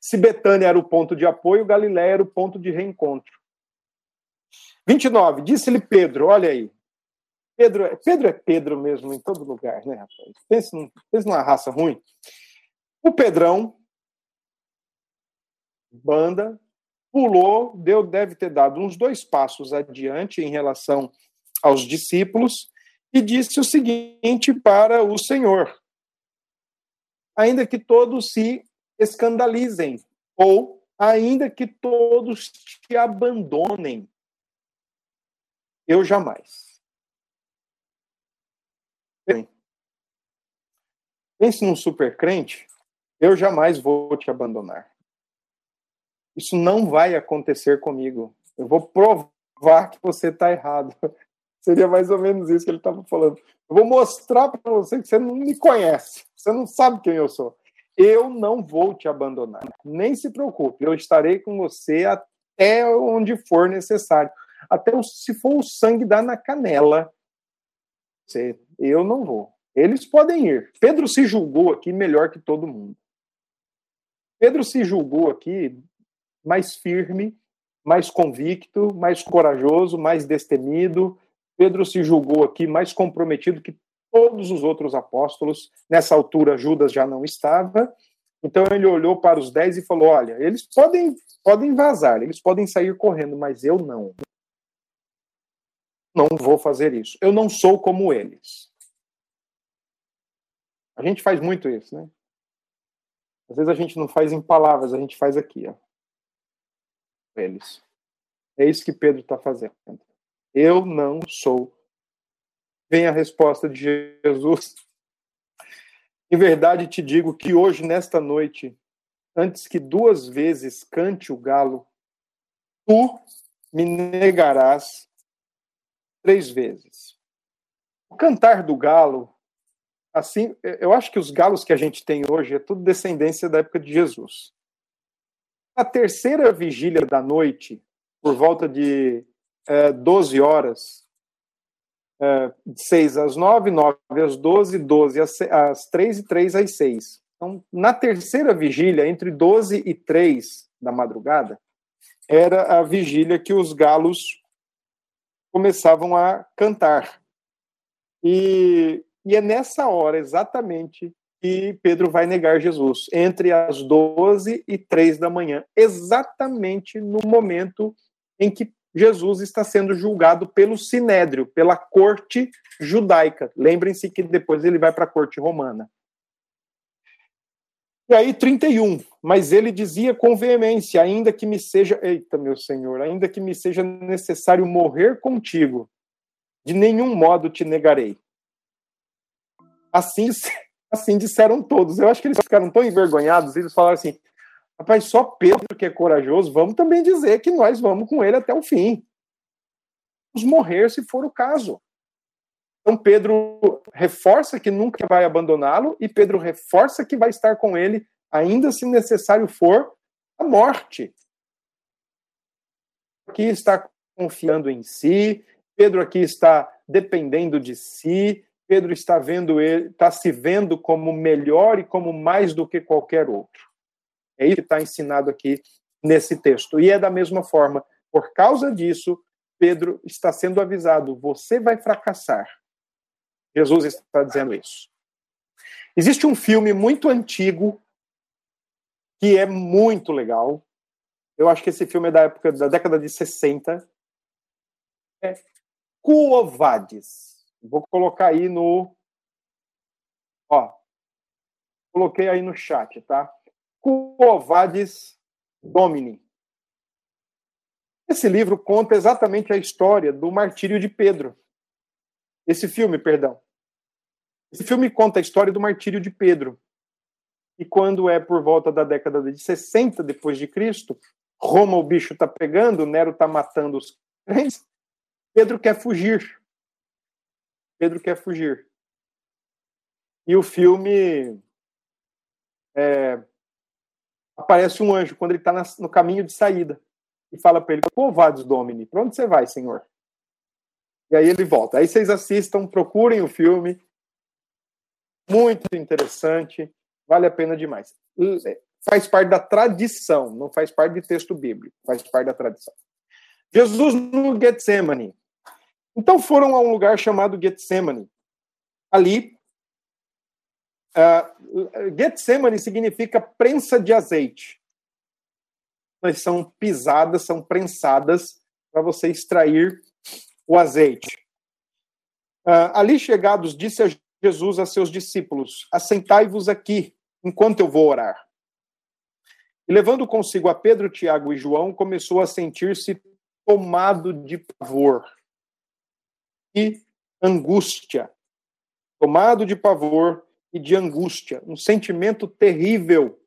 Se 0.00 0.16
Betânia 0.16 0.66
era 0.66 0.78
o 0.78 0.84
ponto 0.84 1.16
de 1.16 1.24
apoio, 1.26 1.64
Galileia 1.64 2.14
era 2.14 2.22
o 2.22 2.26
ponto 2.26 2.58
de 2.58 2.70
reencontro. 2.70 3.32
29, 4.86 5.42
disse-lhe 5.42 5.80
Pedro, 5.80 6.26
olha 6.26 6.50
aí. 6.50 6.70
Pedro, 7.56 7.84
é, 7.84 7.96
Pedro 7.96 8.28
é 8.28 8.32
Pedro 8.32 8.80
mesmo 8.80 9.12
em 9.12 9.20
todo 9.20 9.44
lugar, 9.44 9.84
né, 9.86 9.94
rapaz? 9.94 10.34
Pense 10.48 10.90
numa 11.26 11.42
raça 11.42 11.70
ruim. 11.70 12.00
O 13.02 13.12
Pedrão, 13.12 13.76
banda, 15.92 16.60
pulou, 17.12 17.76
deu, 17.76 18.04
deve 18.04 18.34
ter 18.34 18.50
dado 18.50 18.80
uns 18.80 18.96
dois 18.96 19.22
passos 19.22 19.72
adiante 19.72 20.40
em 20.40 20.50
relação 20.50 21.12
aos 21.62 21.82
discípulos 21.82 22.72
e 23.12 23.22
disse 23.22 23.60
o 23.60 23.64
seguinte 23.64 24.52
para 24.52 25.04
o 25.04 25.16
Senhor: 25.16 25.72
ainda 27.36 27.64
que 27.64 27.78
todos 27.78 28.32
se 28.32 28.64
escandalizem, 28.98 30.02
ou 30.36 30.82
ainda 30.98 31.48
que 31.48 31.66
todos 31.66 32.50
te 32.50 32.96
abandonem, 32.96 34.08
eu 35.86 36.04
jamais. 36.04 36.74
Pense 41.38 41.64
num 41.64 41.76
super 41.76 42.16
crente, 42.16 42.66
eu 43.20 43.36
jamais 43.36 43.78
vou 43.78 44.16
te 44.16 44.30
abandonar. 44.30 44.90
Isso 46.36 46.56
não 46.56 46.88
vai 46.88 47.14
acontecer 47.14 47.80
comigo. 47.80 48.34
Eu 48.56 48.66
vou 48.66 48.80
provar 48.80 49.90
que 49.90 49.98
você 50.02 50.28
está 50.28 50.50
errado. 50.50 50.94
Seria 51.60 51.88
mais 51.88 52.10
ou 52.10 52.18
menos 52.18 52.50
isso 52.50 52.64
que 52.64 52.70
ele 52.70 52.78
estava 52.78 53.02
falando. 53.04 53.36
Eu 53.68 53.76
vou 53.76 53.84
mostrar 53.84 54.48
para 54.48 54.72
você 54.72 55.00
que 55.00 55.08
você 55.08 55.18
não 55.18 55.34
me 55.34 55.56
conhece, 55.56 56.24
você 56.36 56.52
não 56.52 56.66
sabe 56.66 57.00
quem 57.00 57.14
eu 57.14 57.28
sou. 57.28 57.56
Eu 57.96 58.28
não 58.28 58.62
vou 58.62 58.94
te 58.94 59.08
abandonar. 59.08 59.62
Nem 59.84 60.14
se 60.14 60.30
preocupe, 60.30 60.84
eu 60.84 60.94
estarei 60.94 61.38
com 61.38 61.56
você 61.56 62.04
até 62.04 62.86
onde 62.96 63.36
for 63.46 63.68
necessário 63.68 64.30
até 64.68 64.92
se 65.02 65.34
for 65.34 65.58
o 65.58 65.62
sangue 65.62 66.04
dar 66.04 66.22
na 66.22 66.36
canela. 66.36 67.12
Eu 68.78 69.04
não 69.04 69.24
vou. 69.24 69.52
Eles 69.74 70.06
podem 70.06 70.48
ir. 70.48 70.72
Pedro 70.80 71.08
se 71.08 71.26
julgou 71.26 71.72
aqui 71.72 71.92
melhor 71.92 72.30
que 72.30 72.38
todo 72.38 72.66
mundo. 72.66 72.96
Pedro 74.38 74.62
se 74.62 74.84
julgou 74.84 75.30
aqui 75.30 75.82
mais 76.44 76.76
firme, 76.76 77.36
mais 77.84 78.10
convicto, 78.10 78.94
mais 78.94 79.22
corajoso, 79.22 79.98
mais 79.98 80.26
destemido. 80.26 81.18
Pedro 81.56 81.84
se 81.84 82.02
julgou 82.02 82.44
aqui 82.44 82.66
mais 82.66 82.92
comprometido 82.92 83.60
que 83.60 83.76
todos 84.12 84.50
os 84.50 84.62
outros 84.62 84.94
apóstolos. 84.94 85.70
Nessa 85.90 86.14
altura, 86.14 86.56
Judas 86.56 86.92
já 86.92 87.06
não 87.06 87.24
estava. 87.24 87.92
Então 88.42 88.64
ele 88.70 88.86
olhou 88.86 89.20
para 89.20 89.40
os 89.40 89.50
dez 89.50 89.76
e 89.76 89.86
falou: 89.86 90.08
Olha, 90.08 90.36
eles 90.38 90.68
podem, 90.72 91.16
podem 91.42 91.74
vazar, 91.74 92.22
eles 92.22 92.40
podem 92.40 92.66
sair 92.66 92.96
correndo, 92.96 93.36
mas 93.36 93.64
eu 93.64 93.78
não. 93.78 94.14
Não 96.14 96.28
vou 96.38 96.56
fazer 96.58 96.94
isso. 96.94 97.18
Eu 97.20 97.32
não 97.32 97.48
sou 97.48 97.80
como 97.80 98.12
eles. 98.12 98.72
A 100.96 101.02
gente 101.02 101.22
faz 101.22 101.40
muito 101.40 101.68
isso, 101.68 101.94
né? 101.94 102.08
Às 103.50 103.56
vezes 103.56 103.68
a 103.68 103.74
gente 103.74 103.98
não 103.98 104.08
faz 104.08 104.32
em 104.32 104.40
palavras, 104.40 104.94
a 104.94 104.98
gente 104.98 105.16
faz 105.16 105.36
aqui, 105.36 105.66
ó. 105.66 105.74
Eles. 107.36 107.82
É 108.56 108.64
isso 108.64 108.84
que 108.84 108.92
Pedro 108.92 109.20
está 109.20 109.36
fazendo. 109.36 109.74
Eu 110.54 110.86
não 110.86 111.20
sou. 111.28 111.76
Vem 112.88 113.06
a 113.06 113.10
resposta 113.10 113.68
de 113.68 114.20
Jesus. 114.24 114.76
Em 116.30 116.36
verdade 116.36 116.86
te 116.86 117.02
digo 117.02 117.36
que 117.36 117.52
hoje, 117.52 117.84
nesta 117.84 118.20
noite, 118.20 118.78
antes 119.36 119.66
que 119.66 119.80
duas 119.80 120.28
vezes 120.28 120.84
cante 120.84 121.32
o 121.32 121.36
galo, 121.36 121.86
tu 122.86 123.20
me 123.72 123.84
negarás 123.84 125.08
três 126.24 126.50
vezes. 126.50 127.16
O 128.08 128.16
cantar 128.16 128.62
do 128.62 128.74
galo 128.76 129.34
assim, 130.14 130.56
eu 130.62 130.92
acho 130.92 131.10
que 131.10 131.18
os 131.18 131.32
galos 131.32 131.64
que 131.64 131.72
a 131.72 131.76
gente 131.76 132.04
tem 132.04 132.22
hoje 132.30 132.54
é 132.54 132.58
tudo 132.58 132.82
descendência 132.82 133.48
da 133.48 133.58
época 133.58 133.80
de 133.80 133.92
Jesus. 133.92 134.52
Na 135.76 135.84
terceira 135.84 136.52
vigília 136.52 137.04
da 137.04 137.20
noite, 137.20 137.82
por 138.22 138.36
volta 138.36 138.68
de 138.68 139.24
é, 139.66 139.92
12 139.92 140.40
horas, 140.40 141.04
é, 142.22 142.52
de 142.64 142.80
6 142.80 143.18
às 143.18 143.36
9, 143.36 143.72
9 143.72 143.98
às 144.24 144.36
12, 144.36 144.78
12 144.78 145.20
às, 145.20 145.40
às 145.42 145.86
3 145.90 146.18
e 146.18 146.22
3 146.22 146.54
às 146.54 146.76
6. 146.76 147.22
Então, 147.36 147.64
na 147.72 147.92
terceira 147.92 148.54
vigília, 148.54 149.08
entre 149.08 149.32
12 149.32 149.82
e 149.84 149.92
3 149.92 150.70
da 150.80 150.92
madrugada, 150.92 151.60
era 152.28 152.78
a 152.78 152.82
vigília 152.84 153.38
que 153.38 153.52
os 153.52 153.72
galos 153.72 154.43
começavam 155.54 156.16
a 156.16 156.44
cantar. 156.56 157.20
E 158.22 159.04
e 159.24 159.34
é 159.34 159.40
nessa 159.40 159.88
hora 159.88 160.18
exatamente 160.18 161.12
que 161.40 161.78
Pedro 161.82 162.10
vai 162.10 162.26
negar 162.26 162.60
Jesus, 162.60 163.06
entre 163.12 163.52
as 163.52 163.82
12 163.82 164.64
e 164.66 164.78
3 164.78 165.18
da 165.18 165.30
manhã, 165.30 165.64
exatamente 165.76 167.00
no 167.00 167.20
momento 167.24 167.94
em 168.38 168.50
que 168.50 168.72
Jesus 168.94 169.40
está 169.40 169.64
sendo 169.64 169.94
julgado 169.94 170.46
pelo 170.46 170.78
sinédrio, 170.78 171.46
pela 171.46 171.76
corte 171.76 172.50
judaica. 172.80 173.50
Lembrem-se 173.56 174.08
que 174.10 174.22
depois 174.22 174.64
ele 174.64 174.78
vai 174.78 174.92
para 174.92 175.04
a 175.04 175.08
corte 175.08 175.40
romana. 175.40 175.88
E 178.08 178.14
aí, 178.14 178.34
31. 178.34 179.02
Mas 179.22 179.52
ele 179.52 179.72
dizia 179.72 180.14
com 180.14 180.36
veemência: 180.36 181.00
ainda 181.00 181.32
que 181.32 181.46
me 181.46 181.58
seja, 181.58 181.98
eita, 182.02 182.36
meu 182.36 182.56
senhor, 182.56 183.00
ainda 183.00 183.28
que 183.28 183.40
me 183.40 183.54
seja 183.54 183.82
necessário 183.82 184.66
morrer 184.66 185.20
contigo, 185.20 185.88
de 186.64 186.74
nenhum 186.74 187.14
modo 187.14 187.48
te 187.48 187.64
negarei. 187.64 188.18
Assim, 189.90 190.28
assim 190.90 191.16
disseram 191.16 191.62
todos. 191.62 191.98
Eu 191.98 192.08
acho 192.08 192.20
que 192.20 192.28
eles 192.28 192.38
ficaram 192.38 192.70
tão 192.70 192.84
envergonhados, 192.84 193.56
eles 193.56 193.72
falaram 193.72 193.94
assim: 193.94 194.18
rapaz, 194.78 195.04
só 195.04 195.24
Pedro 195.24 195.74
que 195.74 195.86
é 195.86 195.90
corajoso, 195.90 196.52
vamos 196.52 196.74
também 196.74 197.02
dizer 197.02 197.40
que 197.40 197.50
nós 197.50 197.80
vamos 197.80 198.08
com 198.08 198.22
ele 198.22 198.36
até 198.36 198.52
o 198.52 198.62
fim. 198.62 199.02
Vamos 200.34 200.50
morrer 200.50 200.90
se 200.90 201.02
for 201.04 201.24
o 201.24 201.30
caso. 201.30 201.80
Então 202.84 202.98
Pedro 202.98 203.80
reforça 203.94 204.60
que 204.60 204.70
nunca 204.70 205.06
vai 205.08 205.24
abandoná-lo 205.24 205.96
e 205.98 206.06
Pedro 206.06 206.36
reforça 206.36 207.04
que 207.04 207.16
vai 207.16 207.30
estar 207.30 207.56
com 207.56 207.78
ele, 207.78 208.06
ainda 208.30 208.70
se 208.70 208.84
necessário 208.84 209.48
for, 209.48 209.94
a 210.38 210.44
morte. 210.44 211.14
Aqui 213.26 213.44
está 213.44 213.88
confiando 214.14 214.68
em 214.68 214.82
si, 214.82 215.42
Pedro 215.74 216.02
aqui 216.02 216.18
está 216.18 216.70
dependendo 216.86 217.58
de 217.58 217.74
si, 217.74 218.44
Pedro 218.66 218.92
está 218.92 219.18
vendo 219.18 219.62
ele, 219.62 219.88
está 219.88 220.10
se 220.10 220.30
vendo 220.30 220.76
como 220.76 221.10
melhor 221.10 221.78
e 221.78 221.84
como 221.84 222.12
mais 222.12 222.52
do 222.52 222.68
que 222.68 222.82
qualquer 222.82 223.30
outro. 223.30 223.62
É 224.38 224.46
isso 224.46 224.56
que 224.56 224.60
está 224.60 224.80
ensinado 224.80 225.30
aqui 225.30 225.62
nesse 226.02 226.36
texto. 226.36 226.78
E 226.78 226.90
é 226.90 226.98
da 226.98 227.08
mesma 227.08 227.42
forma, 227.42 227.82
por 228.12 228.34
causa 228.34 228.70
disso, 228.70 229.18
Pedro 229.58 230.00
está 230.04 230.30
sendo 230.32 230.60
avisado: 230.60 231.16
você 231.16 231.58
vai 231.58 231.78
fracassar. 231.78 232.46
Jesus 233.56 233.84
está 233.84 234.22
dizendo 234.22 234.54
isso. 234.54 234.90
Existe 235.96 236.26
um 236.26 236.34
filme 236.34 236.72
muito 236.72 237.08
antigo 237.08 237.80
que 239.20 239.38
é 239.38 239.46
muito 239.46 240.12
legal. 240.12 240.66
Eu 241.38 241.48
acho 241.48 241.62
que 241.62 241.70
esse 241.70 241.86
filme 241.86 242.08
é 242.08 242.12
da 242.12 242.20
época 242.22 242.52
da 242.52 242.68
década 242.68 242.98
de 242.98 243.08
60. 243.08 243.88
É 245.22 245.34
Cuovades. 246.02 247.46
Vou 247.62 247.86
colocar 247.86 248.26
aí 248.26 248.48
no. 248.48 248.94
Ó. 250.50 250.72
Coloquei 251.92 252.28
aí 252.28 252.42
no 252.42 252.54
chat, 252.54 253.00
tá? 253.02 253.32
Covades 253.80 255.18
Domini. 255.62 256.22
Esse 258.06 258.28
livro 258.28 258.58
conta 258.58 258.94
exatamente 258.94 259.52
a 259.52 259.56
história 259.56 260.12
do 260.12 260.30
martírio 260.30 260.78
de 260.78 260.88
Pedro. 260.88 261.38
Esse 262.46 262.68
filme, 262.68 262.98
perdão. 262.98 263.40
Esse 264.54 264.62
filme 264.62 264.88
conta 264.88 265.18
a 265.18 265.20
história 265.20 265.52
do 265.52 265.58
martírio 265.58 266.00
de 266.00 266.12
Pedro. 266.12 266.60
E 267.58 267.64
quando 267.64 268.08
é 268.08 268.20
por 268.20 268.40
volta 268.40 268.70
da 268.70 268.84
década 268.84 269.20
de 269.20 269.36
60 269.36 270.00
depois 270.00 270.38
de 270.38 270.46
Cristo, 270.46 270.96
Roma 271.42 271.76
o 271.76 271.82
bicho 271.82 272.12
está 272.12 272.28
pegando, 272.28 272.86
Nero 272.86 273.10
está 273.10 273.26
matando 273.26 273.76
os 273.76 273.98
crentes, 274.24 274.64
Pedro 275.34 275.58
quer 275.58 275.74
fugir. 275.74 276.40
Pedro 277.80 277.98
quer 277.98 278.16
fugir. 278.16 278.68
E 280.24 280.36
o 280.36 280.42
filme 280.42 281.42
é, 282.76 283.20
aparece 284.36 284.84
um 284.84 284.94
anjo 284.94 285.16
quando 285.16 285.32
ele 285.32 285.40
está 285.40 285.52
no 285.80 285.88
caminho 285.88 286.22
de 286.22 286.32
saída 286.32 286.80
e 287.32 287.38
fala 287.40 287.60
para 287.60 287.74
ele: 287.74 287.82
Povades 287.92 288.44
Domini, 288.44 288.86
para 288.86 289.02
onde 289.02 289.16
você 289.16 289.26
vai, 289.26 289.48
Senhor? 289.48 289.84
E 291.10 291.16
aí 291.16 291.28
ele 291.28 291.44
volta. 291.44 291.78
Aí 291.78 291.88
vocês 291.88 292.08
assistam, 292.08 292.68
procurem 292.68 293.20
o 293.20 293.26
filme. 293.26 293.84
Muito 295.28 295.66
interessante, 295.74 296.70
vale 297.06 297.26
a 297.26 297.30
pena 297.30 297.56
demais. 297.56 297.94
É, 298.46 298.60
faz 298.82 299.08
parte 299.08 299.30
da 299.30 299.38
tradição, 299.38 300.30
não 300.30 300.52
faz 300.52 300.70
parte 300.70 300.94
de 300.94 301.06
texto 301.06 301.34
bíblico, 301.34 301.74
faz 301.86 302.02
parte 302.02 302.26
da 302.26 302.34
tradição. 302.34 302.74
Jesus 303.52 303.94
no 303.94 304.38
Getsemane. 304.40 305.14
Então 305.96 306.18
foram 306.18 306.54
a 306.54 306.60
um 306.60 306.70
lugar 306.70 306.98
chamado 306.98 307.40
Getsemane. 307.40 308.08
Ali, 308.90 309.38
uh, 310.96 311.96
Getsemane 311.96 312.58
significa 312.58 313.20
prensa 313.20 313.80
de 313.80 313.92
azeite. 313.92 314.60
Elas 316.02 316.20
são 316.20 316.52
pisadas, 316.58 317.22
são 317.22 317.42
prensadas 317.42 318.42
para 318.72 318.82
você 318.82 319.08
extrair 319.08 319.80
o 320.46 320.58
azeite. 320.58 321.16
Uh, 322.46 322.74
ali 322.74 322.98
chegados, 322.98 323.56
disse 323.56 323.82
a 323.82 323.88
Jesus 324.24 324.58
a 324.58 324.64
seus 324.64 324.90
discípulos: 324.90 325.68
Assentai-vos 325.70 326.48
aqui, 326.48 326.96
enquanto 327.22 327.60
eu 327.60 327.68
vou 327.68 327.88
orar. 327.88 328.26
E 329.68 329.72
levando 329.72 330.06
consigo 330.06 330.48
a 330.48 330.54
Pedro, 330.54 330.88
Tiago 330.88 331.32
e 331.32 331.36
João, 331.36 331.74
começou 331.74 332.20
a 332.20 332.26
sentir-se 332.26 333.02
tomado 333.46 334.12
de 334.12 334.38
pavor 334.38 335.04
e 336.54 336.82
angústia. 337.22 338.10
Tomado 338.98 339.44
de 339.44 339.54
pavor 339.54 340.26
e 340.52 340.58
de 340.58 340.74
angústia, 340.74 341.42
um 341.46 341.56
sentimento 341.56 342.26
terrível 342.26 343.20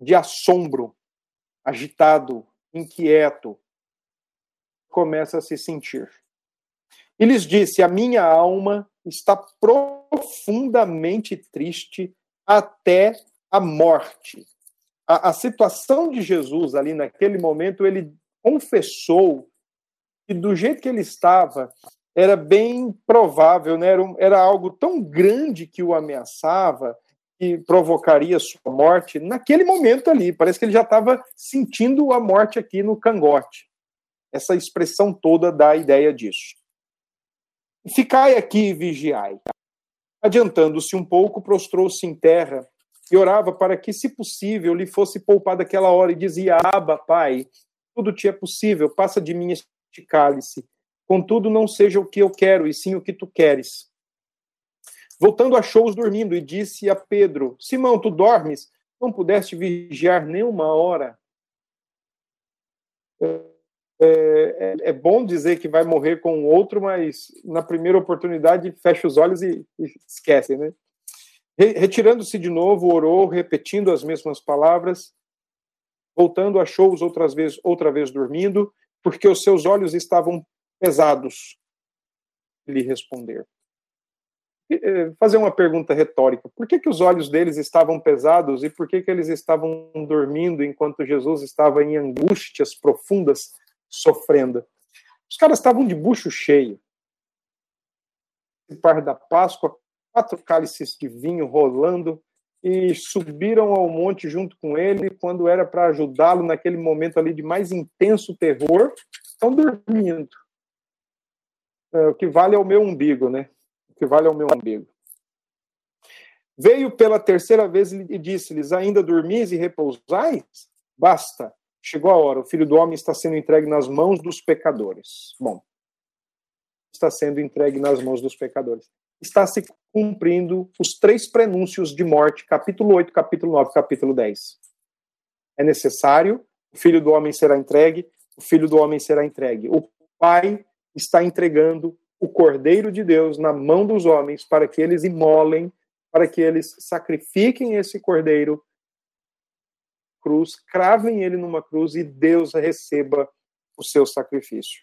de 0.00 0.14
assombro, 0.14 0.94
agitado, 1.64 2.46
inquieto, 2.72 3.58
começa 4.88 5.38
a 5.38 5.40
se 5.40 5.56
sentir. 5.56 6.08
E 7.18 7.24
lhes 7.24 7.42
disse: 7.42 7.82
A 7.82 7.88
minha 7.88 8.22
alma 8.22 8.88
está 9.08 9.36
profundamente 9.60 11.36
triste 11.36 12.14
até 12.46 13.12
a 13.50 13.60
morte. 13.60 14.44
A, 15.06 15.30
a 15.30 15.32
situação 15.32 16.10
de 16.10 16.20
Jesus 16.22 16.74
ali 16.74 16.92
naquele 16.92 17.38
momento, 17.38 17.86
ele 17.86 18.12
confessou 18.42 19.48
que 20.26 20.34
do 20.34 20.54
jeito 20.54 20.82
que 20.82 20.88
ele 20.88 21.00
estava, 21.00 21.72
era 22.14 22.36
bem 22.36 22.92
provável, 23.06 23.76
né? 23.76 23.88
era, 23.88 24.02
era 24.18 24.40
algo 24.40 24.70
tão 24.70 25.00
grande 25.00 25.66
que 25.66 25.82
o 25.82 25.94
ameaçava, 25.94 26.96
que 27.38 27.58
provocaria 27.58 28.38
sua 28.38 28.72
morte 28.72 29.20
naquele 29.20 29.64
momento 29.64 30.10
ali. 30.10 30.32
Parece 30.32 30.58
que 30.58 30.64
ele 30.64 30.72
já 30.72 30.80
estava 30.80 31.22
sentindo 31.36 32.12
a 32.12 32.18
morte 32.18 32.58
aqui 32.58 32.82
no 32.82 32.96
cangote. 32.96 33.68
Essa 34.32 34.56
expressão 34.56 35.12
toda 35.12 35.52
dá 35.52 35.70
a 35.70 35.76
ideia 35.76 36.12
disso. 36.12 36.54
Ficai 37.94 38.36
aqui 38.36 38.70
e 38.70 38.74
vigiai. 38.74 39.38
Adiantando-se 40.22 40.96
um 40.96 41.04
pouco, 41.04 41.40
prostrou-se 41.40 42.04
em 42.06 42.14
terra 42.14 42.66
e 43.10 43.16
orava 43.16 43.52
para 43.52 43.76
que, 43.76 43.92
se 43.92 44.08
possível, 44.08 44.74
lhe 44.74 44.86
fosse 44.86 45.20
poupada 45.20 45.62
aquela 45.62 45.90
hora 45.90 46.10
e 46.12 46.16
dizia: 46.16 46.56
Aba, 46.56 46.98
Pai, 46.98 47.46
tudo 47.94 48.12
te 48.12 48.26
é 48.26 48.32
possível, 48.32 48.90
passa 48.90 49.20
de 49.20 49.32
mim 49.32 49.52
este 49.52 49.66
cálice. 50.08 50.66
Contudo, 51.06 51.48
não 51.48 51.68
seja 51.68 52.00
o 52.00 52.06
que 52.06 52.20
eu 52.20 52.30
quero, 52.30 52.66
e 52.66 52.74
sim 52.74 52.96
o 52.96 53.00
que 53.00 53.12
tu 53.12 53.26
queres. 53.26 53.88
Voltando, 55.20 55.56
achou-os 55.56 55.94
dormindo 55.94 56.34
e 56.34 56.40
disse 56.40 56.90
a 56.90 56.96
Pedro: 56.96 57.56
Simão, 57.60 58.00
tu 58.00 58.10
dormes? 58.10 58.70
Não 59.00 59.12
pudeste 59.12 59.54
vigiar 59.54 60.26
nem 60.26 60.42
uma 60.42 60.66
hora? 60.74 61.18
É, 63.98 64.08
é, 64.08 64.76
é, 64.90 64.92
bom 64.92 65.24
dizer 65.24 65.58
que 65.58 65.68
vai 65.68 65.82
morrer 65.82 66.20
com 66.20 66.44
o 66.44 66.46
outro, 66.46 66.82
mas 66.82 67.28
na 67.44 67.62
primeira 67.62 67.96
oportunidade 67.96 68.70
fecha 68.82 69.06
os 69.06 69.16
olhos 69.16 69.40
e, 69.42 69.66
e 69.78 69.94
esquece, 70.06 70.56
né? 70.56 70.72
Retirando-se 71.58 72.38
de 72.38 72.50
novo, 72.50 72.92
orou, 72.92 73.26
repetindo 73.26 73.90
as 73.90 74.04
mesmas 74.04 74.38
palavras. 74.38 75.14
Voltando, 76.14 76.60
achou-os 76.60 77.00
outras 77.00 77.32
vezes, 77.32 77.58
outra 77.64 77.90
vez 77.90 78.10
dormindo, 78.10 78.70
porque 79.02 79.26
os 79.26 79.42
seus 79.42 79.64
olhos 79.64 79.94
estavam 79.94 80.44
pesados. 80.78 81.58
Lhe 82.66 82.82
responder. 82.82 83.46
Eh, 84.70 85.12
fazer 85.18 85.36
uma 85.36 85.50
pergunta 85.50 85.94
retórica. 85.94 86.48
Por 86.54 86.66
que, 86.66 86.78
que 86.78 86.88
os 86.88 87.00
olhos 87.00 87.28
deles 87.28 87.56
estavam 87.56 88.00
pesados 88.00 88.64
e 88.64 88.70
por 88.70 88.88
que, 88.88 89.00
que 89.00 89.10
eles 89.10 89.28
estavam 89.28 89.90
dormindo 90.08 90.64
enquanto 90.64 91.06
Jesus 91.06 91.42
estava 91.42 91.84
em 91.84 91.96
angústias 91.96 92.74
profundas, 92.74 93.52
sofrendo? 93.88 94.64
Os 95.30 95.36
caras 95.36 95.58
estavam 95.58 95.86
de 95.86 95.94
bucho 95.94 96.30
cheio. 96.30 96.80
Par 98.82 99.00
da 99.00 99.14
Páscoa, 99.14 99.76
quatro 100.12 100.38
cálices 100.42 100.96
de 100.96 101.08
vinho 101.08 101.46
rolando 101.46 102.22
e 102.62 102.94
subiram 102.94 103.72
ao 103.72 103.88
monte 103.88 104.28
junto 104.28 104.56
com 104.58 104.76
ele 104.76 105.10
quando 105.10 105.46
era 105.46 105.64
para 105.64 105.86
ajudá-lo 105.86 106.42
naquele 106.42 106.76
momento 106.76 107.18
ali 107.18 107.32
de 107.32 107.42
mais 107.42 107.70
intenso 107.70 108.36
terror. 108.36 108.92
Estão 109.24 109.54
dormindo. 109.54 110.28
É, 111.92 112.06
o 112.08 112.14
que 112.14 112.26
vale 112.26 112.56
é 112.56 112.58
o 112.58 112.64
meu 112.64 112.80
umbigo, 112.80 113.28
né? 113.28 113.50
que 113.96 114.06
vale 114.06 114.28
ao 114.28 114.34
meu 114.34 114.46
umbigo. 114.54 114.86
Veio 116.56 116.90
pela 116.90 117.18
terceira 117.18 117.66
vez 117.66 117.92
e 117.92 118.18
disse-lhes: 118.18 118.72
Ainda 118.72 119.02
dormis 119.02 119.52
e 119.52 119.56
repousais? 119.56 120.44
Basta, 120.96 121.52
chegou 121.86 122.10
a 122.10 122.16
hora, 122.16 122.40
o 122.40 122.44
filho 122.44 122.66
do 122.66 122.74
homem 122.74 122.94
está 122.94 123.14
sendo 123.14 123.36
entregue 123.36 123.68
nas 123.68 123.86
mãos 123.86 124.20
dos 124.20 124.40
pecadores. 124.40 125.36
Bom, 125.38 125.62
está 126.92 127.08
sendo 127.12 127.40
entregue 127.40 127.78
nas 127.78 128.02
mãos 128.02 128.20
dos 128.20 128.34
pecadores. 128.34 128.90
Está 129.22 129.46
se 129.46 129.64
cumprindo 129.92 130.68
os 130.80 130.98
três 130.98 131.30
prenúncios 131.30 131.94
de 131.94 132.02
morte, 132.02 132.44
capítulo 132.44 132.92
8, 132.96 133.12
capítulo 133.12 133.52
9, 133.52 133.72
capítulo 133.72 134.12
10. 134.12 134.58
É 135.58 135.62
necessário, 135.62 136.44
o 136.72 136.76
filho 136.76 137.00
do 137.00 137.12
homem 137.12 137.32
será 137.32 137.56
entregue, 137.56 138.04
o 138.36 138.42
filho 138.42 138.68
do 138.68 138.76
homem 138.78 138.98
será 138.98 139.24
entregue. 139.24 139.68
O 139.68 139.88
pai 140.18 140.66
está 140.92 141.22
entregando 141.22 141.96
o 142.18 142.28
Cordeiro 142.28 142.90
de 142.90 143.04
Deus 143.04 143.38
na 143.38 143.52
mão 143.52 143.86
dos 143.86 144.06
homens 144.06 144.44
para 144.44 144.66
que 144.66 144.82
eles 144.82 145.04
imolem, 145.04 145.72
para 146.10 146.26
que 146.26 146.40
eles 146.40 146.74
sacrifiquem 146.80 147.76
esse 147.76 148.00
Cordeiro 148.00 148.60
cruz, 150.26 150.56
cravem 150.56 151.22
ele 151.22 151.36
numa 151.36 151.62
cruz 151.62 151.94
e 151.94 152.02
Deus 152.02 152.52
receba 152.54 153.28
o 153.76 153.84
seu 153.84 154.04
sacrifício. 154.04 154.82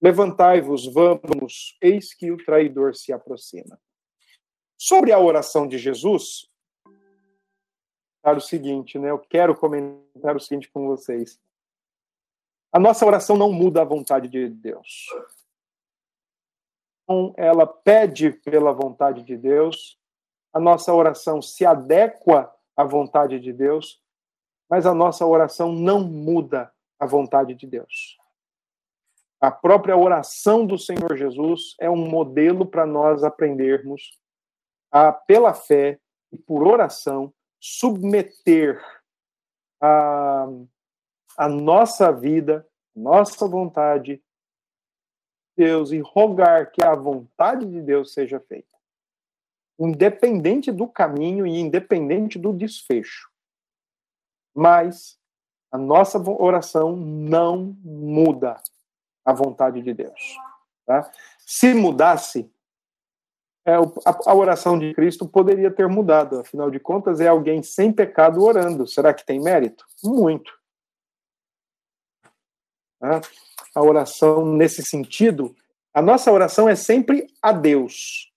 Levantai-vos, 0.00 0.86
vamos, 0.86 1.76
eis 1.82 2.14
que 2.14 2.30
o 2.30 2.36
traidor 2.36 2.94
se 2.94 3.12
aproxima. 3.12 3.80
Sobre 4.76 5.10
a 5.10 5.18
oração 5.18 5.66
de 5.66 5.78
Jesus, 5.78 6.48
o 8.24 8.40
seguinte, 8.40 8.98
né? 8.98 9.10
Eu 9.10 9.18
quero 9.18 9.56
comentar 9.56 10.36
o 10.36 10.40
seguinte 10.40 10.70
com 10.70 10.86
vocês. 10.86 11.40
A 12.70 12.78
nossa 12.78 13.06
oração 13.06 13.38
não 13.38 13.50
muda 13.50 13.80
a 13.80 13.84
vontade 13.86 14.28
de 14.28 14.50
Deus 14.50 15.08
ela 17.36 17.66
pede 17.66 18.30
pela 18.30 18.72
vontade 18.72 19.22
de 19.22 19.36
Deus, 19.36 19.98
a 20.52 20.60
nossa 20.60 20.92
oração 20.92 21.40
se 21.40 21.64
adequa 21.64 22.52
à 22.76 22.84
vontade 22.84 23.40
de 23.40 23.52
Deus, 23.52 24.00
mas 24.68 24.86
a 24.86 24.94
nossa 24.94 25.26
oração 25.26 25.72
não 25.72 26.00
muda 26.00 26.72
a 26.98 27.06
vontade 27.06 27.54
de 27.54 27.66
Deus. 27.66 28.18
A 29.40 29.50
própria 29.50 29.96
oração 29.96 30.66
do 30.66 30.76
Senhor 30.76 31.16
Jesus 31.16 31.76
é 31.80 31.88
um 31.88 32.08
modelo 32.08 32.66
para 32.66 32.84
nós 32.84 33.22
aprendermos 33.22 34.18
a, 34.90 35.12
pela 35.12 35.54
fé 35.54 36.00
e 36.32 36.38
por 36.38 36.66
oração, 36.66 37.32
submeter 37.60 38.82
a, 39.80 40.46
a 41.36 41.48
nossa 41.48 42.10
vida, 42.12 42.66
nossa 42.94 43.46
vontade 43.46 44.20
Deus 45.58 45.90
e 45.90 45.98
rogar 45.98 46.70
que 46.70 46.84
a 46.84 46.94
vontade 46.94 47.66
de 47.66 47.82
Deus 47.82 48.12
seja 48.12 48.38
feita. 48.38 48.76
Independente 49.76 50.70
do 50.70 50.86
caminho 50.86 51.44
e 51.44 51.58
independente 51.58 52.38
do 52.38 52.52
desfecho. 52.52 53.27
Mas 54.58 55.16
a 55.70 55.78
nossa 55.78 56.18
oração 56.18 56.96
não 56.96 57.76
muda 57.84 58.60
a 59.24 59.32
vontade 59.32 59.80
de 59.80 59.94
Deus. 59.94 60.36
Tá? 60.84 61.08
Se 61.38 61.72
mudasse, 61.72 62.50
é, 63.64 63.74
a, 63.74 64.34
oração 64.34 64.76
de 64.76 64.92
Cristo 64.94 65.28
poderia 65.28 65.70
ter 65.70 65.86
mudado. 65.86 66.40
Afinal 66.40 66.72
de 66.72 66.80
contas, 66.80 67.20
é 67.20 67.28
alguém 67.28 67.62
sem 67.62 67.92
pecado 67.92 68.42
orando. 68.42 68.84
Será 68.84 69.14
que 69.14 69.24
tem 69.24 69.40
mérito? 69.40 69.86
Muito. 70.02 70.52
Tá? 72.98 73.20
a 73.76 73.82
oração 73.82 74.44
nesse 74.44 74.82
sentido, 74.82 75.54
a 75.94 76.02
nossa 76.02 76.32
oração 76.32 76.68
é 76.68 76.74
sempre 76.74 77.28
a 77.40 77.52
Deus. 77.52 78.32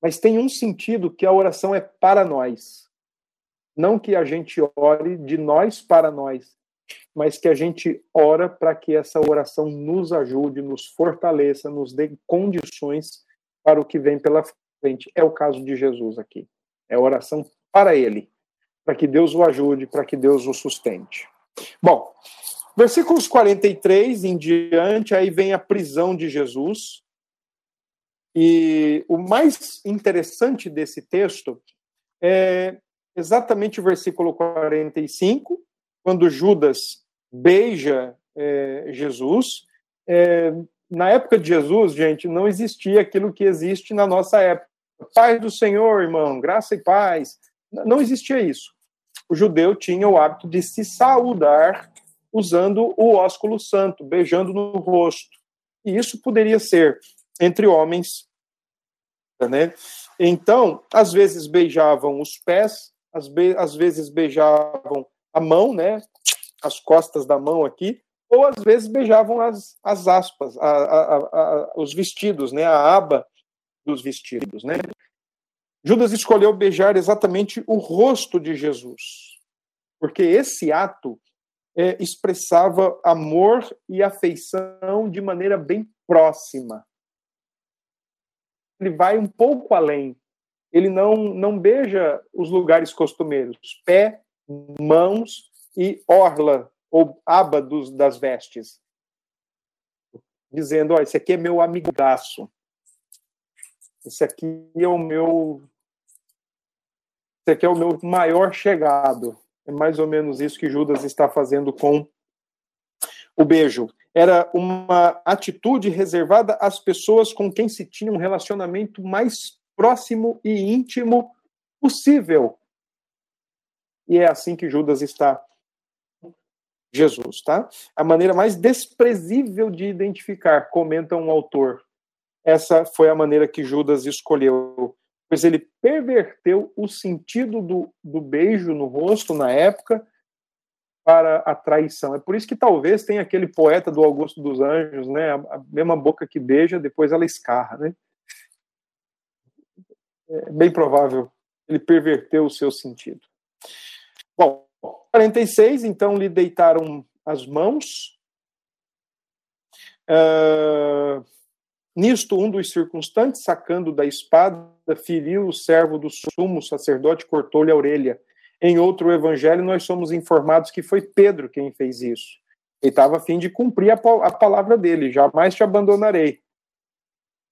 Mas 0.00 0.18
tem 0.18 0.38
um 0.38 0.48
sentido 0.48 1.10
que 1.10 1.26
a 1.26 1.32
oração 1.32 1.74
é 1.74 1.80
para 1.80 2.24
nós. 2.24 2.87
Não 3.78 3.98
que 3.98 4.16
a 4.16 4.24
gente 4.24 4.60
ore 4.74 5.16
de 5.16 5.38
nós 5.38 5.80
para 5.80 6.10
nós, 6.10 6.56
mas 7.14 7.38
que 7.38 7.48
a 7.48 7.54
gente 7.54 8.02
ora 8.12 8.48
para 8.48 8.74
que 8.74 8.96
essa 8.96 9.20
oração 9.20 9.70
nos 9.70 10.12
ajude, 10.12 10.60
nos 10.60 10.86
fortaleça, 10.86 11.70
nos 11.70 11.92
dê 11.92 12.10
condições 12.26 13.24
para 13.62 13.80
o 13.80 13.84
que 13.84 13.98
vem 13.98 14.18
pela 14.18 14.42
frente. 14.80 15.10
É 15.14 15.22
o 15.22 15.30
caso 15.30 15.64
de 15.64 15.76
Jesus 15.76 16.18
aqui. 16.18 16.48
É 16.88 16.98
oração 16.98 17.48
para 17.70 17.94
ele, 17.94 18.28
para 18.84 18.96
que 18.96 19.06
Deus 19.06 19.34
o 19.34 19.44
ajude, 19.44 19.86
para 19.86 20.04
que 20.04 20.16
Deus 20.16 20.46
o 20.46 20.52
sustente. 20.52 21.28
Bom, 21.80 22.12
Versículos 22.78 23.26
43 23.26 24.22
em 24.22 24.38
diante, 24.38 25.12
aí 25.12 25.30
vem 25.30 25.52
a 25.52 25.58
prisão 25.58 26.14
de 26.14 26.28
Jesus. 26.28 27.02
E 28.32 29.04
o 29.08 29.18
mais 29.18 29.84
interessante 29.84 30.70
desse 30.70 31.02
texto 31.02 31.60
é 32.22 32.80
exatamente 33.18 33.80
o 33.80 33.82
versículo 33.82 34.32
45, 34.32 35.60
quando 36.02 36.30
Judas 36.30 37.04
beija 37.32 38.16
é, 38.36 38.86
Jesus. 38.92 39.66
É, 40.06 40.52
na 40.90 41.10
época 41.10 41.38
de 41.38 41.48
Jesus, 41.48 41.92
gente, 41.92 42.28
não 42.28 42.46
existia 42.46 43.00
aquilo 43.00 43.32
que 43.32 43.44
existe 43.44 43.92
na 43.92 44.06
nossa 44.06 44.40
época. 44.40 44.68
Paz 45.14 45.40
do 45.40 45.50
Senhor, 45.50 46.02
irmão, 46.02 46.40
graça 46.40 46.74
e 46.74 46.82
paz. 46.82 47.38
Não 47.70 48.00
existia 48.00 48.40
isso. 48.40 48.72
O 49.28 49.34
judeu 49.34 49.74
tinha 49.74 50.08
o 50.08 50.16
hábito 50.16 50.48
de 50.48 50.62
se 50.62 50.84
saudar 50.84 51.92
usando 52.32 52.94
o 52.96 53.14
ósculo 53.14 53.58
santo, 53.58 54.04
beijando 54.04 54.52
no 54.52 54.78
rosto. 54.78 55.36
E 55.84 55.96
isso 55.96 56.20
poderia 56.22 56.58
ser 56.58 56.98
entre 57.40 57.66
homens, 57.66 58.26
né? 59.48 59.72
Então, 60.18 60.82
às 60.92 61.12
vezes 61.12 61.46
beijavam 61.46 62.20
os 62.20 62.38
pés, 62.38 62.92
às, 63.18 63.28
be 63.28 63.54
às 63.56 63.74
vezes 63.74 64.08
beijavam 64.08 65.06
a 65.32 65.40
mão, 65.40 65.74
né? 65.74 66.00
As 66.62 66.80
costas 66.80 67.26
da 67.26 67.38
mão 67.38 67.64
aqui, 67.64 68.00
ou 68.30 68.46
às 68.46 68.62
vezes 68.62 68.88
beijavam 68.88 69.40
as, 69.40 69.76
as 69.82 70.08
aspas, 70.08 70.56
a, 70.58 70.66
a, 70.66 71.16
a, 71.16 71.72
os 71.76 71.92
vestidos, 71.92 72.52
né? 72.52 72.64
A 72.64 72.96
aba 72.96 73.26
dos 73.84 74.02
vestidos, 74.02 74.64
né? 74.64 74.74
Judas 75.84 76.12
escolheu 76.12 76.52
beijar 76.52 76.96
exatamente 76.96 77.62
o 77.66 77.76
rosto 77.76 78.38
de 78.38 78.54
Jesus, 78.54 79.02
porque 80.00 80.22
esse 80.22 80.72
ato 80.72 81.18
é, 81.76 81.96
expressava 82.02 83.00
amor 83.04 83.64
e 83.88 84.02
afeição 84.02 85.08
de 85.10 85.20
maneira 85.20 85.56
bem 85.56 85.88
próxima. 86.06 86.84
Ele 88.80 88.90
vai 88.90 89.18
um 89.18 89.26
pouco 89.26 89.74
além. 89.74 90.16
Ele 90.72 90.88
não, 90.88 91.16
não 91.16 91.58
beija 91.58 92.22
os 92.32 92.50
lugares 92.50 92.92
costumeiros, 92.92 93.58
pé, 93.84 94.22
mãos 94.80 95.50
e 95.76 96.02
orla 96.06 96.70
ou 96.90 97.20
aba 97.24 97.60
dos, 97.60 97.90
das 97.90 98.18
vestes, 98.18 98.80
dizendo: 100.52 100.94
ó, 100.94 101.00
esse 101.00 101.16
aqui 101.16 101.34
é 101.34 101.36
meu 101.36 101.60
amigaço, 101.60 102.50
esse 104.04 104.24
aqui 104.24 104.46
é 104.76 104.88
o 104.88 104.98
meu, 104.98 105.62
esse 107.42 107.52
aqui 107.52 107.66
é 107.66 107.68
o 107.68 107.76
meu 107.76 107.98
maior 108.02 108.52
chegado. 108.52 109.36
É 109.66 109.72
mais 109.72 109.98
ou 109.98 110.06
menos 110.06 110.40
isso 110.40 110.58
que 110.58 110.70
Judas 110.70 111.04
está 111.04 111.28
fazendo 111.28 111.72
com 111.74 112.08
o 113.36 113.44
beijo. 113.44 113.86
Era 114.14 114.50
uma 114.54 115.20
atitude 115.24 115.90
reservada 115.90 116.54
às 116.54 116.78
pessoas 116.78 117.34
com 117.34 117.52
quem 117.52 117.68
se 117.68 117.84
tinha 117.84 118.10
um 118.10 118.16
relacionamento 118.16 119.02
mais 119.02 119.57
próximo 119.78 120.40
e 120.42 120.72
íntimo 120.74 121.30
possível. 121.80 122.58
E 124.08 124.18
é 124.18 124.28
assim 124.28 124.56
que 124.56 124.68
Judas 124.68 125.02
está 125.02 125.40
Jesus, 126.92 127.42
tá? 127.42 127.68
A 127.94 128.02
maneira 128.02 128.34
mais 128.34 128.56
desprezível 128.56 129.70
de 129.70 129.84
identificar, 129.84 130.62
comenta 130.70 131.14
um 131.14 131.30
autor. 131.30 131.80
Essa 132.44 132.84
foi 132.84 133.08
a 133.08 133.14
maneira 133.14 133.46
que 133.46 133.62
Judas 133.62 134.04
escolheu, 134.04 134.96
pois 135.28 135.44
ele 135.44 135.68
perverteu 135.80 136.72
o 136.74 136.88
sentido 136.88 137.62
do, 137.62 137.94
do 138.02 138.20
beijo 138.20 138.74
no 138.74 138.86
rosto 138.86 139.32
na 139.32 139.52
época 139.52 140.04
para 141.04 141.36
a 141.36 141.54
traição. 141.54 142.16
É 142.16 142.18
por 142.18 142.34
isso 142.34 142.48
que 142.48 142.56
talvez 142.56 143.04
tenha 143.04 143.22
aquele 143.22 143.46
poeta 143.46 143.92
do 143.92 144.02
Augusto 144.02 144.42
dos 144.42 144.60
Anjos, 144.60 145.06
né? 145.06 145.34
A 145.34 145.62
mesma 145.70 145.96
boca 145.96 146.26
que 146.26 146.40
beija, 146.40 146.80
depois 146.80 147.12
ela 147.12 147.24
escarra, 147.24 147.76
né? 147.76 147.94
É 150.28 150.50
bem 150.50 150.70
provável. 150.70 151.30
Ele 151.68 151.78
perverteu 151.78 152.46
o 152.46 152.50
seu 152.50 152.70
sentido. 152.70 153.20
Bom, 154.36 154.66
46, 155.12 155.84
então 155.84 156.16
lhe 156.16 156.28
deitaram 156.28 157.04
as 157.24 157.46
mãos. 157.46 158.18
Uh, 160.08 161.24
nisto, 161.94 162.38
um 162.38 162.50
dos 162.50 162.70
circunstantes, 162.70 163.42
sacando 163.42 163.92
da 163.92 164.04
espada, 164.04 164.66
feriu 165.04 165.48
o 165.48 165.52
servo 165.52 165.98
do 165.98 166.08
sumo 166.08 166.62
sacerdote, 166.62 167.26
cortou-lhe 167.26 167.70
a 167.70 167.76
orelha. 167.76 168.20
Em 168.60 168.78
outro 168.78 169.12
evangelho, 169.12 169.62
nós 169.62 169.84
somos 169.84 170.10
informados 170.10 170.70
que 170.70 170.82
foi 170.82 171.02
Pedro 171.02 171.48
quem 171.48 171.72
fez 171.72 172.00
isso. 172.00 172.38
Ele 172.82 172.90
estava 172.90 173.16
a 173.16 173.20
fim 173.20 173.38
de 173.38 173.50
cumprir 173.50 173.90
a, 173.90 173.94
a 173.94 174.30
palavra 174.32 174.76
dele: 174.76 175.12
jamais 175.12 175.54
te 175.54 175.62
abandonarei. 175.62 176.40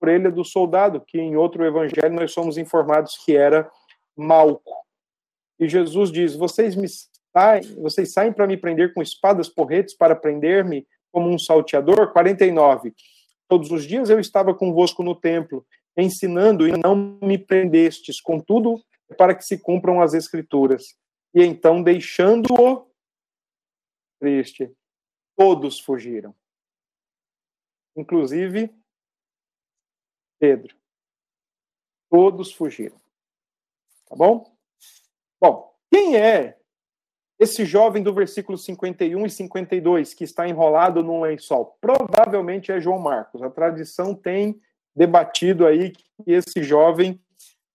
Orelha 0.07 0.30
do 0.30 0.44
soldado, 0.44 1.00
que 1.00 1.18
em 1.18 1.36
outro 1.36 1.64
evangelho 1.64 2.14
nós 2.14 2.32
somos 2.32 2.57
informados 2.57 3.18
que 3.24 3.36
era 3.36 3.68
Malco. 4.16 4.72
E 5.59 5.68
Jesus 5.68 6.12
diz: 6.12 6.36
Vocês 6.36 6.76
me 6.76 6.86
saem, 7.32 7.62
vocês 7.82 8.12
saem 8.12 8.32
para 8.32 8.46
me 8.46 8.57
prender 8.57 8.94
com 8.94 9.02
espadas, 9.02 9.48
porretes, 9.48 9.96
para 9.96 10.14
prender-me 10.14 10.86
como 11.11 11.28
um 11.28 11.38
salteador? 11.38 12.12
49. 12.12 12.94
Todos 13.48 13.72
os 13.72 13.84
dias 13.84 14.09
eu 14.09 14.20
estava 14.20 14.54
convosco 14.54 15.02
no 15.02 15.14
templo, 15.14 15.66
ensinando 15.96 16.68
e 16.68 16.72
não 16.72 17.18
me 17.20 17.36
prendestes, 17.36 18.20
contudo, 18.20 18.80
para 19.18 19.34
que 19.34 19.44
se 19.44 19.59
cumpram 19.59 20.00
as 20.00 20.14
escrituras. 20.14 20.94
E 21.34 21.42
então, 21.42 21.82
deixando-o 21.82 22.86
triste, 24.20 24.72
todos 25.36 25.80
fugiram. 25.80 26.32
Inclusive 27.96 28.72
Pedro. 30.39 30.74
Todos 32.11 32.53
fugiram. 32.53 32.97
Tá 34.09 34.14
bom? 34.14 34.57
Bom, 35.41 35.74
quem 35.91 36.16
é 36.16 36.57
esse 37.39 37.66
jovem 37.66 38.03
do 38.03 38.14
versículo 38.14 38.57
51 38.57 39.26
e 39.26 39.30
52, 39.30 40.14
que 40.14 40.24
está 40.24 40.49
enrolado 40.49 41.03
num 41.03 41.20
lençol, 41.20 41.76
provavelmente 41.80 42.72
é 42.72 42.80
João 42.80 42.99
Marcos. 42.99 43.43
A 43.43 43.51
tradição 43.51 44.14
tem 44.14 44.59
debatido 44.95 45.66
aí 45.66 45.91
que 45.91 46.05
esse 46.26 46.62
jovem, 46.62 47.20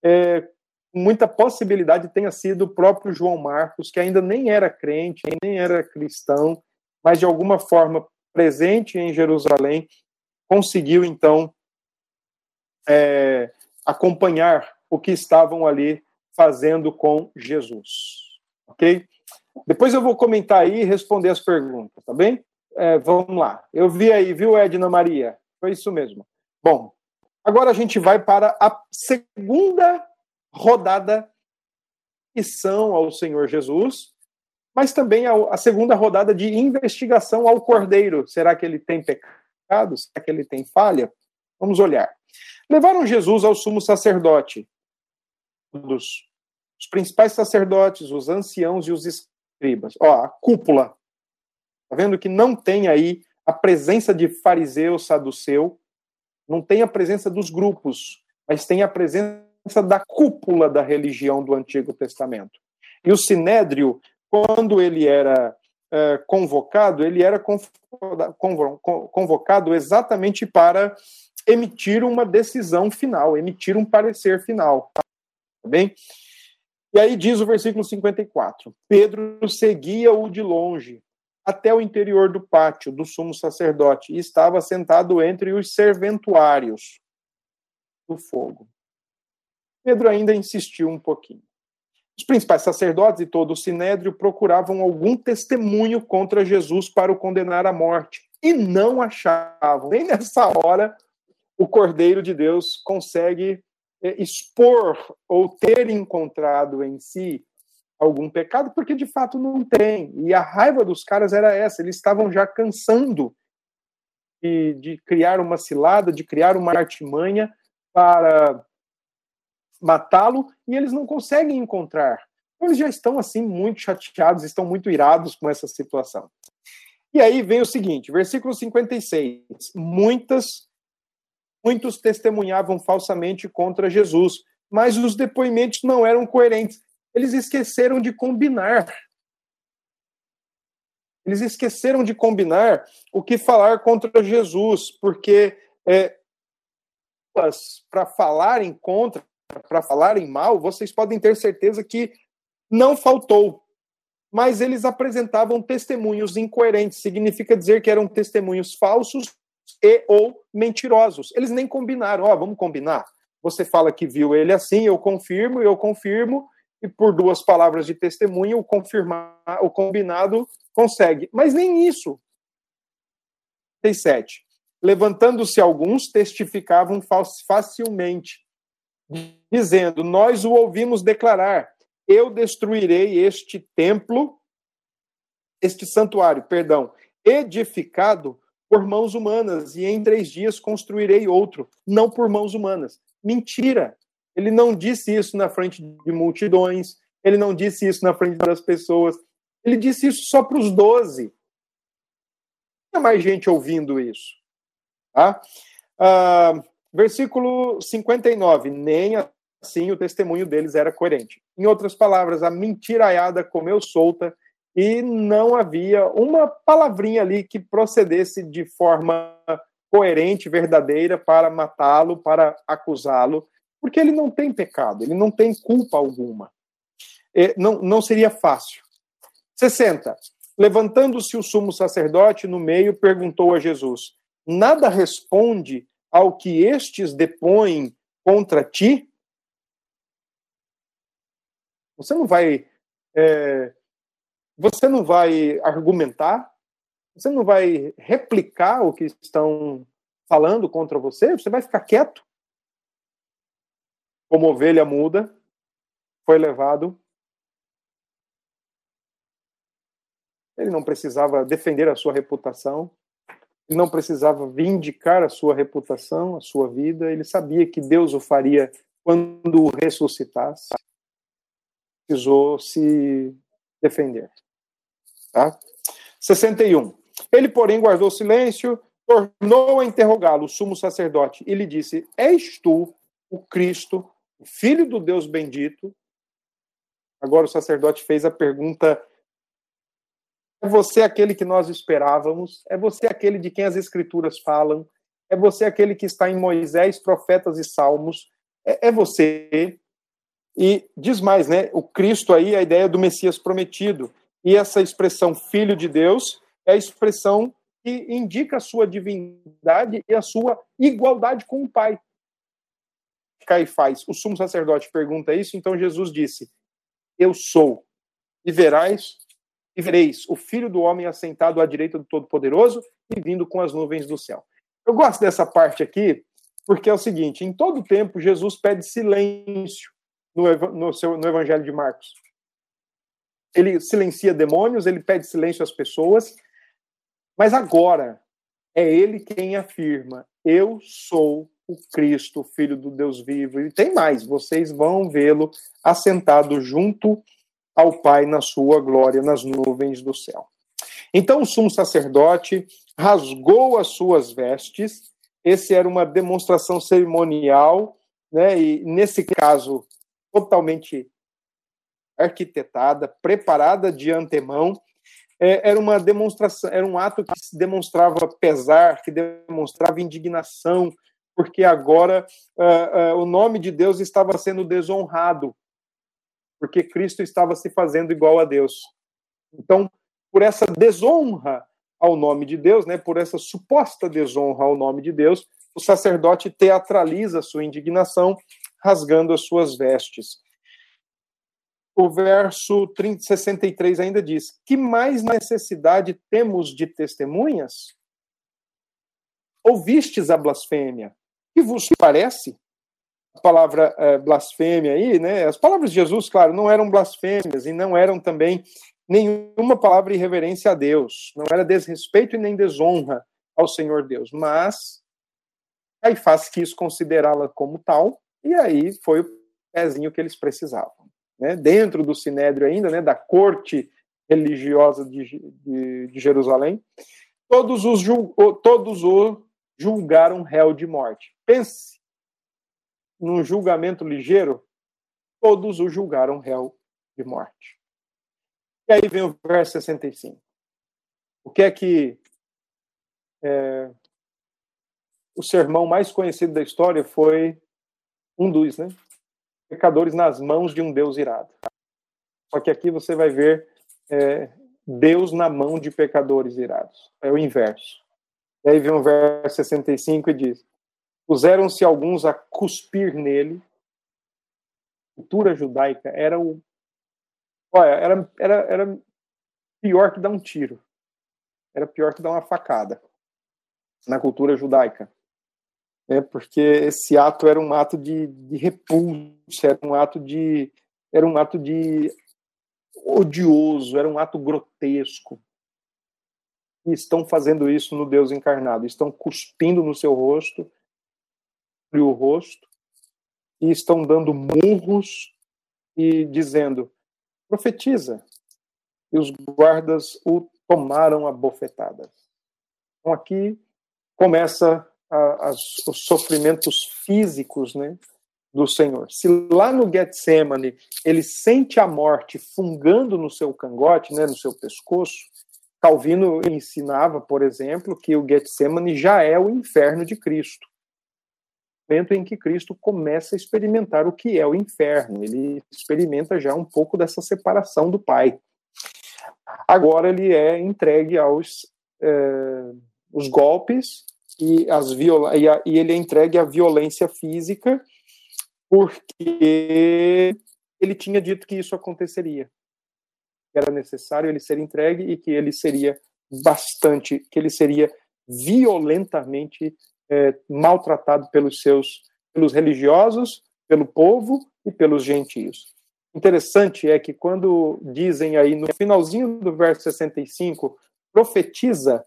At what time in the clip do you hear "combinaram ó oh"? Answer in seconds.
161.68-162.40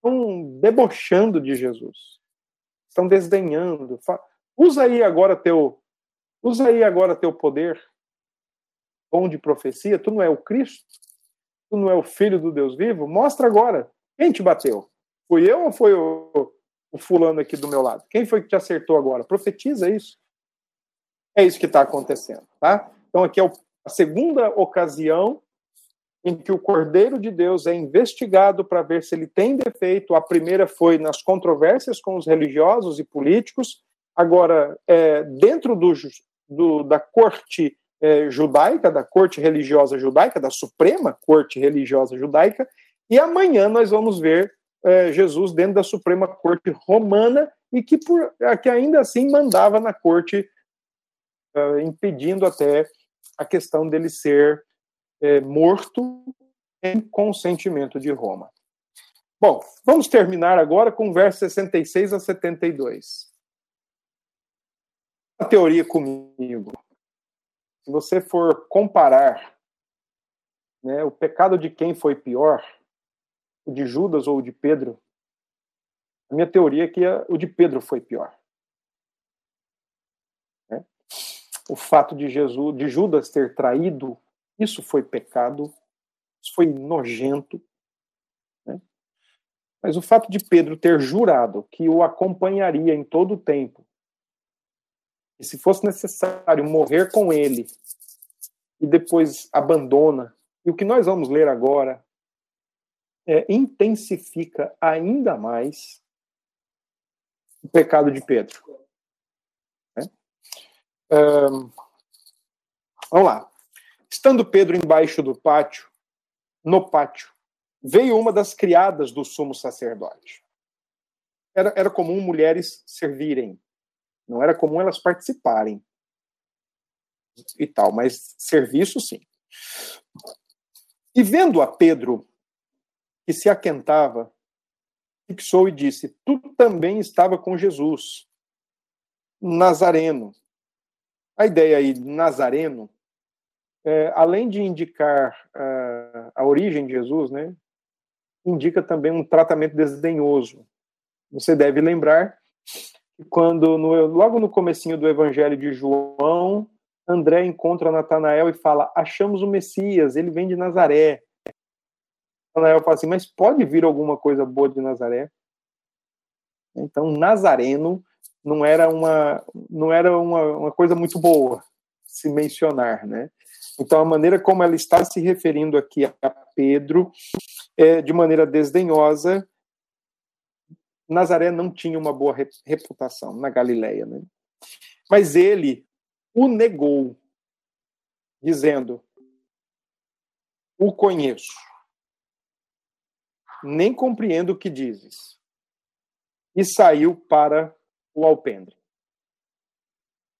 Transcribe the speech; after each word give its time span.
estão 0.00 0.58
debochando 0.60 1.40
de 1.40 1.54
Jesus, 1.54 2.18
estão 2.88 3.06
desdenhando, 3.06 3.98
Usa 4.56 4.82
aí 4.82 5.02
agora 5.02 5.34
teu, 5.34 5.80
usa 6.42 6.68
aí 6.68 6.84
agora 6.84 7.16
teu 7.16 7.32
poder, 7.32 7.80
dom 9.10 9.26
de 9.26 9.38
profecia. 9.38 9.98
Tu 9.98 10.10
não 10.10 10.20
é 10.20 10.28
o 10.28 10.36
Cristo? 10.36 10.84
Tu 11.70 11.76
não 11.78 11.90
é 11.90 11.94
o 11.94 12.02
Filho 12.02 12.38
do 12.38 12.52
Deus 12.52 12.76
vivo? 12.76 13.08
Mostra 13.08 13.46
agora. 13.46 13.90
Quem 14.18 14.30
te 14.30 14.42
bateu? 14.42 14.90
Fui 15.26 15.50
eu 15.50 15.64
ou 15.64 15.72
foi 15.72 15.94
o, 15.94 16.52
o 16.92 16.98
fulano 16.98 17.40
aqui 17.40 17.56
do 17.56 17.68
meu 17.68 17.80
lado? 17.80 18.04
Quem 18.10 18.26
foi 18.26 18.42
que 18.42 18.48
te 18.48 18.56
acertou 18.56 18.98
agora? 18.98 19.24
Profetiza 19.24 19.88
isso. 19.88 20.18
É 21.34 21.42
isso 21.42 21.58
que 21.58 21.66
está 21.66 21.80
acontecendo, 21.80 22.46
tá? 22.60 22.92
Então 23.08 23.24
aqui 23.24 23.40
é 23.40 23.52
a 23.84 23.88
segunda 23.88 24.50
ocasião 24.50 25.42
em 26.24 26.36
que 26.36 26.52
o 26.52 26.58
Cordeiro 26.58 27.18
de 27.18 27.30
Deus 27.30 27.66
é 27.66 27.74
investigado 27.74 28.64
para 28.64 28.82
ver 28.82 29.02
se 29.02 29.14
ele 29.14 29.26
tem 29.26 29.56
defeito. 29.56 30.14
A 30.14 30.20
primeira 30.20 30.66
foi 30.66 30.98
nas 30.98 31.22
controvérsias 31.22 32.00
com 32.00 32.16
os 32.16 32.26
religiosos 32.26 32.98
e 32.98 33.04
políticos, 33.04 33.82
Agora, 34.20 34.78
é, 34.86 35.22
dentro 35.22 35.74
do, 35.74 35.94
do, 36.46 36.82
da 36.82 37.00
corte 37.00 37.74
é, 38.02 38.30
judaica, 38.30 38.90
da 38.90 39.02
corte 39.02 39.40
religiosa 39.40 39.98
judaica, 39.98 40.38
da 40.38 40.50
Suprema 40.50 41.16
Corte 41.24 41.58
Religiosa 41.58 42.18
Judaica, 42.18 42.68
e 43.08 43.18
amanhã 43.18 43.66
nós 43.66 43.90
vamos 43.90 44.18
ver 44.18 44.52
é, 44.84 45.10
Jesus 45.10 45.54
dentro 45.54 45.74
da 45.74 45.82
Suprema 45.82 46.28
Corte 46.28 46.70
Romana 46.86 47.50
e 47.72 47.82
que, 47.82 47.96
por, 47.96 48.34
que 48.62 48.68
ainda 48.68 49.00
assim 49.00 49.30
mandava 49.30 49.80
na 49.80 49.94
corte, 49.94 50.46
é, 51.54 51.80
impedindo 51.80 52.44
até 52.44 52.86
a 53.38 53.44
questão 53.46 53.88
dele 53.88 54.10
ser 54.10 54.62
é, 55.20 55.40
morto 55.40 56.24
em 56.82 57.00
consentimento 57.00 58.00
de 58.00 58.10
Roma. 58.10 58.50
Bom, 59.40 59.60
vamos 59.84 60.08
terminar 60.08 60.58
agora 60.58 60.92
com 60.92 61.12
versos 61.12 61.40
66 61.40 62.12
a 62.12 62.20
72 62.20 63.30
teoria 65.50 65.84
comigo. 65.84 66.72
Se 67.82 67.90
você 67.90 68.20
for 68.20 68.68
comparar 68.68 69.58
né, 70.82 71.02
o 71.02 71.10
pecado 71.10 71.58
de 71.58 71.68
quem 71.68 71.94
foi 71.94 72.14
pior, 72.14 72.64
o 73.66 73.72
de 73.72 73.84
Judas 73.84 74.26
ou 74.26 74.38
o 74.38 74.42
de 74.42 74.52
Pedro, 74.52 75.00
a 76.30 76.34
minha 76.34 76.50
teoria 76.50 76.84
é 76.84 76.88
que 76.88 77.00
o 77.28 77.36
de 77.36 77.48
Pedro 77.48 77.80
foi 77.80 78.00
pior. 78.00 78.32
Né? 80.70 80.84
O 81.68 81.74
fato 81.74 82.14
de 82.14 82.28
Jesus, 82.28 82.76
de 82.76 82.88
Judas 82.88 83.28
ter 83.28 83.54
traído, 83.54 84.16
isso 84.60 84.82
foi 84.82 85.02
pecado, 85.02 85.72
isso 86.42 86.54
foi 86.54 86.66
nojento. 86.66 87.62
Né? 88.66 88.80
Mas 89.82 89.96
o 89.96 90.02
fato 90.02 90.30
de 90.30 90.38
Pedro 90.38 90.76
ter 90.76 91.00
jurado 91.00 91.66
que 91.70 91.88
o 91.88 92.02
acompanharia 92.02 92.94
em 92.94 93.02
todo 93.02 93.34
o 93.34 93.40
tempo, 93.40 93.86
e 95.38 95.44
se 95.44 95.58
fosse 95.58 95.84
necessário 95.84 96.62
morrer 96.62 97.10
com 97.10 97.32
ele 97.32 97.66
e 98.78 98.86
depois 98.86 99.48
abandona, 99.52 100.36
e 100.64 100.70
o 100.70 100.76
que 100.76 100.84
nós 100.84 101.06
vamos 101.06 101.30
ler 101.30 101.48
agora 101.48 102.04
é, 103.26 103.46
intensifica 103.48 104.76
ainda 104.80 105.38
mais 105.38 106.02
o 107.62 107.68
pecado 107.68 108.10
de 108.10 108.20
Pedro. 108.24 108.62
Né? 109.96 110.10
Um, 111.10 111.70
vamos 113.10 113.26
lá. 113.26 113.49
Estando 114.12 114.44
Pedro 114.44 114.76
embaixo 114.76 115.22
do 115.22 115.38
pátio, 115.38 115.88
no 116.64 116.90
pátio, 116.90 117.32
veio 117.82 118.18
uma 118.18 118.32
das 118.32 118.54
criadas 118.54 119.12
do 119.12 119.24
sumo 119.24 119.54
sacerdote. 119.54 120.44
Era, 121.54 121.72
era 121.76 121.90
comum 121.90 122.20
mulheres 122.20 122.82
servirem 122.86 123.58
não 124.30 124.40
era 124.40 124.54
comum 124.54 124.80
elas 124.80 125.00
participarem 125.00 125.84
e 127.58 127.66
tal, 127.66 127.90
mas 127.90 128.36
serviço 128.38 129.00
sim. 129.00 129.20
E 131.12 131.20
vendo 131.20 131.60
a 131.60 131.66
Pedro, 131.66 132.28
que 133.26 133.32
se 133.32 133.48
aquentava, 133.48 134.32
fixou 135.26 135.68
e 135.68 135.72
disse: 135.72 136.16
Tu 136.24 136.38
também 136.56 137.00
estava 137.00 137.36
com 137.36 137.58
Jesus, 137.58 138.28
Nazareno. 139.42 140.32
A 141.36 141.46
ideia 141.46 141.78
aí, 141.78 141.92
Nazareno, 141.98 142.88
é, 143.84 144.12
além 144.14 144.48
de 144.48 144.62
indicar 144.62 145.34
uh, 145.56 146.32
a 146.34 146.44
origem 146.44 146.86
de 146.86 146.92
Jesus, 146.92 147.30
né, 147.30 147.54
indica 148.44 148.82
também 148.82 149.10
um 149.12 149.24
tratamento 149.24 149.76
desdenhoso. 149.76 150.66
Você 151.30 151.54
deve 151.54 151.80
lembrar 151.80 152.38
quando 153.28 153.76
no, 153.76 154.06
logo 154.06 154.40
no 154.40 154.48
comecinho 154.48 154.96
do 154.96 155.08
Evangelho 155.08 155.56
de 155.56 155.72
João, 155.72 156.68
André 157.06 157.44
encontra 157.44 157.92
Natanael 157.92 158.48
e 158.48 158.54
fala: 158.54 158.90
"Achamos 158.94 159.42
o 159.42 159.46
Messias, 159.46 160.16
ele 160.16 160.30
vem 160.30 160.48
de 160.48 160.56
Nazaré". 160.56 161.22
Natanael 162.54 162.82
fala 162.82 162.94
assim: 162.94 163.06
"Mas 163.06 163.26
pode 163.26 163.64
vir 163.64 163.84
alguma 163.84 164.16
coisa 164.16 164.44
boa 164.44 164.68
de 164.68 164.80
Nazaré?" 164.80 165.30
Então, 166.74 167.10
Nazareno 167.10 168.02
não 168.44 168.64
era 168.64 168.88
uma 168.88 169.44
não 169.68 169.92
era 169.92 170.16
uma, 170.18 170.42
uma 170.56 170.72
coisa 170.72 170.94
muito 170.94 171.18
boa 171.18 171.62
se 172.06 172.28
mencionar, 172.28 173.06
né? 173.06 173.30
Então, 173.80 174.00
a 174.00 174.04
maneira 174.04 174.38
como 174.38 174.62
ela 174.62 174.74
está 174.74 175.04
se 175.04 175.20
referindo 175.20 175.76
aqui 175.76 176.04
a 176.04 176.30
Pedro 176.54 177.10
é 177.76 178.02
de 178.02 178.12
maneira 178.12 178.46
desdenhosa 178.46 179.48
Nazaré 181.10 181.50
não 181.50 181.72
tinha 181.72 181.98
uma 181.98 182.12
boa 182.12 182.32
reputação 182.64 183.34
na 183.34 183.50
Galileia, 183.50 184.06
né? 184.06 184.22
Mas 185.10 185.34
ele 185.34 185.84
o 186.32 186.46
negou, 186.46 187.20
dizendo: 188.40 189.04
O 190.78 190.92
conheço, 190.92 191.52
nem 193.64 193.92
compreendo 193.92 194.52
o 194.52 194.56
que 194.56 194.70
dizes. 194.70 195.36
E 196.54 196.64
saiu 196.64 197.16
para 197.16 197.74
o 198.14 198.24
alpendre. 198.24 198.76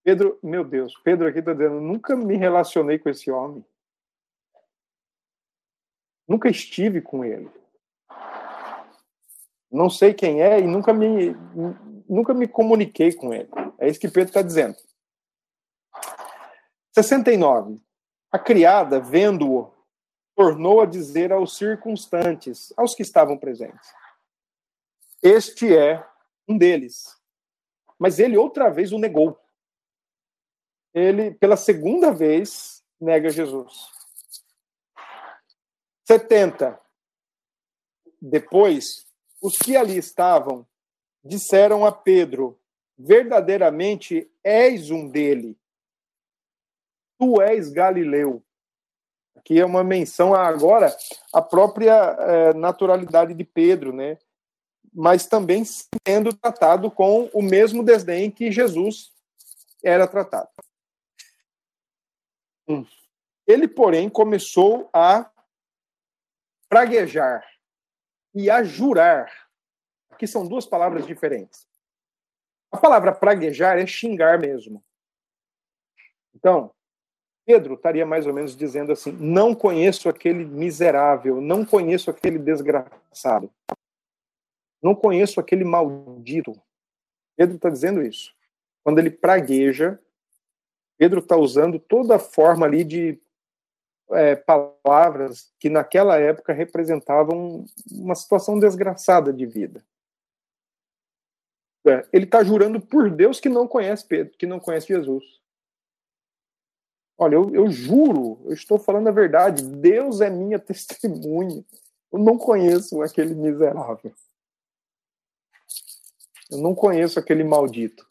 Pedro, 0.03 0.39
meu 0.43 0.65
Deus, 0.65 0.95
Pedro 1.05 1.29
aqui 1.29 1.41
está 1.41 1.53
dizendo, 1.53 1.81
nunca 1.81 2.17
me 2.17 2.37
relacionei 2.37 2.99
com 2.99 3.09
esse 3.09 3.31
homem. 3.31 3.65
Nunca 6.27 6.49
estive 6.49 7.03
com 7.03 7.25
ele. 7.25 7.51
Não 9.71 9.91
sei 9.91 10.15
quem 10.15 10.43
é 10.43 10.61
e 10.61 10.67
nunca 10.67 10.93
me, 10.93 11.35
nunca 12.09 12.35
me 12.35 12.47
comuniquei 12.47 13.13
com 13.13 13.33
ele. 13.33 13.49
É 13.79 13.89
isso 13.89 13.99
que 14.01 14.09
Pedro 14.09 14.29
está 14.29 14.43
dizendo. 14.43 14.77
69. 16.93 17.81
A 18.31 18.39
criada, 18.39 19.01
vendo-o, 19.01 19.73
tornou 20.37 20.81
a 20.81 20.87
dizer 20.87 21.33
aos 21.33 21.57
circunstantes, 21.57 22.73
aos 22.77 22.95
que 22.95 23.03
estavam 23.03 23.37
presentes: 23.37 23.93
Este 25.23 25.75
é 25.77 26.07
um 26.49 26.57
deles. 26.57 27.17
Mas 27.99 28.19
ele 28.19 28.37
outra 28.37 28.71
vez 28.71 28.93
o 28.93 28.99
negou. 28.99 29.40
Ele, 30.95 31.33
pela 31.33 31.57
segunda 31.57 32.13
vez, 32.13 32.83
nega 33.01 33.31
Jesus. 33.31 33.91
70. 36.07 36.81
Depois, 38.21 39.07
os 39.41 39.57
que 39.57 39.77
ali 39.77 39.97
estavam 39.97 40.67
disseram 41.25 41.87
a 41.87 41.93
Pedro: 41.93 42.59
Verdadeiramente 42.99 44.31
és 44.43 44.91
um 44.91 45.09
dele. 45.09 45.57
Tu 47.19 47.41
és 47.41 47.71
Galileu. 47.71 48.43
Aqui 49.37 49.59
é 49.59 49.65
uma 49.65 49.83
menção 49.85 50.35
agora 50.35 50.95
à 51.33 51.41
própria 51.41 51.95
é, 51.95 52.55
naturalidade 52.55 53.33
de 53.33 53.45
Pedro, 53.45 53.93
né? 53.93 54.19
Mas 54.93 55.27
também 55.27 55.65
sendo 55.65 56.35
tratado 56.35 56.91
com 56.91 57.31
o 57.33 57.41
mesmo 57.41 57.83
desdém 57.83 58.31
que 58.31 58.51
Jesus 58.51 59.13
era 59.83 60.07
tratado. 60.07 60.49
Ele, 63.47 63.67
porém, 63.67 64.09
começou 64.09 64.89
a 64.93 65.31
praguejar 66.69 67.45
e 68.35 68.49
a 68.49 68.63
jurar. 68.63 69.31
Aqui 70.11 70.27
são 70.27 70.47
duas 70.47 70.67
palavras 70.67 71.07
diferentes. 71.07 71.67
A 72.71 72.79
palavra 72.79 73.13
praguejar 73.13 73.79
é 73.79 73.87
xingar 73.87 74.39
mesmo. 74.39 74.83
Então, 76.35 76.73
Pedro 77.45 77.75
estaria 77.75 78.07
mais 78.07 78.27
ou 78.27 78.33
menos 78.33 78.57
dizendo 78.57 78.93
assim: 78.93 79.11
não 79.13 79.55
conheço 79.55 80.09
aquele 80.09 80.45
miserável, 80.45 81.41
não 81.41 81.65
conheço 81.65 82.11
aquele 82.11 82.39
desgraçado, 82.39 83.51
não 84.81 84.95
conheço 84.95 85.41
aquele 85.41 85.65
maldito. 85.65 86.53
Pedro 87.37 87.57
está 87.57 87.69
dizendo 87.69 88.03
isso. 88.03 88.33
Quando 88.85 88.99
ele 88.99 89.11
pragueja, 89.11 90.01
Pedro 91.01 91.21
está 91.21 91.35
usando 91.35 91.79
toda 91.79 92.19
forma 92.19 92.67
ali 92.67 92.85
de 92.85 93.19
é, 94.11 94.37
palavras 94.37 95.51
que 95.59 95.71
naquela 95.71 96.19
época 96.19 96.53
representavam 96.53 97.65
uma 97.91 98.15
situação 98.15 98.59
desgraçada 98.59 99.33
de 99.33 99.47
vida. 99.47 99.83
É, 101.87 102.07
ele 102.13 102.27
está 102.27 102.45
jurando 102.45 102.79
por 102.79 103.11
Deus 103.11 103.41
que 103.41 103.49
não 103.49 103.67
conhece 103.67 104.07
Pedro, 104.07 104.37
que 104.37 104.45
não 104.45 104.61
conhece 104.61 104.89
Jesus. 104.89 105.25
Olha, 107.17 107.37
eu, 107.37 107.55
eu 107.55 107.71
juro, 107.71 108.39
eu 108.45 108.53
estou 108.53 108.79
falando 108.79 109.09
a 109.09 109.13
verdade. 109.13 109.65
Deus 109.65 110.21
é 110.21 110.29
minha 110.29 110.59
testemunha. 110.61 111.65
Eu 112.13 112.19
não 112.19 112.37
conheço 112.37 113.01
aquele 113.01 113.35
miserável. 113.35 114.13
Eu 116.51 116.59
não 116.59 116.75
conheço 116.75 117.19
aquele 117.19 117.43
maldito. 117.43 118.07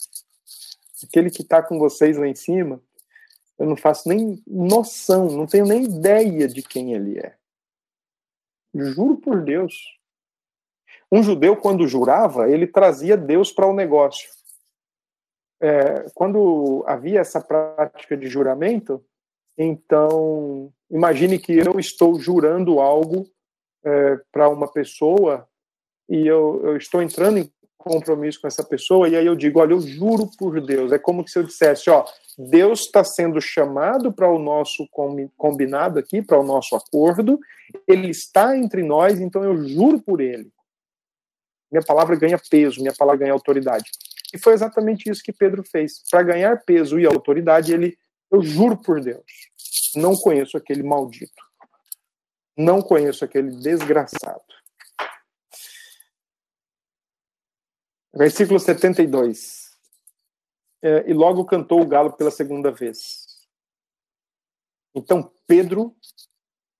Aquele 1.04 1.30
que 1.30 1.42
está 1.42 1.62
com 1.62 1.80
vocês 1.80 2.18
lá 2.18 2.28
em 2.28 2.36
cima, 2.36 2.82
eu 3.58 3.66
não 3.66 3.76
faço 3.76 4.08
nem 4.08 4.42
noção, 4.48 5.30
não 5.30 5.46
tenho 5.46 5.66
nem 5.66 5.84
ideia 5.84 6.48
de 6.48 6.62
quem 6.62 6.94
ele 6.94 7.20
é. 7.20 7.36
Juro 8.74 9.18
por 9.18 9.44
Deus. 9.44 9.74
Um 11.12 11.24
judeu, 11.24 11.58
quando 11.58 11.88
jurava, 11.88 12.50
ele 12.50 12.68
trazia 12.68 13.18
Deus 13.18 13.52
para 13.52 13.68
o 13.68 13.74
negócio 13.74 14.30
é, 15.62 16.10
quando 16.14 16.84
havia 16.88 17.20
essa 17.20 17.42
prática 17.42 18.16
de 18.16 18.28
juramento, 18.28 19.04
então 19.58 20.72
imagine 20.90 21.38
que 21.38 21.54
eu 21.54 21.80
estou 21.80 22.18
jurando 22.20 22.80
algo 22.80 23.30
é, 23.84 24.18
para 24.32 24.50
uma 24.50 24.72
pessoa 24.72 25.48
e 26.08 26.26
eu, 26.26 26.62
eu, 26.66 26.78
estou 26.78 27.02
entrando 27.02 27.40
em 27.40 27.52
compromisso 27.80 28.42
com 28.42 28.48
essa 28.48 28.64
pessoa 28.64 29.08
e 29.08 29.16
aí 29.16 29.26
eu 29.26 29.36
digo, 29.36 29.60
olha, 29.60 29.74
eu 29.74 29.82
juro 29.82 30.30
por 30.38 30.62
Deus. 30.62 30.92
É 30.92 31.00
como 31.00 31.28
se 31.28 31.40
eu 31.40 31.44
dissesse, 31.44 31.90
ó, 31.90 32.06
Deus 32.38 32.82
está 32.82 33.04
sendo 33.04 33.42
chamado 33.42 34.14
para 34.14 34.30
o 34.30 34.38
nosso 34.38 34.88
combinado 35.38 35.98
aqui, 35.98 36.22
para 36.22 36.40
o 36.40 36.44
nosso 36.44 36.76
acordo. 36.76 37.40
Ele 37.88 38.10
está 38.10 38.56
entre 38.56 38.84
nós, 38.84 39.20
então 39.20 39.44
eu 39.44 39.66
juro 39.68 40.00
por 40.00 40.22
Ele. 40.22 40.52
Minha 41.72 41.84
palavra 41.84 42.16
ganha 42.16 42.40
peso, 42.50 42.82
minha 42.82 42.94
palavra 42.94 43.22
ganha 43.22 43.34
autoridade. 43.34 43.90
E 44.34 44.38
foi 44.38 44.54
exatamente 44.54 45.10
isso 45.10 45.24
que 45.24 45.32
Pedro 45.32 45.64
fez. 45.64 46.04
Para 46.10 46.24
ganhar 46.24 46.64
peso 46.64 47.00
e 47.00 47.06
autoridade, 47.06 47.74
ele, 47.74 47.98
eu 48.32 48.42
juro 48.44 48.78
por 48.78 49.02
Deus, 49.02 49.24
não 49.96 50.14
conheço 50.14 50.58
aquele 50.58 50.84
maldito. 50.84 51.44
Não 52.58 52.82
conheço 52.82 53.24
aquele 53.24 53.52
desgraçado. 53.52 54.59
Versículo 58.14 58.60
72. 58.60 59.78
É, 60.82 61.10
e 61.10 61.14
logo 61.14 61.46
cantou 61.46 61.82
o 61.82 61.88
galo 61.88 62.14
pela 62.14 62.32
segunda 62.32 62.72
vez. 62.72 63.28
Então 64.96 65.32
Pedro 65.46 65.96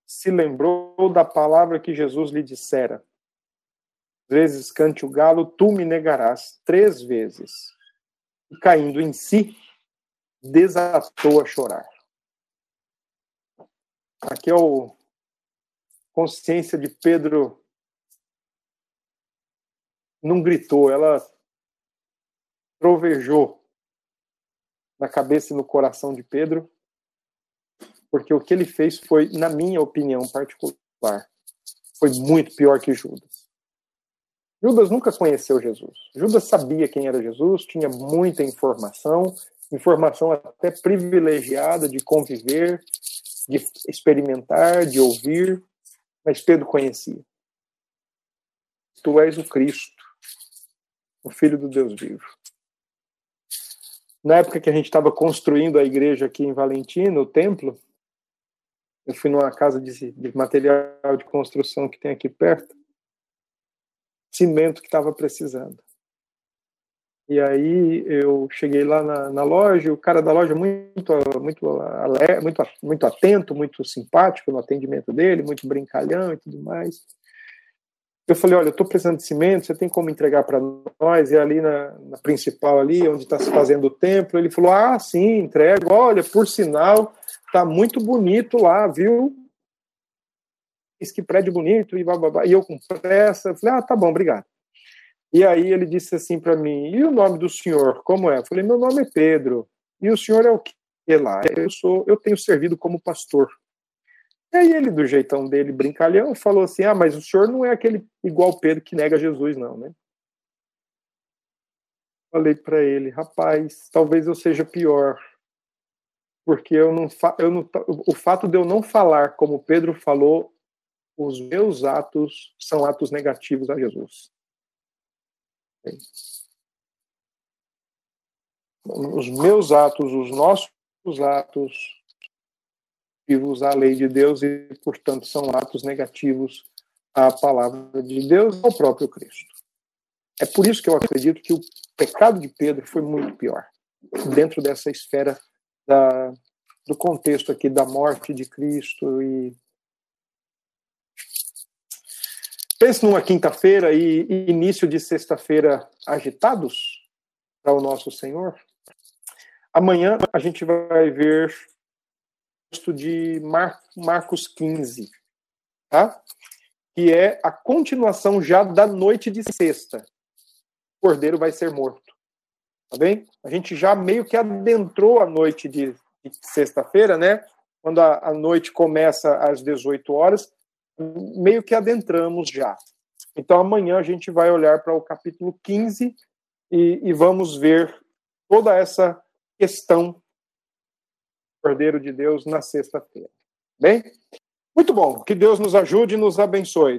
se 0.06 0.30
lembrou 0.30 1.12
da 1.12 1.24
palavra 1.24 1.78
que 1.78 1.94
Jesus 1.94 2.30
lhe 2.30 2.42
dissera: 2.42 3.04
vezes 4.28 4.72
cante 4.72 5.04
o 5.04 5.10
galo, 5.10 5.44
tu 5.44 5.70
me 5.70 5.84
negarás 5.84 6.60
três 6.64 7.02
vezes. 7.02 7.74
E 8.50 8.58
caindo 8.58 9.00
em 9.00 9.12
si, 9.12 9.56
desatou 10.42 11.40
a 11.40 11.44
chorar. 11.44 11.88
Aqui 14.20 14.50
é 14.50 14.54
o 14.54 14.94
consciência 16.12 16.76
de 16.76 16.88
Pedro 16.88 17.59
não 20.22 20.42
gritou, 20.42 20.90
ela 20.90 21.24
trovejou 22.78 23.62
na 24.98 25.08
cabeça 25.08 25.52
e 25.52 25.56
no 25.56 25.64
coração 25.64 26.14
de 26.14 26.22
Pedro, 26.22 26.70
porque 28.10 28.34
o 28.34 28.40
que 28.40 28.52
ele 28.52 28.64
fez 28.64 28.98
foi, 28.98 29.28
na 29.30 29.48
minha 29.48 29.80
opinião 29.80 30.26
particular, 30.28 31.28
foi 31.98 32.10
muito 32.10 32.54
pior 32.54 32.80
que 32.80 32.92
Judas. 32.92 33.48
Judas 34.62 34.90
nunca 34.90 35.10
conheceu 35.10 35.60
Jesus. 35.60 35.98
Judas 36.14 36.44
sabia 36.44 36.88
quem 36.88 37.06
era 37.06 37.22
Jesus, 37.22 37.64
tinha 37.64 37.88
muita 37.88 38.42
informação, 38.42 39.34
informação 39.72 40.32
até 40.32 40.70
privilegiada 40.70 41.88
de 41.88 42.00
conviver, 42.00 42.84
de 43.48 43.56
experimentar, 43.88 44.84
de 44.84 45.00
ouvir, 45.00 45.62
mas 46.24 46.42
Pedro 46.42 46.66
conhecia. 46.66 47.24
Tu 49.02 49.20
és 49.20 49.38
o 49.38 49.44
Cristo, 49.44 49.99
o 51.22 51.30
Filho 51.30 51.58
do 51.58 51.68
Deus 51.68 51.94
vivo. 52.00 52.24
Na 54.22 54.38
época 54.38 54.60
que 54.60 54.68
a 54.68 54.72
gente 54.72 54.84
estava 54.84 55.10
construindo 55.10 55.78
a 55.78 55.84
igreja 55.84 56.26
aqui 56.26 56.44
em 56.44 56.52
Valentina, 56.52 57.18
o 57.18 57.26
templo, 57.26 57.78
eu 59.06 59.14
fui 59.14 59.30
numa 59.30 59.50
casa 59.50 59.80
de, 59.80 60.12
de 60.12 60.36
material 60.36 61.16
de 61.16 61.24
construção 61.24 61.88
que 61.88 61.98
tem 61.98 62.10
aqui 62.10 62.28
perto 62.28 62.78
cimento 64.30 64.80
que 64.80 64.86
estava 64.86 65.12
precisando. 65.12 65.82
E 67.28 67.38
aí 67.38 68.04
eu 68.06 68.48
cheguei 68.50 68.82
lá 68.82 69.02
na, 69.02 69.30
na, 69.30 69.42
loja, 69.44 69.92
o 69.92 69.96
cara 69.96 70.20
da 70.20 70.32
loja 70.32 70.54
muito 70.54 71.12
muito 71.40 71.64
muito 72.42 72.62
muito 72.82 73.06
atento, 73.06 73.54
muito 73.54 73.84
simpático 73.84 74.50
no 74.50 74.58
atendimento 74.58 75.12
dele, 75.12 75.42
muito 75.42 75.66
brincalhão 75.66 76.32
e 76.32 76.36
tudo 76.36 76.60
mais. 76.60 77.06
Eu 78.28 78.36
falei, 78.36 78.56
olha, 78.56 78.66
eu 78.66 78.70
estou 78.70 78.86
precisando 78.86 79.16
de 79.16 79.24
cimento, 79.24 79.66
você 79.66 79.74
tem 79.74 79.88
como 79.88 80.08
entregar 80.08 80.44
para 80.44 80.60
nós? 81.00 81.32
E 81.32 81.36
ali 81.36 81.60
na, 81.60 81.90
na 81.98 82.18
principal 82.18 82.78
ali, 82.78 83.08
onde 83.08 83.24
está 83.24 83.38
se 83.38 83.50
fazendo 83.50 83.88
o 83.88 83.90
templo, 83.90 84.38
ele 84.38 84.50
falou, 84.50 84.72
ah, 84.72 84.98
sim, 84.98 85.38
entrego. 85.38 85.92
Olha, 85.92 86.22
por 86.22 86.46
sinal, 86.46 87.12
tá 87.52 87.64
muito 87.64 88.00
bonito 88.00 88.56
lá, 88.56 88.86
viu? 88.86 89.36
que 91.14 91.22
prédio 91.22 91.52
bonito 91.52 91.96
e 91.96 92.04
bababá. 92.04 92.44
E 92.44 92.52
eu 92.52 92.62
com 92.62 92.78
pressa, 92.78 93.54
falei, 93.54 93.78
ah, 93.78 93.82
tá 93.82 93.96
bom, 93.96 94.10
obrigado. 94.10 94.44
E 95.32 95.44
aí 95.44 95.72
ele 95.72 95.86
disse 95.86 96.14
assim 96.14 96.38
para 96.38 96.56
mim, 96.56 96.90
e 96.90 97.02
o 97.04 97.10
nome 97.10 97.38
do 97.38 97.48
senhor, 97.48 98.02
como 98.02 98.30
é? 98.30 98.38
Eu 98.38 98.46
falei, 98.46 98.64
meu 98.64 98.76
nome 98.76 99.02
é 99.02 99.10
Pedro. 99.10 99.66
E 100.02 100.10
o 100.10 100.16
senhor 100.16 100.44
é 100.44 100.50
o 100.50 100.58
que 100.58 100.74
lá? 101.16 101.40
Eu 101.56 101.70
sou, 101.70 102.04
eu 102.06 102.16
tenho 102.16 102.36
servido 102.36 102.76
como 102.76 103.00
pastor. 103.00 103.48
Aí 104.52 104.72
ele, 104.72 104.90
do 104.90 105.06
jeitão 105.06 105.48
dele, 105.48 105.70
brincalhão, 105.72 106.34
falou 106.34 106.64
assim, 106.64 106.82
ah, 106.82 106.94
mas 106.94 107.14
o 107.16 107.22
senhor 107.22 107.46
não 107.48 107.64
é 107.64 107.70
aquele 107.70 108.04
igual 108.22 108.58
Pedro 108.58 108.82
que 108.82 108.96
nega 108.96 109.16
Jesus, 109.16 109.56
não, 109.56 109.76
né? 109.76 109.94
falei 112.30 112.54
para 112.54 112.82
ele, 112.82 113.10
rapaz, 113.10 113.88
talvez 113.90 114.26
eu 114.26 114.34
seja 114.34 114.64
pior, 114.64 115.20
porque 116.44 116.74
eu 116.74 116.92
não, 116.92 117.08
eu 117.38 117.50
não, 117.50 117.68
o 118.06 118.14
fato 118.14 118.48
de 118.48 118.56
eu 118.56 118.64
não 118.64 118.82
falar 118.82 119.30
como 119.36 119.62
Pedro 119.62 119.94
falou, 119.94 120.54
os 121.16 121.40
meus 121.40 121.84
atos 121.84 122.54
são 122.58 122.84
atos 122.84 123.10
negativos 123.10 123.68
a 123.68 123.76
Jesus. 123.78 124.32
Os 128.84 129.28
meus 129.28 129.72
atos, 129.72 130.12
os 130.12 130.30
nossos 130.30 130.70
atos, 131.20 131.99
vivos 133.30 133.62
à 133.62 133.72
lei 133.74 133.94
de 133.94 134.08
Deus 134.08 134.42
e, 134.42 134.68
portanto, 134.82 135.24
são 135.24 135.50
atos 135.50 135.84
negativos 135.84 136.64
à 137.14 137.30
palavra 137.30 138.02
de 138.02 138.26
Deus, 138.26 138.62
ao 138.64 138.72
próprio 138.76 139.06
Cristo. 139.06 139.54
É 140.40 140.46
por 140.46 140.66
isso 140.66 140.82
que 140.82 140.90
eu 140.90 140.96
acredito 140.96 141.40
que 141.40 141.52
o 141.52 141.60
pecado 141.96 142.40
de 142.40 142.48
Pedro 142.48 142.84
foi 142.88 143.02
muito 143.02 143.36
pior, 143.36 143.64
dentro 144.34 144.60
dessa 144.60 144.90
esfera 144.90 145.38
da, 145.86 146.32
do 146.88 146.96
contexto 146.96 147.52
aqui 147.52 147.68
da 147.68 147.84
morte 147.84 148.34
de 148.34 148.44
Cristo 148.44 149.22
e 149.22 149.54
pense 152.80 153.04
numa 153.04 153.22
quinta-feira 153.22 153.92
e 153.92 154.26
início 154.48 154.88
de 154.88 154.98
sexta-feira 154.98 155.88
agitados 156.04 157.08
para 157.62 157.74
o 157.74 157.80
nosso 157.80 158.10
Senhor. 158.10 158.58
Amanhã 159.72 160.18
a 160.32 160.38
gente 160.40 160.64
vai 160.64 161.10
ver 161.10 161.54
texto 162.70 162.92
de 162.92 163.40
Mar 163.40 163.80
Marcos 163.96 164.46
15, 164.46 165.10
tá? 165.88 166.22
Que 166.94 167.12
é 167.12 167.40
a 167.42 167.50
continuação 167.50 168.40
já 168.42 168.62
da 168.62 168.86
noite 168.86 169.30
de 169.30 169.42
sexta 169.52 170.04
cordeiro 171.00 171.38
vai 171.38 171.50
ser 171.50 171.70
morto. 171.70 172.14
Tá 172.90 172.98
bem? 172.98 173.26
A 173.42 173.48
gente 173.48 173.74
já 173.74 173.94
meio 173.94 174.24
que 174.24 174.36
adentrou 174.36 175.20
a 175.20 175.26
noite 175.26 175.68
de, 175.68 175.92
de 176.24 176.30
sexta-feira, 176.42 177.16
né? 177.16 177.44
Quando 177.82 178.00
a, 178.00 178.28
a 178.28 178.34
noite 178.34 178.70
começa 178.70 179.36
às 179.38 179.62
18 179.62 180.12
horas, 180.12 180.52
meio 181.36 181.62
que 181.62 181.74
adentramos 181.74 182.50
já. 182.50 182.76
Então 183.34 183.60
amanhã 183.60 183.96
a 183.96 184.02
gente 184.02 184.30
vai 184.30 184.50
olhar 184.50 184.82
para 184.82 184.92
o 184.92 185.00
capítulo 185.00 185.58
15 185.62 186.14
e, 186.70 187.00
e 187.02 187.12
vamos 187.12 187.56
ver 187.56 187.94
toda 188.48 188.76
essa 188.76 189.20
questão 189.58 190.19
Cordeiro 191.62 192.00
de 192.00 192.12
Deus 192.12 192.46
na 192.46 192.60
sexta-feira. 192.60 193.28
Bem? 193.80 194.02
Muito 194.74 194.92
bom. 194.92 195.22
Que 195.22 195.34
Deus 195.34 195.58
nos 195.58 195.74
ajude 195.74 196.14
e 196.14 196.18
nos 196.18 196.38
abençoe. 196.38 196.98